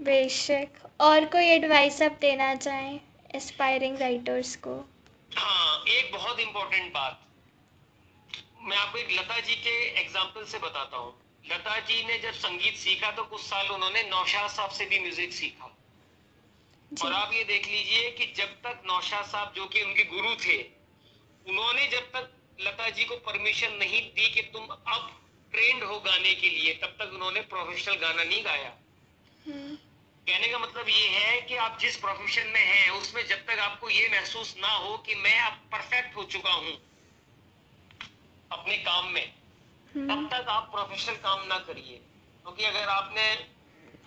बेशक। 0.00 0.80
और 1.00 1.24
कोई 1.26 1.46
एडवाइस 1.48 2.00
आप 2.02 2.18
देना 2.20 2.54
चाहें 2.56 3.00
एस्पायरिंग 3.34 3.98
राइटर्स 3.98 4.54
को? 4.58 4.76
हाँ 5.36 5.84
एक 5.88 6.12
बहुत 6.12 6.40
इंपॉर्टेंट 6.40 6.92
बात। 6.92 7.20
मैं 8.62 8.76
आपको 8.76 8.98
एक 8.98 9.10
लता 9.12 9.38
जी 9.40 9.54
के 9.56 9.76
एग्ज़ाम्पल 10.00 10.44
से 10.44 10.58
बताता 10.58 10.96
हूँ। 10.96 11.12
लता 11.44 11.78
जी 11.80 12.04
ने 12.04 12.18
जब 12.18 12.32
संगीत 12.34 12.76
सीखा 12.76 13.10
तो 13.10 13.22
कुछ 13.24 13.40
साल 13.40 13.66
उन्होंने 13.70 14.02
नौशाद 14.02 14.50
साहब 14.50 14.70
से 14.70 14.84
भी 14.86 14.98
म्यूज़िक 14.98 15.32
सीखा 15.32 15.70
और 17.04 17.12
आप 17.12 17.32
ये 17.32 17.44
देख 17.44 17.66
लीजिए 17.68 18.10
कि 18.10 18.26
जब 18.36 18.54
तक 18.64 18.82
नौशाद 18.86 19.24
साहब 19.26 19.52
जो 19.56 19.66
कि 19.66 19.82
उनके 19.82 20.04
गुरु 20.04 20.34
थे 20.36 20.56
उन्होंने 21.46 21.86
जब 21.88 22.10
तक 22.12 22.30
लता 22.60 22.88
जी 22.90 23.04
को 23.04 23.16
परमिशन 23.26 23.72
नहीं 23.74 24.00
दी 24.10 24.30
कि 24.34 24.42
तुम 24.52 24.66
अब 24.66 25.10
ट्रेंड 25.52 25.82
हो 25.84 25.98
गाने 26.00 26.34
के 26.34 26.48
लिए 26.48 26.74
तब 26.74 26.96
तक 27.00 27.12
उन्होंने 27.14 27.40
प्रोफेशनल 27.50 27.96
गाना 27.96 28.22
नहीं 28.22 28.44
गाया 28.44 28.72
हम्म। 29.46 29.74
कहने 30.26 30.48
का 30.48 30.58
मतलब 30.58 30.88
ये 30.88 31.08
है 31.08 31.40
कि 31.40 31.56
आप 31.56 31.78
जिस 31.80 31.96
प्रोफेशन 31.96 32.46
में 32.46 32.60
हैं 32.60 32.90
उसमें 32.90 33.26
जब 33.26 33.44
तक 33.46 33.58
आपको 33.58 33.90
ये 33.90 34.08
महसूस 34.08 34.54
ना 34.58 34.74
हो 34.74 34.96
कि 35.06 35.14
मैं 35.14 35.38
अब 35.40 35.60
परफेक्ट 35.72 36.16
हो 36.16 36.24
चुका 36.34 36.52
हूँ 36.52 36.76
अपने 38.50 38.76
काम 38.78 39.08
में। 39.08 39.43
तब 39.96 40.28
तक 40.32 40.48
आप 40.48 40.70
प्रोफेशनल 40.72 41.16
काम 41.24 41.46
ना 41.48 41.58
करिए 41.68 41.96
क्योंकि 42.44 42.62
तो 42.62 42.68
अगर 42.68 42.88
आपने 42.90 43.26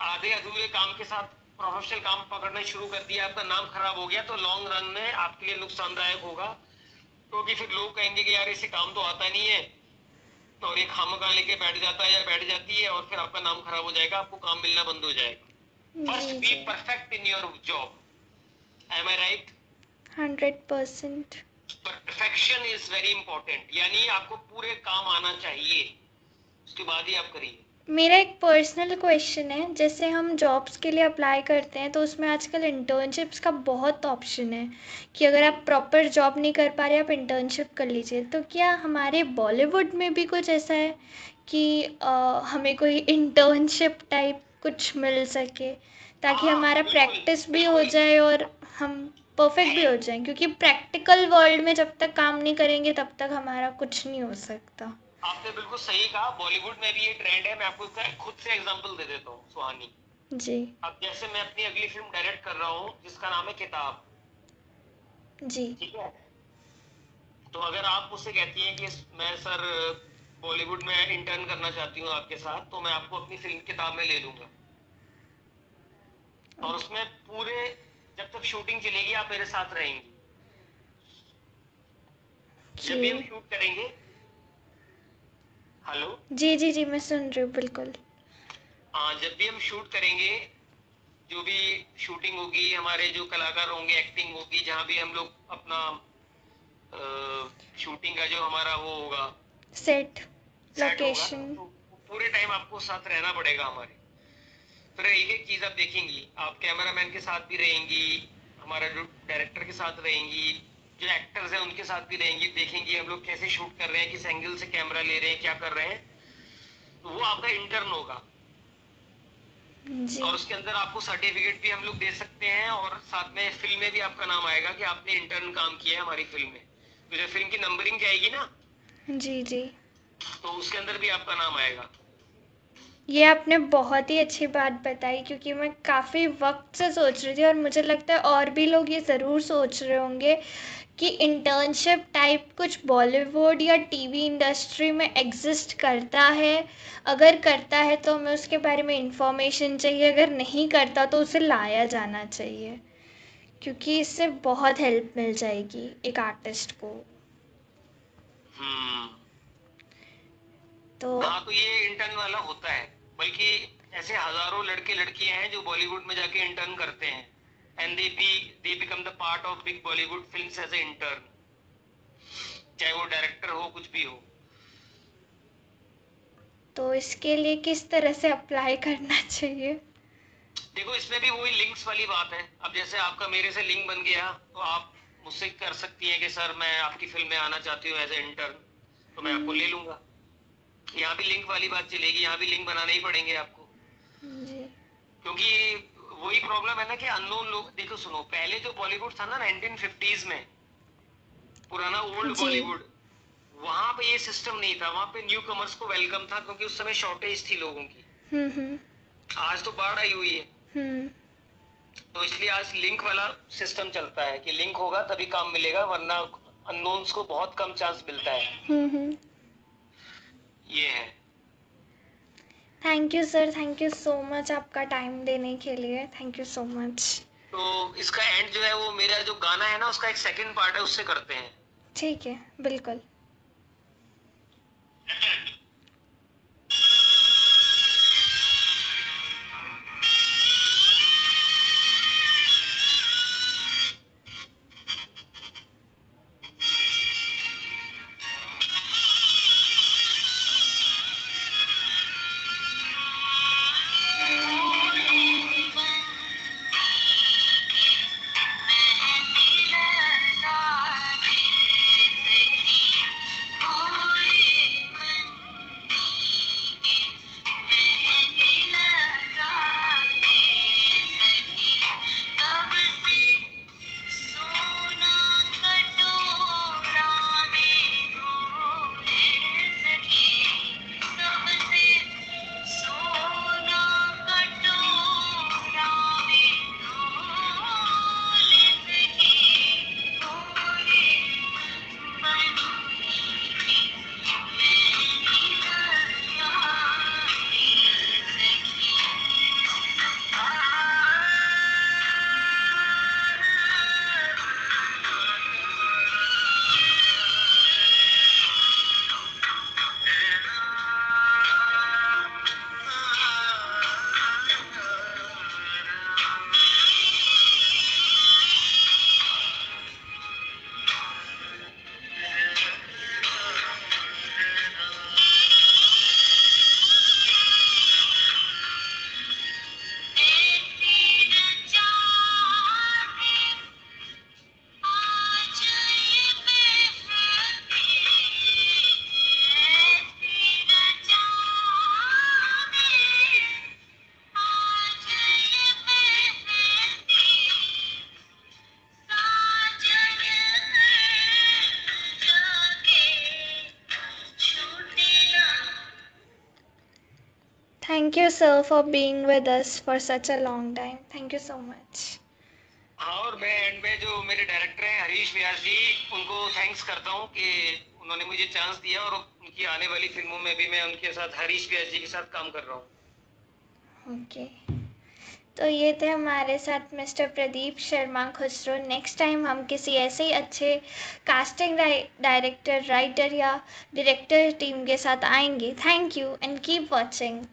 आधे 0.08 0.32
अधूरे 0.32 0.68
काम 0.76 0.92
के 0.98 1.04
साथ 1.04 1.34
प्रोफेशनल 1.58 2.00
काम 2.00 2.22
पकड़ना 2.30 2.62
शुरू 2.70 2.86
कर 2.86 3.02
दिया 3.08 3.24
आपका 3.24 3.42
नाम 3.44 3.66
खराब 3.74 3.98
हो 3.98 4.06
गया 4.06 4.22
तो 4.30 4.36
लॉन्ग 4.42 4.72
रन 4.72 4.92
में 4.94 5.12
आपके 5.24 5.46
लिए 5.46 5.56
नुकसानदायक 5.56 6.22
होगा 6.22 6.46
क्योंकि 7.30 7.54
तो 7.54 7.58
फिर 7.58 7.74
लोग 7.74 7.96
कहेंगे 7.96 8.24
कि 8.24 8.34
यार 8.34 8.48
इसे 8.48 8.68
काम 8.68 8.94
तो 8.94 9.00
आता 9.10 9.28
नहीं 9.28 9.48
है 9.48 9.60
और 10.62 10.78
एक 10.78 10.90
खामका 10.90 11.32
लेके 11.32 11.54
बैठ 11.56 11.82
जाता 11.82 12.04
है 12.04 12.12
या 12.12 12.24
बैठ 12.26 12.48
जाती 12.48 12.82
है 12.82 12.88
और 12.90 13.06
फिर 13.10 13.18
आपका 13.18 13.40
नाम 13.40 13.60
खराब 13.60 13.84
हो 13.84 13.92
जाएगा 13.92 14.18
आपको 14.18 14.36
काम 14.46 14.58
मिलना 14.62 14.84
बंद 14.84 15.04
हो 15.04 15.12
जाएगा 15.12 15.48
First, 15.94 16.40
be 16.40 16.64
perfect 16.64 17.12
in 17.12 17.26
your 17.26 17.40
job. 17.64 17.90
Am 18.90 19.08
I 19.08 19.16
right? 19.16 19.52
Hundred 20.10 20.66
percent. 20.68 21.42
Perfection 21.68 22.66
is 22.74 22.88
very 22.88 23.12
important. 23.12 23.76
यानी 23.76 24.06
आपको 24.08 24.36
पूरे 24.36 24.74
काम 24.84 25.06
आना 25.06 25.32
चाहिए। 25.42 25.82
उसके 26.66 26.84
बाद 26.84 27.04
ही 27.08 27.14
आप 27.14 27.30
करिए। 27.32 27.58
मेरा 27.88 28.16
एक 28.16 28.38
पर्सनल 28.42 28.94
क्वेश्चन 28.94 29.50
है। 29.50 29.74
जैसे 29.74 30.08
हम 30.08 30.34
जॉब्स 30.36 30.76
के 30.76 30.90
लिए 30.90 31.04
अप्लाई 31.04 31.42
करते 31.42 31.78
हैं 31.78 31.92
तो 31.92 32.02
उसमें 32.02 32.28
आजकल 32.28 32.64
इंटर्नशिप्स 32.64 33.40
का 33.40 33.50
बहुत 33.50 34.06
ऑप्शन 34.06 34.52
है 34.52 34.68
कि 35.16 35.24
अगर 35.24 35.42
आप 35.42 35.62
प्रॉपर 35.66 36.08
जॉब 36.08 36.38
नहीं 36.38 36.52
कर 36.52 36.68
पा 36.68 36.86
रहे 36.86 36.98
आप 36.98 37.10
इंटर्नशिप 37.10 37.72
कर 37.76 37.86
लीजिए। 37.86 38.24
तो 38.24 38.42
क्या 38.42 38.70
हमारे 38.82 39.22
बॉलीवुड 39.22 39.94
में 39.94 40.12
भी 40.14 40.24
कुछ 40.24 40.48
ऐसा 40.48 40.74
है 40.74 40.94
कि 41.48 41.84
आ, 42.02 42.40
हमें 42.40 42.76
कोई 42.76 42.98
इंटर्नशिप 42.98 43.98
टाइप 44.10 44.42
कुछ 44.62 44.96
मिल 44.96 45.24
सके 45.26 45.72
ताकि 46.22 46.46
हाँ, 46.46 46.56
हमारा 46.56 46.82
प्रैक्टिस 46.82 47.50
भी 47.50 47.64
हो 47.64 47.82
जाए 47.84 48.18
और 48.18 48.50
हम 48.78 49.14
परफेक्ट 49.38 49.74
भी 49.74 49.84
हो 49.84 49.96
जाए 49.96 50.18
क्योंकि 50.20 50.46
प्रैक्टिकल 50.62 51.26
वर्ल्ड 51.26 51.62
में 51.64 51.74
जब 51.74 51.96
तक 51.98 52.14
काम 52.14 52.38
नहीं 52.38 52.54
करेंगे 52.54 52.92
तब 52.92 53.12
तक 53.18 53.30
हमारा 53.32 53.70
कुछ 53.80 54.06
नहीं 54.06 54.22
हो 54.22 54.34
सकता। 54.34 54.86
आपने 55.24 55.50
बिल्कुल 55.50 55.78
सही 55.78 56.08
कहा 56.08 56.30
बॉलीवुड 56.38 56.76
में 56.82 56.92
भी 56.94 57.06
ये 57.06 57.12
ट्रेंड 57.14 57.46
है 57.46 57.58
मैं 57.58 57.66
आपको 57.66 57.86
खुद 58.24 58.34
से 58.44 58.52
एग्जांपल 58.52 58.96
दे 58.96 59.04
देता 59.04 59.30
हूँ 59.30 59.48
सुहानी। 59.52 59.90
जी। 60.30 60.56
अब 60.84 60.98
जैसे 61.02 61.26
मैं 61.26 61.40
अपनी 61.40 61.64
अगली 61.64 61.88
फ़िल्म 61.88 62.10
डायरेक्ट 62.12 62.44
कर 62.44 62.56
रहा 62.56 62.68
हूँ 62.68 62.92
जिसका 63.04 63.30
नाम 63.30 63.46
है 63.46 63.52
किताब। 63.54 64.04
जी। 65.44 65.66
ठीक 65.80 65.94
है? 65.96 66.08
तो 67.52 67.58
अगर 67.60 67.84
आप 67.84 68.08
मुझसे 68.10 68.32
कहती 68.32 68.60
हैं 68.60 68.76
कि 68.76 68.86
मैं 69.18 69.34
सर 69.36 69.62
बॉलीवुड 70.42 70.82
में 70.82 70.94
इंटर्न 71.08 71.44
करना 71.44 71.70
चाहती 71.70 72.00
हूँ 72.00 72.10
आपके 72.10 72.36
साथ 72.36 72.70
तो 72.70 72.80
मैं 72.80 72.92
आपको 72.92 73.16
अपनी 73.16 73.36
फ़िल्म 73.36 73.58
किताब 73.66 73.94
में 73.94 74.04
ले 74.04 74.18
लूँगा 74.18 74.48
और 76.62 76.74
उसमें 76.74 77.04
पूरे 77.26 77.56
जब 78.18 78.30
तक 78.32 78.44
शूटिंग 78.44 78.80
चलेगी 78.82 79.12
आप 79.14 79.28
मेरे 79.30 79.44
साथ 79.46 79.74
रहेंगी। 79.74 80.14
जब 82.82 83.00
भी 83.00 83.10
हम 83.10 83.20
शूट 83.22 83.48
करेंगे। 83.50 83.82
हेलो 85.84 86.08
जी 86.32 86.56
जी 86.56 86.70
जी 86.72 86.84
मैं 86.84 86.98
सुन 87.00 87.28
रही 87.28 87.40
हूँ 87.40 87.50
बिल्कुल। 87.52 87.92
हाँ 88.94 89.14
जब 89.20 89.36
भी 89.38 89.48
हम 89.48 89.58
शूट 89.68 89.90
करेंगे 89.92 90.30
जो 91.30 91.42
भी 91.42 91.58
शूटिंग 91.98 92.38
होगी 92.38 92.72
हमारे 92.74 93.08
जो 93.10 93.24
कलाकार 93.26 93.68
होंगे 93.70 93.94
एक्टिंग 93.98 94.34
होगी 94.34 94.64
जहाँ 94.64 94.86
भी 94.86 94.98
हम 94.98 95.12
लोग 95.14 95.32
अपना 95.50 95.80
शूटिंग 97.78 98.16
का 98.16 98.26
जो 98.26 98.42
हमारा 98.42 98.74
वो 98.76 98.94
होगा। 98.94 99.26
सेट 99.76 100.26
लोकेशन 100.76 101.54
तो 101.54 101.64
पूरे 102.08 102.28
टाइम 102.28 102.50
आपको 102.52 102.80
साथ 102.82 103.08
रहना 103.08 103.32
पड़ेगा 103.32 103.64
हमारे। 103.66 103.97
फिर 104.98 105.06
एक 105.06 105.28
एक 105.30 105.46
चीज़ 105.48 105.64
आप 105.64 105.72
देखेंगी। 105.72 106.26
आप 106.38 106.56
कैमरामैन 106.62 107.10
के 107.12 107.20
साथ 107.20 107.40
भी 107.48 107.56
रहेंगी 107.56 108.28
हमारा 108.62 108.88
जो 108.88 109.02
डायरेक्टर 109.28 109.64
के 109.64 109.72
साथ 109.72 110.00
रहेंगी 110.04 110.52
जो 111.00 111.06
एक्टर्स 111.06 111.52
हैं 111.52 111.60
उनके 111.60 111.84
साथ 111.84 112.08
भी 112.08 112.16
रहेंगी 112.16 112.46
देखेंगी 112.56 112.96
हम 112.96 113.06
लोग 113.06 113.24
कैसे 113.26 113.48
शूट 113.48 113.78
कर 113.78 113.90
रहे 113.90 114.00
हैं 114.02 114.10
किस 114.12 114.26
एंगल 114.26 114.56
से 114.56 114.66
कैमरा 114.66 115.02
ले 115.02 115.18
रहे 115.18 115.30
हैं 115.30 115.40
क्या 115.40 115.54
कर 115.54 115.72
रहे 115.72 115.86
हैं। 115.86 116.00
तो 117.02 117.08
वो 117.08 117.20
आपका 117.20 117.48
इंटर्न 117.48 117.88
होगा। 117.88 118.14
और 120.24 120.34
उसके 120.34 120.54
अंदर 120.54 120.72
आपको 120.72 121.00
सर्टिफिकेट 121.00 121.62
भी 121.62 121.70
हम 121.70 121.84
लोग 121.84 121.98
दे 121.98 122.10
सकते 122.12 122.46
हैं 122.46 122.68
और 122.70 122.98
साथ 123.06 123.34
में 123.36 123.50
फ़िल्म 123.52 123.80
में 123.80 123.92
भी 123.92 124.00
आपका 124.00 124.26
नाम 124.26 124.46
आएगा 124.46 124.70
कि 124.70 124.82
आपने 124.84 125.12
इंटर्न 125.12 125.52
काम 125.52 125.76
किया 125.76 125.98
है 125.98 126.02
हमारी 126.02 126.24
फ़िल्म 126.24 126.48
में। 126.48 126.64
तो 127.10 127.16
जब 127.16 127.28
फ़िल्म 127.28 127.48
की 127.48 127.58
नंबरिंग 127.58 128.00
जाएगी 128.00 128.30
ना 128.30 128.48
जी 129.10 129.42
जी। 129.42 129.62
तो 130.42 130.48
उसके 130.48 130.78
अंदर 130.78 130.98
भी 130.98 131.08
आपका 131.08 131.34
नाम 131.34 131.56
आएगा। 131.56 131.88
ये 133.08 133.24
आपने 133.24 133.56
बहुत 133.68 134.10
ही 134.10 134.18
अच्छी 134.18 134.46
बात 134.46 134.72
बताई 134.84 135.20
क्योंकि 135.22 135.52
मैं 135.52 135.70
काफ़ी 135.84 136.26
वक्त 136.40 136.76
से 136.76 136.90
सोच 136.92 137.24
रही 137.24 137.34
थी 137.36 137.44
और 137.44 137.54
मुझे 137.54 137.82
लगता 137.82 138.14
है 138.14 138.20
और 138.20 138.50
भी 138.50 138.66
लोग 138.66 138.90
ये 138.90 139.00
ज़रूर 139.00 139.40
सोच 139.40 139.82
रहे 139.82 139.96
होंगे 139.96 140.34
कि 140.98 141.08
इंटर्नशिप 141.08 142.04
टाइप 142.14 142.48
कुछ 142.58 142.78
बॉलीवुड 142.86 143.62
या 143.62 143.76
टीवी 143.76 144.24
इंडस्ट्री 144.26 144.90
में 144.92 145.06
एग्जिस्ट 145.06 145.72
करता 145.80 146.22
है। 146.22 146.64
अगर 147.06 147.36
करता 147.40 147.78
है 147.78 147.96
तो 147.96 148.14
हमें 148.14 148.32
उसके 148.34 148.58
बारे 148.58 148.82
में 148.82 148.94
इंफॉर्मेशन 148.98 149.76
चाहिए 149.76 150.12
अगर 150.12 150.30
नहीं 150.30 150.68
करता 150.68 151.04
तो 151.06 151.18
उसे 151.18 151.38
लाया 151.38 151.84
जाना 151.86 152.24
चाहिए 152.24 152.78
क्योंकि 153.62 153.98
इससे 154.00 154.28
बहुत 154.44 154.80
हेल्प 154.80 155.12
मिल 155.16 155.32
जाएगी 155.34 155.90
एक 156.04 156.18
आर्टिस्ट 156.18 156.72
को। 156.72 156.92
हम्म। 158.54 159.08
तो 161.00 161.20
हाँ 161.20 161.44
तो 161.44 161.52
ये 161.52 161.86
इंटर्न 161.86 162.16
वाला 162.16 162.38
होता 162.38 162.72
है। 162.72 162.97
बल्कि 163.18 163.48
ऐसे 163.94 164.16
हज़ारों 164.16 164.64
लड़के 164.66 164.94
लड़कियाँ 164.94 165.36
हैं 165.36 165.50
जो 165.52 165.62
बॉलीवुड 165.62 166.06
में 166.08 166.14
जाके 166.16 166.38
इंटर्न 166.40 166.74
करते 166.76 167.06
हैं। 167.06 167.26
And 167.78 167.96
they 167.96 168.08
be 168.10 168.30
they 168.62 168.74
become 168.80 169.02
the 169.04 169.16
part 169.18 169.44
of 169.46 169.64
big 169.64 169.82
Bollywood 169.84 170.24
films 170.32 170.58
as 170.58 170.74
a 170.74 170.80
intern 170.82 171.26
चाहे 172.80 172.92
वो 172.92 173.04
डायरेक्टर 173.06 173.50
हो 173.50 173.68
कुछ 173.70 173.90
भी 173.92 174.02
हो। 174.02 174.22
तो 176.76 176.92
इसके 176.94 177.36
लिए 177.36 177.56
किस 177.62 177.88
तरह 177.90 178.12
से 178.14 178.28
अप्लाई 178.30 178.76
करना 178.78 179.20
चाहिए? 179.22 179.72
देखो 180.74 180.94
इसमें 180.96 181.20
भी 181.20 181.30
वही 181.30 181.50
लिंक्स 181.54 181.86
वाली 181.86 182.06
बात 182.06 182.32
है। 182.32 182.42
अब 182.60 182.74
जैसे 182.74 182.98
आपका 182.98 183.28
मेरे 183.28 183.50
से 183.52 183.62
लिंक 183.64 183.86
बन 183.88 184.02
गया 184.02 184.30
तो 184.54 184.60
आप 184.68 184.92
मुझसे 185.24 185.48
कर 185.62 185.72
सकती 185.74 186.08
हैं 186.08 186.20
कि 186.20 186.28
सर 186.30 186.54
मैं 186.58 186.78
आपकी 186.80 187.06
फ़िल्म 187.06 187.28
में 187.28 187.36
आना 187.38 187.58
चाहती 187.60 187.90
हूँ 187.90 187.98
एज 188.00 188.12
ए 188.12 188.20
इंटर्न 188.20 188.52
तो 189.16 189.22
मैं 189.22 189.32
आपको 189.32 189.52
ले 189.52 189.66
लूँगा। 189.66 190.00
यहाँ 190.96 191.16
भी 191.16 191.24
लिंक 191.24 191.48
वाली 191.50 191.68
बात 191.68 191.88
चलेगी 191.90 192.18
यहाँ 192.18 192.38
भी 192.38 192.46
लिंक 192.46 192.66
बनाने 192.66 192.92
ही 192.92 193.00
पड़ेंगे 193.00 193.34
आपको। 193.34 193.68
क्योंकि 195.22 195.74
वही 196.22 196.38
प्रॉब्लम 196.38 196.78
है 196.80 196.88
ना 196.88 196.94
कि 196.94 197.06
अननोन 197.06 197.46
लोग 197.46 197.70
देखो 197.70 197.96
सुनो 197.96 198.18
पहले 198.18 198.60
जो 198.60 198.72
बॉलीवुड 198.72 199.12
था 199.20 199.26
ना 199.26 199.38
1950s 199.38 200.26
में 200.26 200.46
पुराना 201.70 202.00
ओल्ड 202.00 202.38
बॉलीवुड 202.38 202.84
वहाँ 203.54 203.92
पे 203.92 204.10
ये 204.12 204.18
सिस्टम 204.18 204.58
नहीं 204.58 204.80
था 204.80 204.90
वहाँ 204.90 205.06
पे 205.06 205.22
न्यू 205.22 205.40
कमर्स 205.40 205.74
को 205.74 205.86
वेलकम 205.86 206.26
था 206.32 206.40
क्योंकि 206.40 206.64
उस 206.64 206.78
समय 206.78 206.94
शॉर्टेज 206.94 207.50
थी 207.50 207.56
लोगों 207.56 207.82
की। 207.82 208.04
हम्म 208.32 208.50
हम्म। 208.50 208.78
आज 209.38 209.64
तो 209.64 209.72
बाढ़ 209.72 209.98
आई 209.98 210.12
हुई 210.12 210.34
है। 210.34 210.48
हम्म। 210.74 211.08
तो 212.14 212.24
इसलिए 212.24 212.48
आज 212.48 212.74
लिंक 212.74 213.02
वाला 213.02 213.28
सिस्टम 213.50 213.90
चलता 213.90 214.24
है 214.24 214.38
कि 214.38 214.52
लिंक 214.52 214.76
होगा 214.76 215.02
तभी 215.02 215.26
काम 215.26 215.50
मिलेगा 215.50 215.84
वरना 215.84 216.14
अननोन्स 216.68 217.12
को 217.12 217.24
बहुत 217.24 217.54
कम 217.58 217.72
चांस 217.72 218.04
मिलता 218.08 218.30
है। 218.30 218.68
ये 220.70 220.88
है। 220.88 221.06
Thank 222.82 223.14
you 223.14 223.24
sir 223.24 223.52
thank 223.56 223.82
you 223.82 223.88
so 223.90 224.22
much 224.22 224.52
आपका 224.52 224.84
टाइम 224.84 225.24
देने 225.24 225.56
के 225.56 225.74
लिए. 225.76 226.06
थैंक 226.20 226.38
यू 226.38 226.44
सो 226.44 226.64
मच 226.64 227.02
तो 227.52 227.94
इसका 227.94 228.24
एंड 228.28 228.50
जो 228.52 228.62
है 228.62 228.74
वो 228.76 228.90
मेरा 228.92 229.18
जो 229.22 229.34
गाना 229.34 229.64
है 229.64 229.78
ना 229.78 229.88
उसका 229.88 230.08
एक 230.08 230.16
सेकंड 230.16 230.54
पार्ट 230.56 230.76
है 230.76 230.82
उससे 230.82 231.04
करते 231.04 231.34
हैं। 231.34 231.50
ठीक 231.96 232.26
है 232.26 232.40
बिल्कुल. 232.60 233.00
sir, 358.38 358.62
for 358.62 358.82
being 358.94 359.26
with 359.26 359.48
us 359.48 359.78
for 359.80 359.98
such 360.06 360.28
a 360.30 360.40
long 360.40 360.74
time. 360.74 360.98
Thank 361.12 361.32
you 361.32 361.42
so 361.44 361.58
much. 361.66 362.06
हाँ 362.98 363.16
और 363.24 363.36
मैं 363.40 363.50
एंड 363.66 363.82
में 363.82 363.98
जो 364.00 364.22
मेरे 364.28 364.44
डायरेक्टर 364.44 364.84
हैं 364.84 365.02
हरीश 365.02 365.34
व्यास 365.34 365.58
जी 365.64 365.76
उनको 366.14 366.48
थैंक्स 366.56 366.82
करता 366.82 367.10
हूँ 367.10 367.26
कि 367.34 367.50
उन्होंने 368.02 368.24
मुझे 368.24 368.44
चांस 368.54 368.76
दिया 368.86 369.00
और 369.00 369.14
उनकी 369.14 369.64
आने 369.74 369.86
वाली 369.88 370.08
फ़िल्मों 370.14 370.38
में 370.38 370.56
भी 370.56 370.66
मैं 370.70 370.82
उनके 370.82 371.12
साथ 371.12 371.36
हरीश 371.40 371.68
व्यास 371.70 371.92
जी 371.92 371.98
के 371.98 372.06
साथ 372.06 372.32
काम 372.32 372.50
कर 372.50 372.62
रहा 372.62 372.74
हूँ। 372.74 372.86
ओके 374.14 374.46
तो 375.58 375.66
ये 375.66 375.92
थे 376.02 376.08
हमारे 376.08 376.58
साथ 376.58 376.94
mister 376.94 377.26
Pradeep 377.36 377.78
Sharma 377.80 378.24
Khusro. 378.36 378.74
Next 378.88 379.18
time 379.18 379.46
हम 379.46 379.62
किसी 379.72 379.94
ऐसे 379.96 380.24
ही 380.24 380.32
अच्छे 380.32 380.74
कास्टिंग 381.26 381.78
डायरेक्टर 382.22 382.82
राइटर 382.88 383.32
या 383.34 383.54
डायरेक्टर 383.94 384.50
टीम 384.60 384.84
के 384.86 384.96
साथ 384.96 385.24
आएँगे। 385.30 385.72
Thank 385.84 386.16
you 386.18 386.36
and 386.42 386.58
keep 386.64 386.92
watching 386.92 387.44